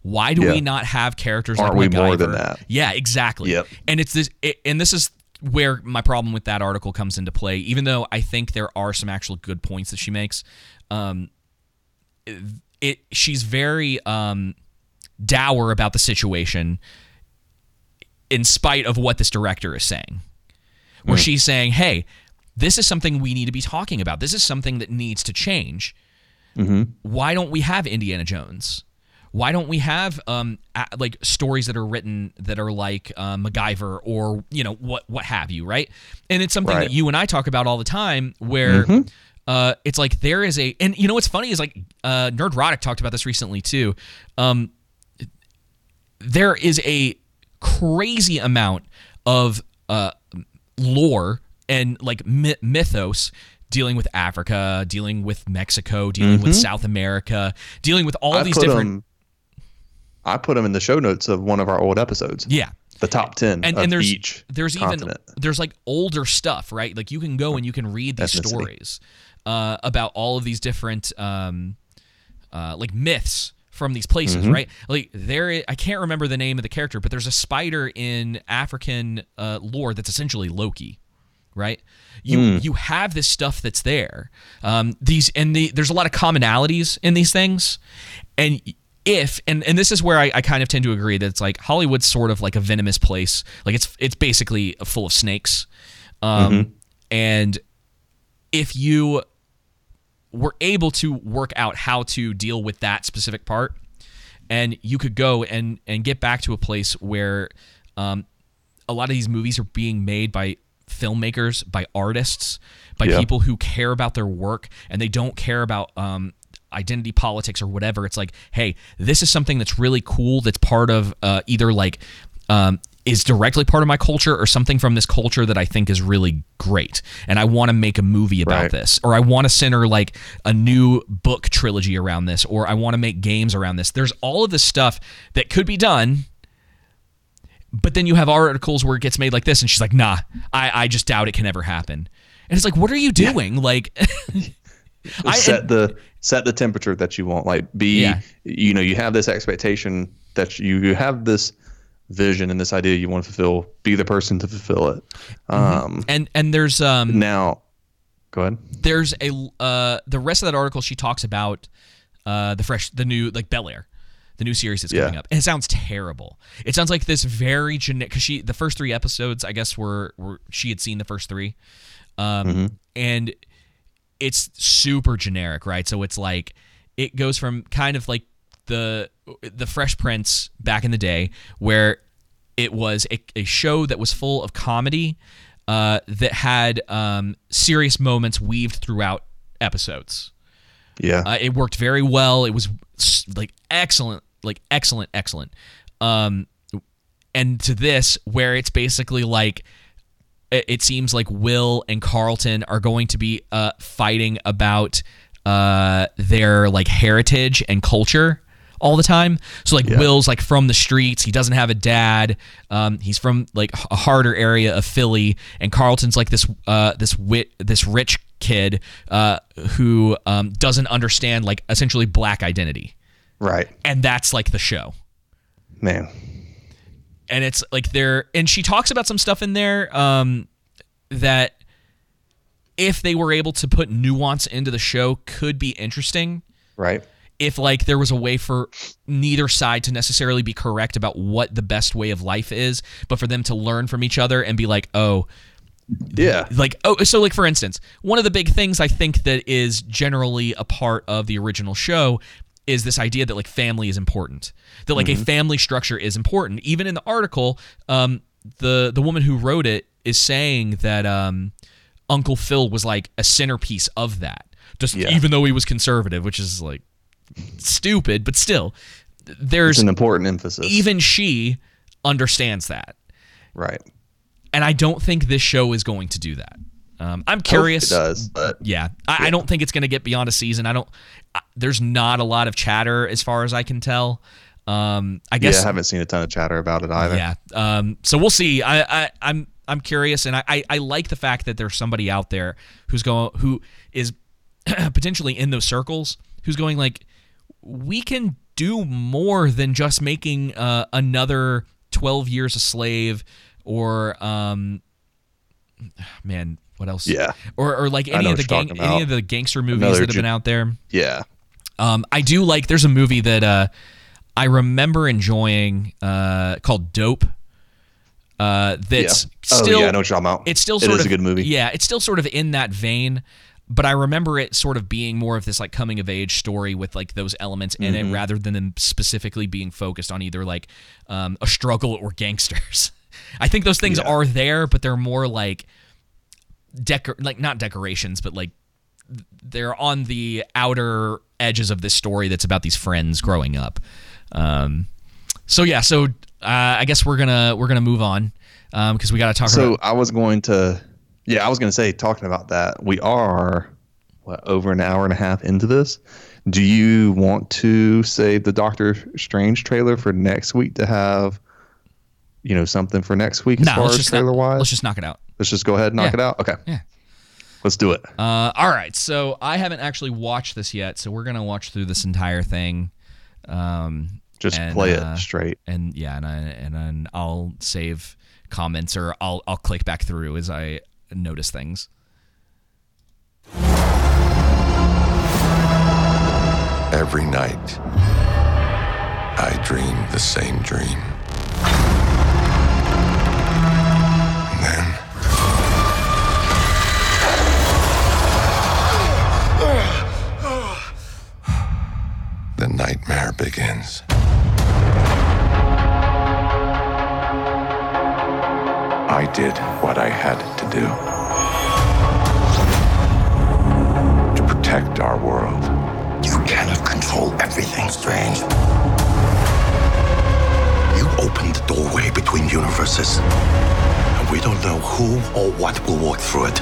[0.03, 0.53] Why do Yeah.
[0.53, 2.61] we not have characters Aren't like we more than that?
[2.69, 3.53] Yeah, exactly.
[3.53, 3.67] Yep.
[3.89, 5.11] And it's this, it, and this is
[5.41, 7.57] where my problem with that article comes into play.
[7.59, 10.43] Even though I think there are some actual good points that she makes,
[10.91, 11.31] um,
[12.27, 12.39] it,
[12.81, 14.55] it she's very um,
[15.25, 16.79] dour about the situation,
[18.31, 20.21] in spite of what this director is saying.
[21.05, 21.25] Where Mm.
[21.25, 22.05] she's saying, "Hey,
[22.57, 24.21] this is something we need to be talking about.
[24.21, 25.95] This is something that needs to change."
[26.55, 26.83] Mm-hmm.
[27.01, 28.85] why don't we have Indiana Jones?
[29.33, 30.59] Why don't we have um
[30.99, 35.25] like stories that are written that are like uh, MacGyver or you know what what
[35.25, 35.89] have you, right?
[36.31, 36.89] And it's something Right.
[36.89, 39.11] that you and I talk about all the time, where Mhm.
[39.47, 42.81] uh, it's like there is a and you know what's funny is like uh, Nerdrotic
[42.81, 43.95] talked about this recently too.
[44.39, 44.71] Um,
[46.19, 47.17] there is a
[47.61, 48.85] crazy amount
[49.27, 50.11] of uh,
[50.79, 53.33] lore and like my- mythos
[53.71, 56.61] dealing with Africa, dealing with Mexico, dealing with Mhm.
[56.61, 59.05] South America, dealing with all I these different.
[60.25, 62.47] I put them in the show notes of one of our old episodes.
[62.49, 62.71] Yeah.
[63.01, 65.19] The top 10 and, of and there's each there's continent.
[65.27, 68.33] even there's like older stuff right like you can go and you can read these
[68.33, 68.47] Ethnicity.
[68.47, 69.01] stories
[69.45, 71.75] uh, about all of these different um,
[72.53, 74.53] uh, like myths from these places Mhm.
[74.55, 77.33] right like there i I can't remember the name of the character but there's a
[77.33, 81.01] spider in african uh, lore that's essentially loki
[81.57, 81.83] right
[82.23, 82.63] you Mm.
[82.65, 84.31] you have this stuff that's there
[84.63, 87.81] um, these and the, there's a lot of commonalities in these things
[88.39, 88.61] and
[89.05, 91.41] if and, and this is where I, I kind of tend to agree that it's
[91.41, 95.67] like hollywood's sort of like a venomous place like it's it's basically full of snakes
[96.23, 96.71] um, Mhm.
[97.11, 97.59] and
[98.53, 99.23] if you
[100.31, 103.75] were able to work out how to deal with that specific part
[104.49, 107.49] and you could go and and get back to a place where
[107.97, 108.25] um,
[108.89, 110.57] a lot of these movies are being made by
[110.89, 112.59] filmmakers by artists
[112.99, 113.19] by Yeah.
[113.19, 116.33] people who care about their work and they don't care about um,
[116.73, 120.91] identity politics or whatever it's like hey this is something that's really cool that's part
[120.91, 121.99] of uh, either like
[122.49, 125.91] um, is directly part of my culture or something from this culture that I think
[125.91, 127.03] is really great.
[127.27, 128.71] And I want to make a movie about Right.
[128.71, 132.75] this or I want to center like a new book trilogy around this or I
[132.75, 133.91] want to make games around this.
[133.91, 135.01] There's all of this stuff
[135.35, 136.27] that could be done
[137.73, 140.19] but then you have articles where it gets made like this and she's like nah
[140.53, 142.09] i, I just doubt it can ever happen.
[142.51, 143.57] And it's like what are you doing?
[143.57, 143.97] Like
[145.25, 147.47] I- set the set the temperature that you want.
[147.47, 148.21] Like be Yeah.
[148.45, 151.53] you know, you have this expectation that you, you have this
[152.11, 153.67] vision and this idea you want to fulfill.
[153.83, 155.03] Be the person to fulfill it.
[155.49, 157.63] Um and and there's um now
[158.31, 158.59] go ahead.
[158.81, 159.31] there's a
[159.61, 161.69] uh the rest of that article she talks about
[162.27, 163.87] uh the fresh the new like Bel Air
[164.39, 165.21] the new series that's coming Yeah.
[165.21, 168.79] up and it sounds terrible it sounds like this very generic because she the first
[168.79, 171.57] three episodes I guess were, were she had seen the first three
[172.19, 172.67] um Mm-hmm.
[172.97, 173.35] and
[174.23, 176.55] it's super generic right so it's like
[176.97, 178.23] it goes from kind of like
[178.67, 179.11] the
[179.43, 181.99] the Fresh Prince back in the day where
[182.57, 185.19] it was a, a show that was full of comedy
[185.69, 189.25] uh, that had um, serious moments weaved throughout
[189.61, 190.33] episodes.
[191.01, 191.23] Yeah.
[191.25, 192.45] Uh, it worked very well.
[192.45, 192.69] It was
[193.35, 195.53] like excellent, like excellent, excellent.
[196.01, 196.47] Um,
[197.35, 199.65] and to this, where it's basically like
[200.53, 205.03] it, it seems like Will and Carlton are going to be uh, fighting about
[205.45, 208.41] uh, their like heritage and culture
[208.81, 209.39] all the time.
[209.65, 211.23] So like Will's like from the streets.
[211.23, 212.37] He doesn't have a dad.
[212.71, 217.19] Um, he's from like a harder area of Philly, and Carlton's like this uh, this
[217.19, 219.39] wit this rich kid uh,
[219.77, 222.95] who um, doesn't understand like essentially black identity.
[223.39, 223.69] Right.
[223.85, 224.95] And that's like the show
[225.83, 226.09] Man.
[227.33, 230.47] And it's like there and she talks about some stuff in there um
[231.09, 231.55] that
[232.77, 236.43] if they were able to put nuance into the show could be interesting
[236.77, 237.03] Right.
[237.39, 238.69] if like there was a way for
[239.07, 243.19] neither side to necessarily be correct about what the best way of life is but
[243.19, 245.27] for them to learn from each other and be like oh
[246.15, 246.49] Yeah.
[246.57, 249.83] like oh so like for instance one of the big things i think that is
[249.83, 252.21] generally a part of the original show
[252.73, 254.53] is this idea that like family is important
[254.87, 255.25] that like a Mhm.
[255.27, 257.59] family structure is important even in the article
[257.89, 258.21] um
[258.59, 261.53] the the woman who wrote it is saying that um
[262.09, 264.45] uncle phil was like a centerpiece of that
[264.79, 265.15] just Yeah.
[265.17, 266.83] even though he was conservative which is like
[267.59, 268.75] stupid but still
[269.41, 270.67] there's It's an important emphasis.
[270.69, 271.59] even she
[272.05, 272.97] understands that
[273.55, 273.81] right
[274.55, 276.57] and I don't think this show is going to do that.
[277.03, 277.89] Um, I'm curious.
[277.89, 280.67] does, but yeah, I, I don't think it's going to get beyond a season.
[280.67, 280.89] I don't.
[281.35, 284.23] I, there's not a lot of chatter as far as I can tell.
[284.69, 285.57] Um, I guess.
[285.57, 287.17] yeah, I haven't seen a ton of chatter about it either.
[287.17, 287.35] Yeah.
[287.53, 288.63] Um, so we'll see.
[288.63, 292.09] I, I I'm I'm curious, and I, I I like the fact that there's somebody
[292.09, 292.55] out there
[292.89, 293.61] who's going who
[293.93, 294.13] is
[294.67, 297.01] potentially in those circles who's going like
[297.63, 303.25] we can do more than just making uh, another 12 years a slave
[303.65, 304.83] or um
[306.25, 307.33] man what else Yeah.
[307.57, 310.11] or or like any of the gang any of the gangster movies Another that have
[310.11, 311.23] ju- been out there Yeah.
[311.79, 312.67] um, I do like.
[312.67, 313.67] There's a movie that uh,
[314.37, 317.25] I remember enjoying uh, called Dope.
[318.41, 319.31] Uh, that's Yeah.
[319.53, 319.81] Oh, still.
[319.81, 320.49] yeah, I know what you're talking about.
[320.49, 321.45] It's still sort is of a good movie.
[321.45, 323.23] Yeah, it's still sort of in that vein.
[323.69, 326.75] But I remember it sort of being more of this like coming of age story
[326.75, 328.11] with like those elements in Mhm.
[328.11, 330.67] it, rather than them specifically being focused on either like
[331.09, 332.91] um, a struggle or gangsters.
[333.41, 335.65] I think those things are there, but they're more like
[336.75, 338.51] decor like not decorations, but like
[339.43, 343.81] they're on the outer edges of this story that's about these friends growing up.
[344.33, 344.87] Um,
[345.47, 346.07] so yeah, so uh,
[346.41, 348.33] I guess we're gonna we're gonna move on
[348.71, 349.85] because we got to talk So about.
[349.85, 350.81] I was going to,
[351.27, 353.69] yeah, I was going to say, talking about that, we are
[354.23, 355.99] what over an hour and a half into this.
[356.49, 361.39] Do you want to save the Doctor Strange trailer for next week to have,
[362.45, 364.59] you know, something for next week as Nah, far as trailer knock, wise?
[364.59, 365.21] let's just knock it out.
[365.43, 366.15] Let's just go ahead and knock Yeah.
[366.15, 366.39] it out.
[366.39, 366.55] Okay.
[366.69, 366.79] Yeah.
[367.65, 368.01] Let's do it.
[368.17, 371.87] Uh, all right, so I haven't actually watched this yet, so we're gonna watch through
[371.87, 372.93] this entire thing.
[373.49, 375.59] Um, Just and, play it uh, straight.
[375.67, 378.17] and yeah, and I, and then I'll save
[378.51, 380.79] comments or I'll I'll click back through as I
[381.13, 381.89] notice things.
[386.93, 387.79] Every night,
[389.39, 390.99] I dream the same dream.
[403.33, 404.03] Nightmare begins.
[409.09, 410.87] I did what I had to do
[414.37, 415.63] to protect our world.
[416.25, 418.39] You cannot control everything, Strange.
[420.99, 426.19] You opened the doorway between universes, and we don't know who or what will walk
[426.21, 426.61] through it.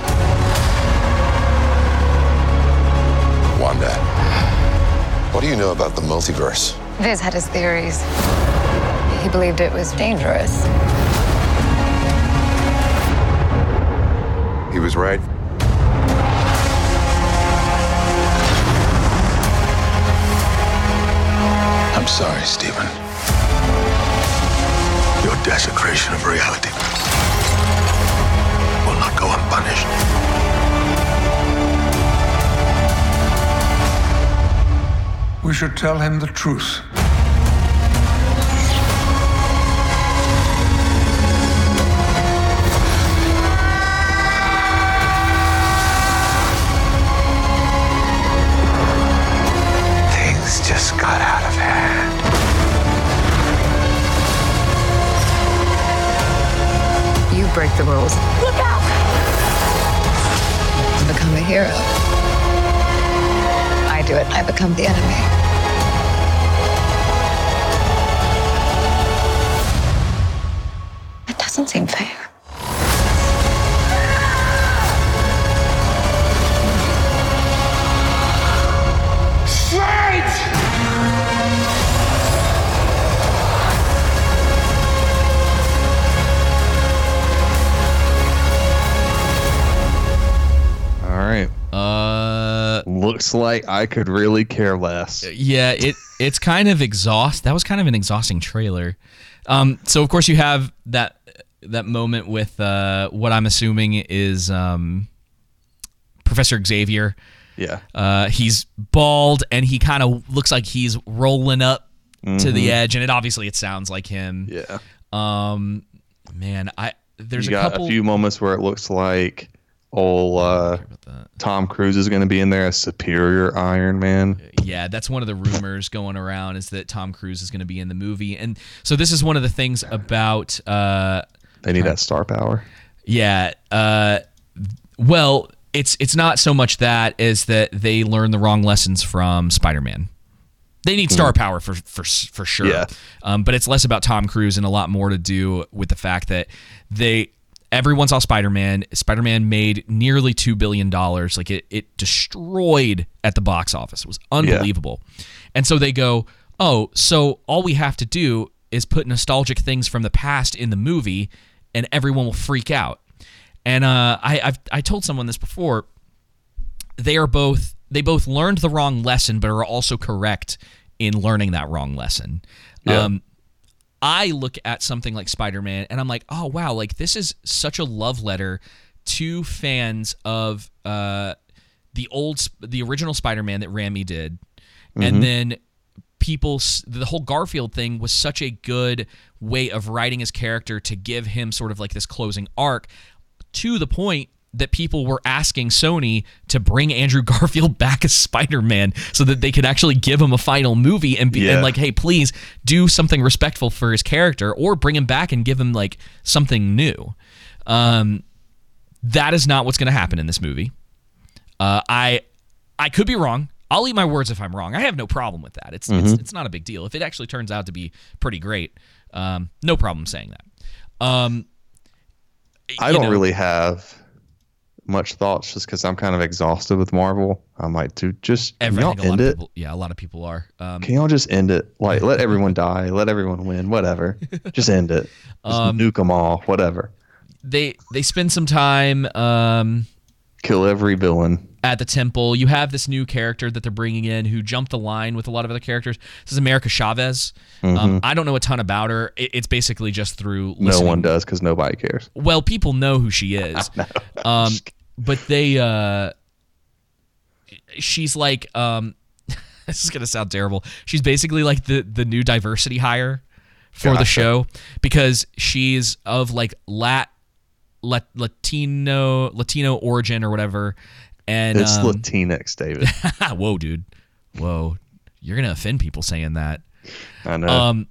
[3.60, 4.19] Wanda,
[5.32, 6.76] what do you know about the multiverse?
[6.98, 8.02] Vis had his theories.
[9.22, 10.64] He believed it was dangerous.
[14.72, 15.20] He was right.
[21.96, 22.86] I'm sorry, Stephen.
[25.24, 26.70] Your desecration of reality
[28.84, 30.49] will not go unpunished.
[35.42, 36.82] We should tell him the truth.
[50.12, 52.10] Things just got out of hand.
[57.34, 58.82] You break the rules Look out!
[60.98, 62.09] to become a hero.
[64.10, 65.14] Do it, I become the enemy.
[71.38, 72.19] Doesn't seem fair.
[93.20, 95.30] Looks like I could really care less.
[95.30, 97.44] Yeah, it it's kind of exhaust.
[97.44, 98.96] That was kind of an exhausting trailer.
[99.46, 101.16] Um, so of course you have that
[101.62, 105.08] that moment with uh, what I'm assuming is um,
[106.24, 107.14] Professor Xavier.
[107.56, 107.80] Yeah.
[107.94, 111.88] Uh, he's bald and he kind of looks like he's rolling up
[112.24, 112.70] to the Mhm.
[112.70, 114.46] edge, and it obviously it sounds like him.
[114.50, 114.78] Yeah.
[115.12, 115.82] Um,
[116.34, 117.86] man, I there's you a got couple.
[117.86, 119.50] a few moments where it looks like
[119.92, 120.78] old uh,
[121.38, 124.40] Tom Cruise is going to be in there as Superior Iron Man.
[124.62, 127.66] Yeah, that's one of the rumors going around is that Tom Cruise is going to
[127.66, 130.60] be in the movie, and so this is one of the things about.
[130.66, 131.22] Uh,
[131.62, 132.64] They need that star power.
[133.04, 133.52] Yeah.
[133.70, 134.20] Uh,
[134.98, 139.50] well, it's it's not so much that as that they learn the wrong lessons from
[139.50, 140.08] Spider-Man.
[140.84, 142.66] They need star power for for for sure.
[142.66, 142.86] Yeah.
[143.22, 145.96] Um, but it's less about Tom Cruise and a lot more to do with the
[145.96, 146.46] fact that
[146.90, 147.32] they
[147.72, 148.84] everyone saw Spider-Man.
[148.92, 151.36] Spider-Man made nearly two billion dollars.
[151.36, 154.00] Like it it destroyed at the box office.
[154.00, 155.00] It was unbelievable.
[155.54, 156.26] And so they go,
[156.58, 160.70] oh, so all we have to do is put nostalgic things from the past in
[160.70, 161.30] the movie,
[161.74, 163.00] and everyone will freak out.
[163.64, 165.86] And uh, I I've I told someone this before.
[166.96, 170.58] They are both they both learned the wrong lesson, but are also correct
[170.98, 172.42] in learning that wrong lesson.
[172.84, 173.04] Yeah.
[173.04, 173.22] Um,
[174.02, 177.34] I look at something like Spider Man and I'm like, oh wow, like this is
[177.44, 178.60] such a love letter
[179.06, 181.34] to fans of uh,
[181.94, 184.38] the old, the original Spider Man that Raimi did,
[184.96, 185.04] Mhm.
[185.04, 185.56] and then
[186.18, 189.06] people, the whole Garfield thing was such a good
[189.40, 192.86] way of writing his character to give him sort of like this closing arc
[193.54, 198.92] to the point that people were asking Sony to bring Andrew Garfield back as Spider-Man
[199.12, 201.52] so that they could actually give him a final movie and be Yeah.
[201.54, 202.32] and like hey please
[202.64, 206.74] do something respectful for his character or bring him back and give him like something
[206.74, 207.14] new.
[207.66, 208.24] Um
[209.04, 210.72] that is not what's going to happen in this movie.
[211.60, 212.22] Uh I
[212.78, 213.48] I could be wrong.
[213.70, 214.74] I'll eat my words if I'm wrong.
[214.74, 215.70] I have no problem with that.
[215.74, 216.20] It's it's, Mhm.
[216.20, 216.86] it's not a big deal.
[216.86, 218.76] If it actually turns out to be pretty great,
[219.14, 221.06] um, no problem saying that.
[221.06, 221.46] Um,
[222.80, 223.94] I don't know- really have
[224.90, 227.42] much thoughts just because I'm kind of exhausted with Marvel.
[227.58, 229.32] I might do just can Every, I y'all think a lot end it.
[229.36, 230.46] people, yeah, a lot of people are.
[230.58, 231.72] Um, Can y'all just end it?
[231.80, 234.18] Like let everyone die, let everyone win, whatever.
[234.52, 235.08] Just end it.
[235.44, 236.90] Just Um, nuke them all, whatever.
[237.42, 239.86] they they spend some time um,
[240.42, 241.46] Kill every villain.
[241.62, 242.34] at the temple.
[242.34, 245.30] You have this new character that they're bringing in who jumped the line with a
[245.30, 245.98] lot of other characters.
[246.24, 247.34] This is America Chavez.
[247.62, 248.00] Um, Mhm.
[248.02, 249.12] I don't know a ton about her.
[249.16, 252.08] It, it's basically just through No one does because nobody cares.
[252.14, 253.70] Well, people know who she is.
[254.24, 254.54] um,
[254.98, 256.12] but they uh
[257.78, 258.94] she's like um
[259.66, 260.64] this is gonna sound terrible.
[260.84, 263.22] She's basically like the the new diversity hire
[263.72, 264.46] for the show
[264.82, 267.10] because she's of like lat,
[267.82, 270.76] lat Latino Latino origin or whatever.
[271.26, 272.88] And it's um, Latinx, David.
[273.38, 273.84] whoa, dude.
[274.36, 274.76] Whoa.
[275.20, 276.62] You're gonna offend people saying that.
[277.24, 277.48] I know.
[277.48, 277.86] Um,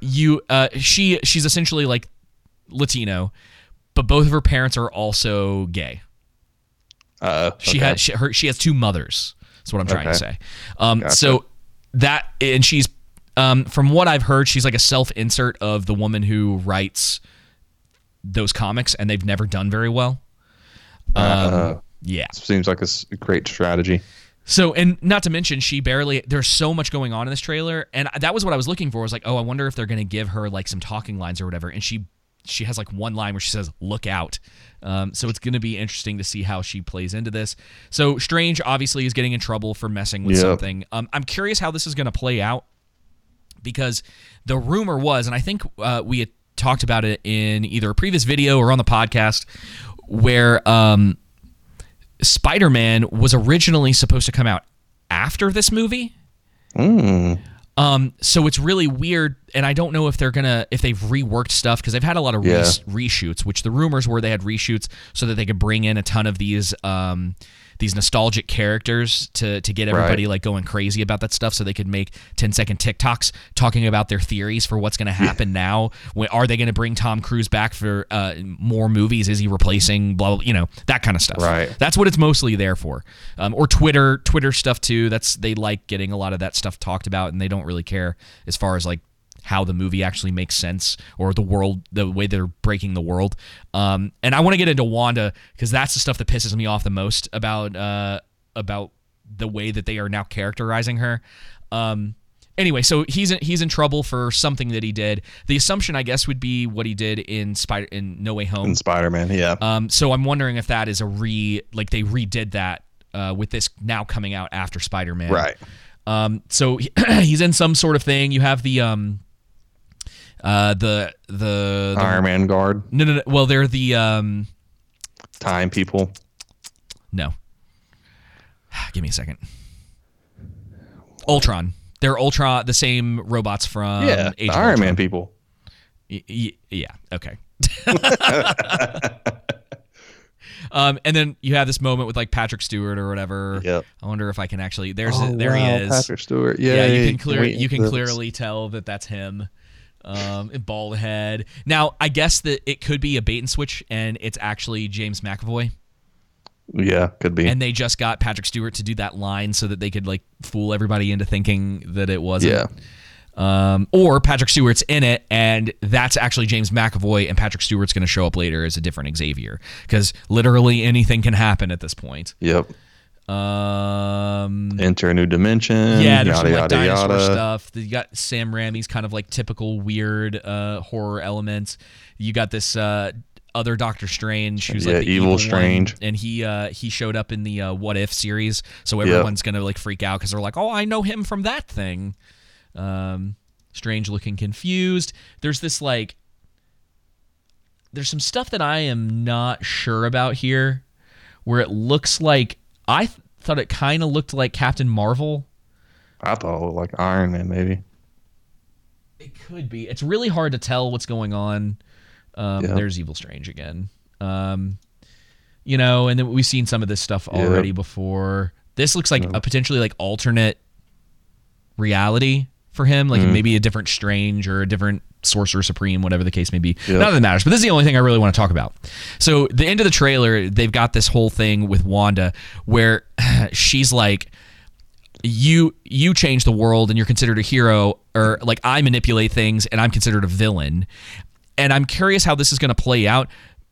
[0.00, 2.08] you, uh, she, she's essentially like
[2.68, 3.32] Latino,
[3.94, 6.02] but both of her parents are also gay.
[7.24, 7.86] Uh, She okay.
[7.86, 9.34] has she, her she has two mothers.
[9.58, 10.38] That's what I'm trying to say.
[10.78, 11.16] Um, Gotcha.
[11.16, 11.44] so
[11.94, 12.88] that and she's
[13.36, 17.20] um, from what I've heard, she's like a self insert of the woman who writes
[18.22, 20.20] those comics, and they've never done very well.
[21.16, 22.26] Um, Uh, yeah.
[22.32, 24.00] Seems like a great strategy.
[24.46, 26.22] So, and not to mention, she barely.
[26.26, 28.90] There's so much going on in this trailer, and that was what I was looking
[28.90, 29.00] for.
[29.00, 31.40] Was like, oh, I wonder if they're going to give her like some talking lines
[31.40, 31.70] or whatever.
[31.70, 32.04] And she,
[32.44, 34.38] she has like one line where she says, "Look out."
[34.82, 37.56] Um, so it's going to be interesting to see how she plays into this.
[37.90, 40.42] So Strange obviously is getting in trouble for messing with Yep.
[40.42, 40.84] something.
[40.92, 42.66] Um, I'm curious how this is going to play out
[43.62, 44.02] because
[44.44, 47.94] the rumor was, and I think uh, we had talked about it in either a
[47.94, 49.46] previous video or on the podcast,
[50.06, 51.16] where um,
[52.22, 54.64] Spider Man was originally supposed to come out
[55.10, 56.14] after this movie.
[56.76, 57.40] Mm.
[57.76, 61.50] Um, so it's really weird, and I don't know if they're gonna if they've reworked
[61.50, 62.58] stuff because they've had a lot of Yeah.
[62.58, 63.44] res- reshoots.
[63.44, 66.26] Which the rumors were they had reshoots so that they could bring in a ton
[66.26, 67.34] of these um,
[67.78, 70.30] these nostalgic characters to to get everybody Right.
[70.30, 74.08] like going crazy about that stuff, so they could make 10 second TikToks talking about
[74.08, 75.90] their theories for what's going to happen now.
[76.14, 79.28] When, are they going to bring Tom Cruise back for uh, more movies?
[79.28, 81.42] Is he replacing blah, blah you know that kind of stuff?
[81.42, 81.74] Right.
[81.78, 83.04] That's what it's mostly there for.
[83.38, 85.08] Um, or Twitter, Twitter stuff too.
[85.08, 87.82] That's they like getting a lot of that stuff talked about, and they don't really
[87.82, 89.00] care as far as like
[89.44, 93.36] how the movie actually makes sense or the world, the way they're breaking the world.
[93.72, 96.66] Um, and I want to get into Wanda because that's the stuff that pisses me
[96.66, 98.20] off the most about uh,
[98.56, 98.90] about
[99.36, 101.20] the way that they are now characterizing her.
[101.72, 102.14] Um,
[102.56, 105.22] anyway, so he's in, he's in trouble for something that he did.
[105.46, 108.66] The assumption, I guess, would be what he did in Spider in No Way Home.
[108.66, 109.56] In Spider Man, yeah.
[109.60, 113.50] Um, so I'm wondering if that is a re like they redid that uh, with
[113.50, 115.30] this now coming out after Spider Man.
[115.32, 115.56] Right.
[116.06, 116.90] Um, so he-
[117.20, 118.30] he's in some sort of thing.
[118.32, 119.20] You have the um,
[120.44, 123.22] uh, the the, the Iron Man guard, No, no, no.
[123.26, 124.46] Well, they're the um,
[125.40, 126.12] time people.
[127.12, 127.32] no.
[128.92, 129.38] Give me a second.
[131.26, 131.72] Ultron.
[132.00, 134.80] They're Ultron, the same robots from yeah, Age Iron Ultron.
[134.80, 135.32] Man people.
[136.10, 136.90] Y- y- yeah.
[137.12, 137.38] Okay.
[140.70, 143.60] um, and then you have this moment with like Patrick Stewart or whatever.
[143.64, 143.84] Yep.
[144.02, 144.92] I wonder if I can actually.
[144.92, 145.88] There's Oh, there he is.
[145.90, 146.58] Patrick Stewart.
[146.58, 147.40] Yeah, you can clear.
[147.40, 149.48] Wait, You can clearly tell that that's him.
[150.04, 151.46] Um, bald head.
[151.64, 155.20] Now I guess that it could be a bait and switch, and it's actually James
[155.20, 155.70] McAvoy.
[156.72, 157.46] Yeah, could be.
[157.46, 160.22] And they just got Patrick Stewart to do that line so that they could like
[160.42, 162.52] fool everybody into thinking that it wasn't.
[162.52, 162.66] Yeah.
[163.36, 168.02] Um, or Patrick Stewart's in it, and that's actually James McAvoy, and Patrick Stewart's going
[168.02, 171.94] to show up later as a different Xavier because literally anything can happen at this
[171.94, 172.34] point.
[172.40, 172.70] Yep.
[173.28, 176.02] Um, Enter a new dimension.
[176.02, 177.24] yeah, there's yada, some like yada, dinosaur yada.
[177.24, 177.70] stuff.
[177.74, 181.78] You got Sam Raimi's kind of like typical weird uh, horror elements.
[182.18, 183.12] You got this uh,
[183.54, 185.96] other Doctor Strange who's Yeah, like the evil one, Strange.
[186.02, 189.60] and he uh, he showed up in the uh, What If series, so everyone's gonna
[189.62, 192.14] like freak out because they're like, oh, I know him from that thing.
[192.74, 193.36] Um,
[193.72, 195.12] Strange looking confused.
[195.40, 196.16] There's this like
[197.92, 200.82] there's some stuff that I am not sure about here
[201.44, 202.58] where it looks like
[202.88, 205.46] I th- thought it kind of looked like Captain Marvel.
[206.20, 207.82] I thought it looked like Iron Man, maybe.
[209.18, 209.88] It could be.
[209.88, 211.78] It's really hard to tell what's going on.
[212.34, 212.62] Um.
[212.62, 213.88] There's Evil Strange again.
[214.20, 214.78] Um,
[215.64, 218.52] you know, and then we've seen some of this stuff already before.
[218.74, 220.58] This looks like a potentially like alternate
[221.76, 223.32] reality for him, like Mhm.
[223.32, 226.76] maybe a different Strange or a different Sorcerer Supreme, whatever the case may be.
[226.86, 226.98] Yeah.
[226.98, 227.44] None of that matters.
[227.44, 228.74] But this is the only thing I really want to talk about.
[229.18, 232.32] So the end of the trailer, they've got this whole thing with Wanda
[232.64, 233.04] where
[233.52, 234.30] she's like,
[235.22, 239.64] you you change the world and you're considered a hero or like I manipulate things
[239.66, 240.86] and I'm considered a villain.
[241.56, 243.28] And I'm curious how this is going to play out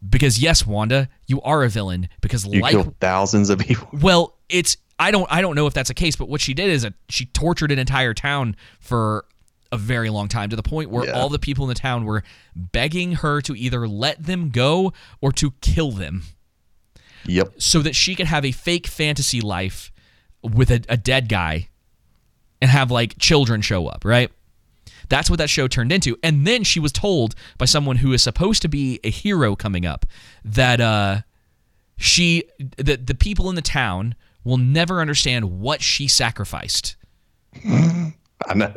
[0.09, 3.89] because yes, Wanda, you are a villain because You like killed thousands of people.
[4.01, 6.71] well, it's I don't I don't know if that's a case, but what she did
[6.71, 9.25] is a, she tortured an entire town for
[9.73, 11.13] a very long time to the point where Yeah.
[11.13, 12.23] all the people in the town were
[12.55, 16.23] begging her to either let them go or to kill them
[17.27, 17.55] Yep.
[17.59, 19.91] so that she could have a fake fantasy life
[20.43, 21.69] with a, a dead guy
[22.61, 24.31] and have like children show up, right?
[25.09, 26.17] That's what that show turned into.
[26.23, 29.85] And then she was told by someone who is supposed to be a hero coming
[29.87, 30.07] up
[30.45, 31.23] that uh
[31.97, 32.45] she
[32.77, 36.97] that the people in the town will never understand what she sacrificed.
[37.65, 38.75] I know.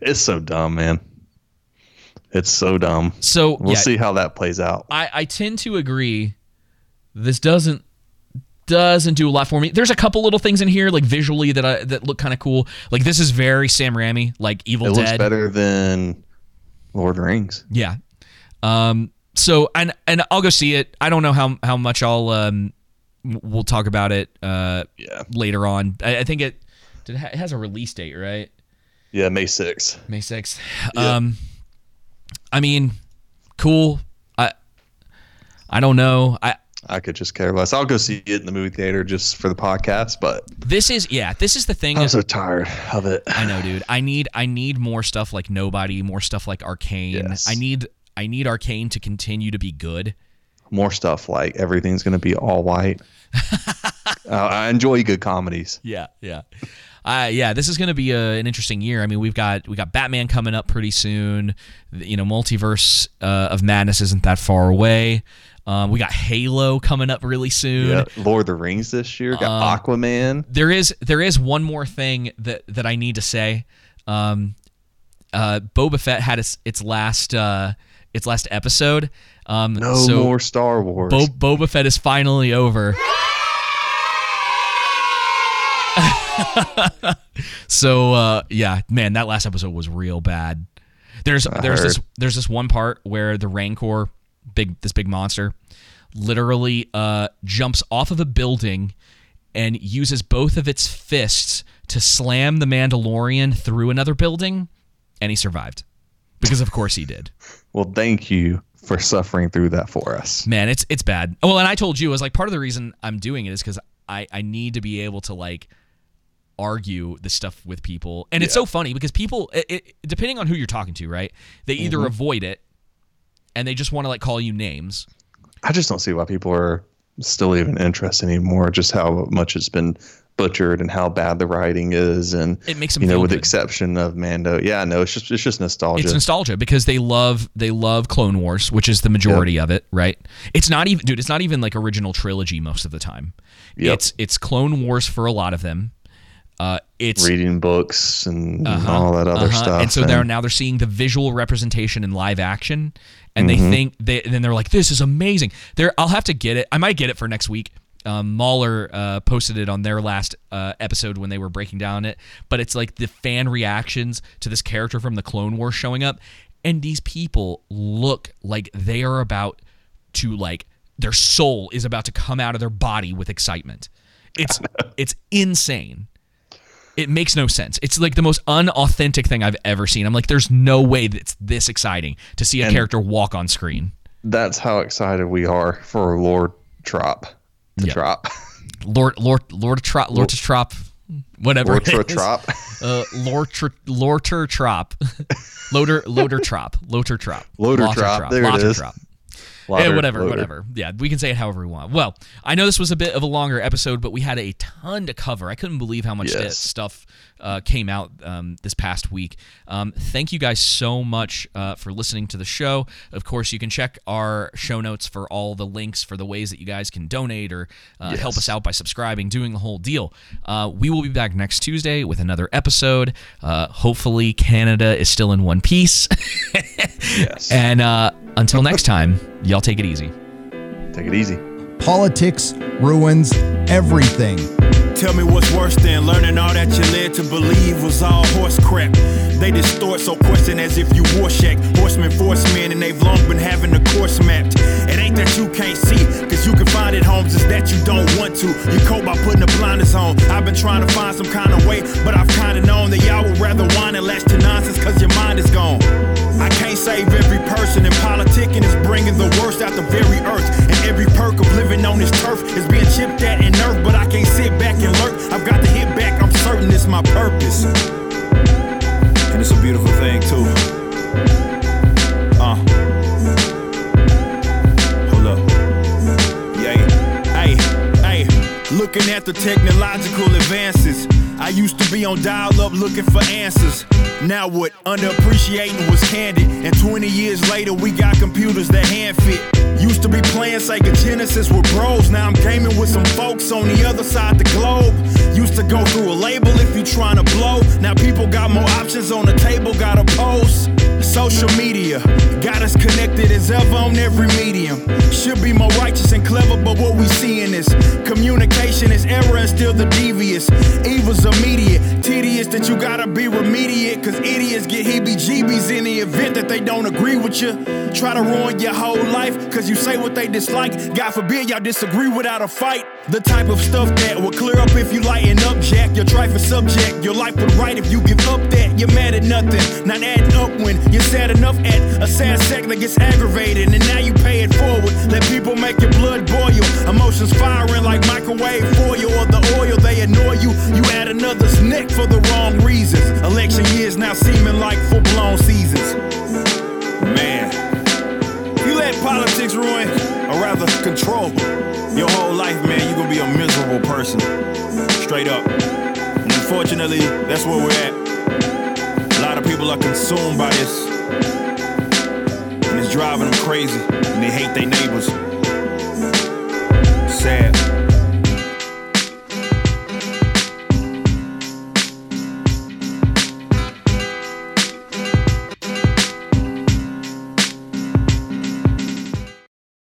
[0.00, 1.00] It's so dumb, man.
[2.32, 3.12] It's so dumb.
[3.20, 4.86] So we'll yeah, see how that plays out.
[4.90, 6.34] I, I tend to agree.
[7.14, 7.82] This doesn't
[8.66, 9.70] doesn't do a lot for me.
[9.70, 12.40] There's a couple little things in here, like visually, that I that look kind of
[12.40, 12.66] cool.
[12.90, 15.00] Like this is very Sam Raimi, like Evil It Dead.
[15.02, 16.24] looks better than
[16.92, 17.64] Lord of the Rings.
[17.70, 17.96] Yeah.
[18.62, 19.12] Um.
[19.34, 20.96] So and and I'll go see it.
[21.00, 22.72] I don't know how how much I'll um.
[23.24, 24.28] We'll talk about it.
[24.42, 24.84] Uh.
[24.98, 25.22] Yeah.
[25.32, 26.60] Later on, I, I think it.
[27.04, 28.50] Did it, ha- it has a release date, right?
[29.12, 30.08] Yeah, May 6th.
[30.08, 30.60] May sixth.
[30.94, 31.16] Yeah.
[31.16, 31.36] Um.
[32.52, 32.92] I mean,
[33.56, 34.00] cool.
[34.36, 34.52] I.
[35.70, 36.38] I don't know.
[36.42, 36.56] I.
[36.88, 37.72] I could just care less.
[37.72, 41.10] I'll go see it in the movie theater just for the podcast, but This is
[41.10, 41.32] yeah.
[41.32, 41.98] This is the thing.
[41.98, 43.24] I'm so tired of it.
[43.26, 43.82] I know, dude.
[43.88, 47.14] I need I need more stuff like Nobody, more stuff like Arcane.
[47.14, 47.48] Yes.
[47.48, 50.14] I need I need Arcane to continue to be good.
[50.70, 53.00] More stuff like everything's going to be all white.
[53.84, 53.92] uh,
[54.30, 55.80] I enjoy good comedies.
[55.82, 56.42] Yeah, yeah.
[57.06, 59.00] Uh, yeah, this is going to be a, an interesting year.
[59.00, 61.54] I mean, we've got we got Batman coming up pretty soon.
[61.92, 65.22] You know, Multiverse uh, of Madness isn't that far away.
[65.68, 67.90] Um, we got Halo coming up really soon.
[67.90, 69.36] Yeah, Lord of the Rings this year.
[69.36, 70.44] Got Um, Aquaman.
[70.48, 73.66] There is there is one more thing that that I need to say.
[74.08, 74.56] Um,
[75.32, 77.72] uh, Boba Fett had its its last uh,
[78.14, 79.10] its last episode.
[79.46, 81.12] Um, No so more Star Wars.
[81.12, 82.96] Bo- Boba Fett is finally over.
[87.68, 90.66] so uh, yeah, man, that last episode was real bad.
[91.24, 94.08] There's I there's this there's this one part where the Rancor,
[94.54, 95.54] big this big monster,
[96.14, 98.94] literally uh, jumps off of a building
[99.54, 104.68] and uses both of its fists to slam the Mandalorian through another building,
[105.20, 105.84] and he survived
[106.40, 107.30] because of course he did.
[107.72, 110.46] Well, thank you for suffering through that for us.
[110.46, 111.36] Man, it's it's bad.
[111.42, 113.52] Well, and I told you, I was like, part of the reason I'm doing it
[113.52, 113.78] is because
[114.08, 115.68] I I need to be able to like
[116.58, 120.46] argue this stuff with people, and it's so funny because people, it, it, depending on
[120.46, 121.32] who you're talking to, right?
[121.66, 122.06] They either Mhm.
[122.06, 122.60] avoid it,
[123.54, 125.06] and they just want to like call you names.
[125.62, 126.84] I just don't see why people are
[127.20, 128.70] still even interested anymore.
[128.70, 129.96] Just how much it's been
[130.36, 133.38] butchered and how bad the writing is, and It makes 'em you know, with the
[133.38, 134.60] exception of Mando.
[134.62, 136.04] Yeah, no, it's just it's just nostalgia.
[136.04, 139.86] It's nostalgia because they love they love Clone Wars, which is the majority of it,
[139.92, 140.18] right?
[140.52, 141.18] It's not even, dude.
[141.18, 143.32] It's not even like original trilogy most of the time.
[143.78, 143.94] Yep.
[143.94, 145.92] It's it's Clone Wars for a lot of them.
[146.58, 149.56] Uh, it's reading books and Uh-huh, all that other uh-huh.
[149.62, 149.82] stuff.
[149.82, 152.94] And so they're now they're seeing the visual representation in live action,
[153.34, 153.70] and they Mhm.
[153.70, 156.66] think they then they're like, "This is amazing." There, I'll have to get it.
[156.72, 157.72] I might get it for next week.
[158.06, 162.04] Um, Mahler uh, posted it on their last uh, episode when they were breaking down
[162.04, 162.16] it,
[162.48, 166.20] but it's like the fan reactions to this character from the Clone Wars showing up,
[166.64, 169.60] and these people look like they are about
[170.14, 170.66] to like
[170.98, 173.90] their soul is about to come out of their body with excitement.
[174.38, 174.58] It's
[174.96, 176.06] it's insane.
[176.96, 177.78] It makes no sense.
[177.82, 180.06] It's like the most unauthentic thing I've ever seen.
[180.06, 183.48] I'm like, there's no way that's this exciting to see a And- character walk on
[183.48, 183.92] screen.
[184.24, 186.52] That's how excited we are for Lord
[186.84, 187.26] Trop
[187.78, 187.92] to Yeah.
[187.92, 188.26] drop.
[188.84, 190.72] Lord, Lord, Lord Trop, Lord Trop,
[191.38, 191.80] whatever.
[191.92, 192.08] Lord.
[192.08, 192.44] Trop.
[192.82, 193.48] Uh, Lord,
[193.86, 194.94] Lorter Trop,
[195.72, 198.76] Loader, Loader Trop, Loader Trop, Loader Trop, there it is.
[198.78, 198.94] Trop.
[199.68, 200.30] Lauder, yeah, whatever, loader.
[200.30, 200.64] whatever.
[200.74, 201.92] Yeah, we can say it however we want.
[201.92, 204.52] Well, I know this was a bit of a longer episode, but we had a
[204.52, 205.50] ton to cover.
[205.50, 206.56] I couldn't believe how much Yes.
[206.58, 207.04] stuff
[207.40, 209.36] uh, came out um, this past week.
[209.68, 212.86] Um, thank you guys so much uh, for listening to the show.
[213.12, 216.50] Of course, you can check our show notes for all the links for the ways
[216.50, 217.68] that you guys can donate or
[218.00, 220.14] uh, help us out by subscribing, doing the whole deal.
[220.46, 223.12] Uh, we will be back next Tuesday with another episode.
[223.42, 226.08] Uh, hopefully, Canada is still in one piece.
[227.18, 227.50] yes.
[227.50, 230.10] And uh, until next time, y'all take it easy.
[230.92, 231.38] Take it easy.
[231.78, 233.32] Politics ruins
[233.68, 234.38] everything.
[234.94, 238.58] Tell me what's worse than learning all that you led to believe was all horse
[238.64, 238.92] crap.
[239.38, 241.58] They distort so question as if you war shack.
[241.76, 244.54] Horsemen, forcemen, and they've long been having the course mapped.
[244.56, 247.78] It ain't that you can't see, cause you can find it, Holmes, it's that you
[247.84, 248.46] don't want to.
[248.46, 250.18] You cope by putting the blinders on.
[250.30, 253.22] I've been trying to find some kind of way, but I've kinda known that y'all
[253.22, 255.80] would rather whine and latch to nonsense cause your mind is gone.
[256.40, 260.48] I can't save every person, and politicking is bringing the worst out the very earth.
[260.60, 263.94] And every perk of living on this turf is being chipped at and nerfed, but
[263.94, 265.14] I can't sit back and lurk.
[265.32, 267.64] I've got to hit back, I'm certain it's my purpose.
[267.64, 270.44] And it's a beautiful thing, too.
[272.40, 272.56] Uh.
[275.10, 275.38] Hold up.
[276.60, 276.76] Yay.
[277.32, 277.54] Hey,
[278.02, 278.76] hey.
[278.76, 281.06] Looking at the technological advances.
[281.38, 283.84] I used to be on dial up looking for answers.
[284.22, 284.72] Now what?
[284.84, 286.48] Underappreciating was candid.
[286.48, 289.40] And 20 years later, we got computers that hand fit.
[289.80, 292.10] Used to be playing Sega Genesis with bros.
[292.10, 294.94] Now I'm gaming with some folks on the other side the globe.
[295.36, 297.60] Used to go through a label if you trying to blow.
[297.80, 300.70] Now people got more options on the table, got a post.
[301.16, 301.98] Social media
[302.42, 304.78] got us connected as ever on every medium.
[305.10, 307.66] Should be more righteous and clever, but what we seeing is
[308.04, 310.50] communication is error and still the devious.
[310.86, 314.04] Evil's immediate, tedious that you gotta be remediate.
[314.04, 317.64] Cause idiots get heebie jeebies in the event that they don't agree with you.
[317.94, 320.94] Try to ruin your whole life cause you say what they dislike.
[320.94, 322.84] God forbid y'all disagree without a fight.
[323.08, 325.96] The type of stuff that will clear up if you lighten up, Jack.
[325.96, 328.78] Your trifling subject, your life would right if you give up that.
[328.78, 332.64] You're mad at nothing, not adding up when you're sad enough at a sad sack
[332.64, 333.72] that gets aggravated.
[333.72, 334.92] And now you pay it forward.
[335.10, 336.64] Let people make your blood boil.
[336.88, 339.76] Emotions firing like microwave foil or the oil.
[339.76, 340.50] They annoy you.
[340.74, 343.04] You add another's neck for the wrong reasons.
[343.22, 345.94] Election years now seeming like full blown seasons.
[347.14, 347.46] Man.
[348.66, 349.88] You let politics ruin,
[350.26, 351.30] or rather control,
[351.96, 354.18] your whole life, man, you're gonna be a miserable person.
[355.06, 355.46] Straight up.
[355.46, 357.94] And unfortunately, that's where we're at.
[359.18, 360.95] A lot of people are consumed by this.
[361.08, 365.06] And it's driving them crazy, and they hate their neighbors.
[367.12, 367.85] Sad.